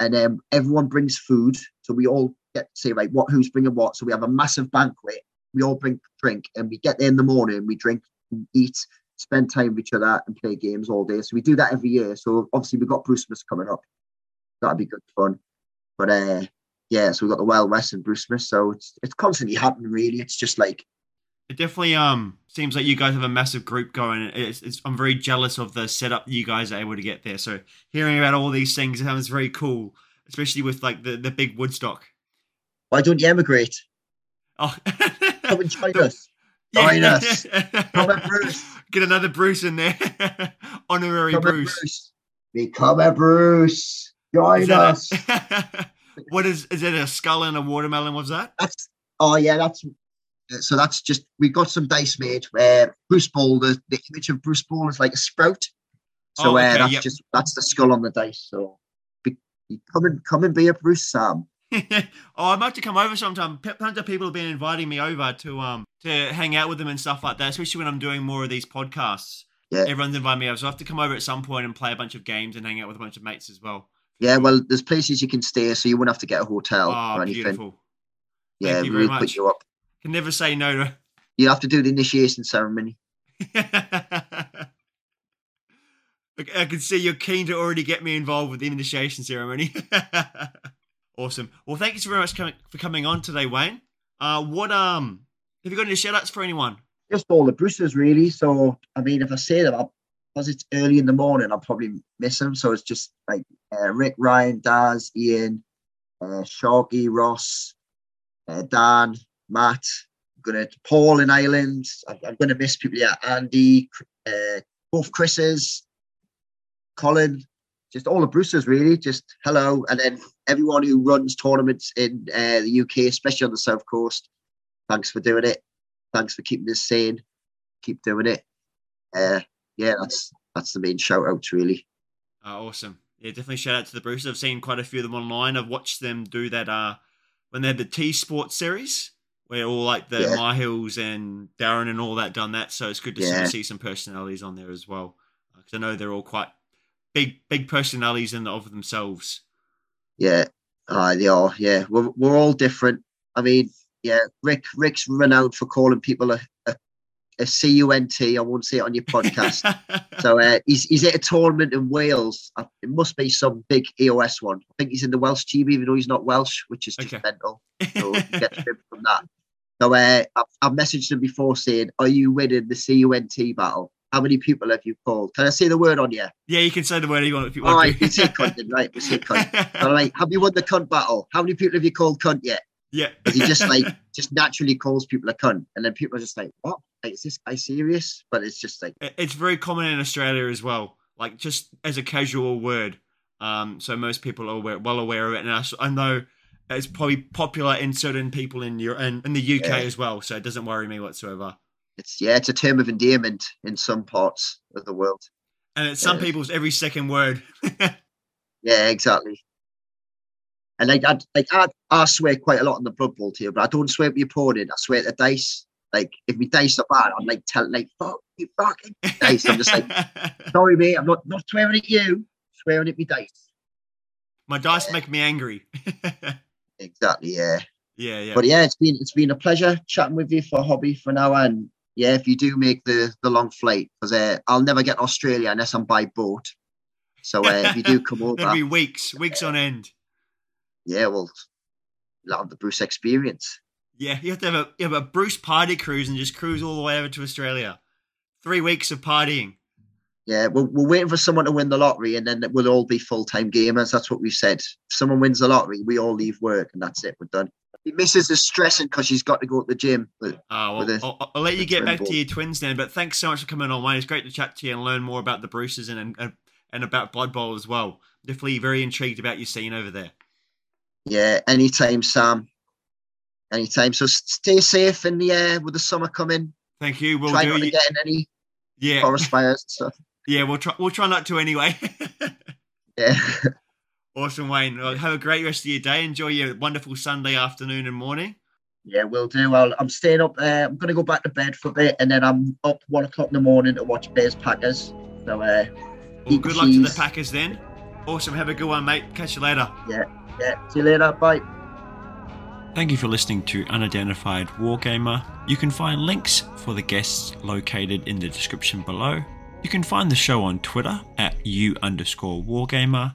[0.00, 1.56] and um, everyone brings food.
[1.82, 3.96] So we all get to say, right, what who's bringing what.
[3.96, 5.20] So we have a massive banquet.
[5.54, 7.66] We all bring drink, and we get there in the morning.
[7.66, 8.76] We drink, and eat,
[9.18, 11.20] spend time with each other, and play games all day.
[11.20, 12.16] So we do that every year.
[12.16, 13.80] So obviously we've got Brucemas coming up.
[14.60, 15.38] That'll be good fun.
[15.98, 16.42] But uh,
[16.90, 18.48] yeah, so we've got the Wild West and Brucemas.
[18.48, 19.90] So it's it's constantly happening.
[19.90, 20.84] Really, it's just like
[21.48, 24.30] it definitely um seems like you guys have a massive group going.
[24.34, 27.38] It's, it's, I'm very jealous of the setup you guys are able to get there.
[27.38, 29.94] So hearing about all these things sounds very cool,
[30.28, 32.06] especially with like the, the big Woodstock.
[32.90, 33.82] Why don't you emigrate?
[34.58, 34.74] Oh,
[35.42, 36.28] come and join us.
[36.74, 37.46] Join us.
[37.94, 38.64] Come and Bruce.
[38.90, 39.96] Get another Bruce in there.
[40.90, 41.78] Honorary Bruce.
[41.78, 42.12] Bruce.
[42.54, 44.12] Become a Bruce.
[44.34, 45.10] Join us.
[45.12, 45.90] A,
[46.30, 46.94] what is is it?
[46.94, 48.14] A skull and a watermelon?
[48.14, 48.52] Was that?
[48.58, 48.88] That's
[49.20, 49.84] oh yeah, that's
[50.60, 54.42] so that's just we've got some dice made where Bruce Bowl, the, the image of
[54.42, 55.64] Bruce Bowl is like a sprout.
[56.34, 57.02] So oh, okay, uh, that's yep.
[57.02, 58.46] just that's the skull on the dice.
[58.48, 58.78] So
[59.24, 59.36] be,
[59.92, 61.46] come and come and be a Bruce Sam.
[61.74, 63.58] oh, I'd like to come over sometime.
[63.58, 66.88] Tons of people have been inviting me over to um to hang out with them
[66.88, 69.44] and stuff like that, especially when I'm doing more of these podcasts.
[69.70, 69.80] Yeah.
[69.80, 71.92] Everyone's inviting me over, so I have to come over at some point and play
[71.92, 73.90] a bunch of games and hang out with a bunch of mates as well.
[74.18, 76.90] Yeah, well, there's places you can stay, so you wouldn't have to get a hotel
[76.90, 77.42] oh, or anything.
[77.42, 77.82] Beautiful.
[78.60, 79.62] Yeah, really put you up.
[80.02, 80.96] Can never say no to.
[81.40, 82.98] You have to do the initiation ceremony.
[83.54, 84.56] I
[86.36, 89.72] can see you're keen to already get me involved with the initiation ceremony.
[91.18, 91.50] Awesome.
[91.66, 93.82] Well, thank you so very much for coming on today, Wayne.
[94.20, 95.20] Uh, what um,
[95.64, 96.76] have you got any shout outs for anyone?
[97.12, 98.30] Just all the Bruces, really.
[98.30, 99.92] So, I mean, if I say them, I'll,
[100.34, 102.54] because it's early in the morning, I'll probably miss them.
[102.54, 103.42] So it's just like
[103.72, 105.64] uh, Rick, Ryan, Daz, Ian,
[106.20, 107.74] uh, Sharky, Ross,
[108.46, 109.16] uh, Dan,
[109.48, 109.84] Matt,
[110.36, 111.86] I'm gonna Paul in Ireland.
[112.06, 112.98] I'm, I'm gonna miss people.
[112.98, 113.88] Yeah, Andy,
[114.26, 114.60] uh,
[114.92, 115.82] both Chris's,
[116.96, 117.42] Colin,
[117.92, 118.96] just all the Bruces really.
[118.98, 123.58] Just hello, and then everyone who runs tournaments in uh, the UK, especially on the
[123.58, 124.28] south coast.
[124.88, 125.62] Thanks for doing it.
[126.14, 127.22] Thanks for keeping us sane.
[127.82, 128.44] Keep doing it.
[129.14, 129.40] Uh,
[129.76, 131.86] yeah, that's that's the main shout outs really.
[132.44, 132.98] Uh, awesome.
[133.18, 134.26] Yeah, definitely shout out to the Bruces.
[134.26, 135.56] I've seen quite a few of them online.
[135.56, 136.96] I've watched them do that uh
[137.50, 139.12] when they had the T Sports series
[139.48, 140.36] where all like the yeah.
[140.36, 142.70] Mahils and Darren and all that done that.
[142.70, 143.46] So it's good to yeah.
[143.46, 145.16] see some personalities on there as well.
[145.56, 146.48] Because I know they're all quite
[147.14, 149.42] big, big personalities in of themselves.
[150.18, 150.46] Yeah,
[150.88, 151.54] uh, they are.
[151.58, 153.02] Yeah, we're we're all different.
[153.36, 153.70] I mean,
[154.02, 156.76] yeah, Rick Rick's renowned for calling people a, a,
[157.38, 158.36] a cunt.
[158.36, 159.62] I won't say it on your podcast.
[160.20, 162.50] so uh, he's he's at a tournament in Wales.
[162.56, 164.58] Uh, it must be some big EOS one.
[164.58, 167.14] I think he's in the Welsh team, even though he's not Welsh, which is just
[167.14, 167.22] okay.
[167.24, 167.60] mental.
[167.96, 168.54] So get
[168.88, 169.24] from that.
[169.80, 173.92] So uh, I've, I've, messaged them before saying, "Are you winning the CUNT battle?
[174.12, 175.34] How many people have you called?
[175.34, 176.24] Can I say the word on you?
[176.46, 177.48] Yeah, you can say the word you want.
[177.48, 178.90] If you want All right, we say cunt, then, right?
[178.94, 179.82] We say cunt.
[179.82, 181.28] All right, have you won the cunt battle?
[181.32, 182.62] How many people have you called cunt yet?
[182.90, 186.36] Yeah, he just like just naturally calls people a cunt, and then people are just
[186.38, 186.78] like, "What?
[187.04, 190.62] Like, is this guy serious?" But it's just like it's very common in Australia as
[190.62, 192.98] well, like just as a casual word.
[193.40, 196.22] Um, so most people are well aware of it, and I, I know
[196.70, 199.76] it's probably popular in certain people in your in, in the UK yeah.
[199.78, 201.56] as well, so it doesn't worry me whatsoever.
[201.98, 205.20] It's yeah, it's a term of endearment in some parts of the world.
[205.76, 207.42] And it's some people's every second word.
[208.62, 209.40] Yeah, exactly.
[210.78, 213.50] And like, I, like I, I swear quite a lot on the Blood Bowl too,
[213.50, 214.70] but I don't swear with your opponent.
[214.70, 215.66] I swear the dice.
[215.92, 219.48] Like, if we dice are bad, I'm like, tell like, fuck you, fucking dice.
[219.48, 219.90] I'm just like,
[220.52, 223.50] sorry, mate, I'm not not swearing at you, I'm swearing at me dice.
[224.46, 225.64] My dice make me angry.
[226.78, 227.36] exactly.
[227.36, 227.60] Yeah.
[227.96, 228.34] Yeah, yeah.
[228.34, 231.12] But yeah, it's been it's been a pleasure chatting with you for a hobby for
[231.12, 231.34] now.
[231.34, 234.98] And yeah, if you do make the the long flight, because uh, I'll never get
[234.98, 236.46] to Australia unless I'm by boat.
[237.22, 239.90] So uh, if you do come over, That'll be weeks, weeks on end.
[240.86, 241.28] Yeah, well,
[242.24, 243.58] you'll have the Bruce experience.
[243.96, 246.62] Yeah, you have to have a, you have a Bruce party cruise and just cruise
[246.62, 247.80] all the way over to Australia.
[248.44, 249.54] Three weeks of partying.
[250.24, 253.00] Yeah, we're, we're waiting for someone to win the lottery, and then we'll all be
[253.00, 253.90] full time gamers.
[253.90, 254.60] That's what we've said.
[254.60, 257.16] If someone wins the lottery, we all leave work, and that's it.
[257.18, 257.50] We're done.
[257.84, 260.08] He misses the stressing because she's got to go to the gym.
[260.22, 262.08] Oh, well, a, I'll, I'll, let you get back ball.
[262.08, 262.76] to your twins then.
[262.76, 263.96] But thanks so much for coming on, mate.
[263.96, 266.32] It's great to chat to you and learn more about the Bruces and and,
[266.72, 268.00] and about Blood Bowl as well.
[268.26, 270.10] Definitely very intrigued about your scene over there.
[271.06, 272.48] Yeah, anytime, Sam.
[273.52, 273.92] Anytime.
[273.94, 276.52] So stay safe in the air with the summer coming.
[276.80, 277.18] Thank you.
[277.18, 278.28] We'll try do not to get in any
[278.78, 279.00] yeah.
[279.00, 279.94] forest fires and stuff.
[280.26, 280.74] Yeah, we'll try.
[280.78, 281.74] We'll try not to anyway.
[282.98, 283.14] yeah.
[284.18, 284.78] Awesome, Wayne.
[284.78, 286.04] Well, have a great rest of your day.
[286.04, 288.34] Enjoy your wonderful Sunday afternoon and morning.
[288.84, 289.48] Yeah, we'll do.
[289.48, 290.66] Well, I'm staying up there.
[290.66, 293.04] I'm going to go back to bed for a bit, and then I'm up one
[293.04, 294.92] o'clock in the morning to watch Bears Packers.
[295.24, 295.66] So, uh,
[296.26, 297.60] well, good luck to the Packers then.
[298.08, 298.34] Awesome.
[298.34, 299.04] Have a good one, mate.
[299.14, 299.70] Catch you later.
[299.88, 300.02] Yeah.
[300.40, 300.66] Yeah.
[300.66, 301.12] See you later.
[301.12, 301.40] Bye.
[302.74, 305.24] Thank you for listening to Unidentified Wargamer.
[305.46, 309.22] You can find links for the guests located in the description below.
[309.62, 313.14] You can find the show on Twitter at u underscore wargamer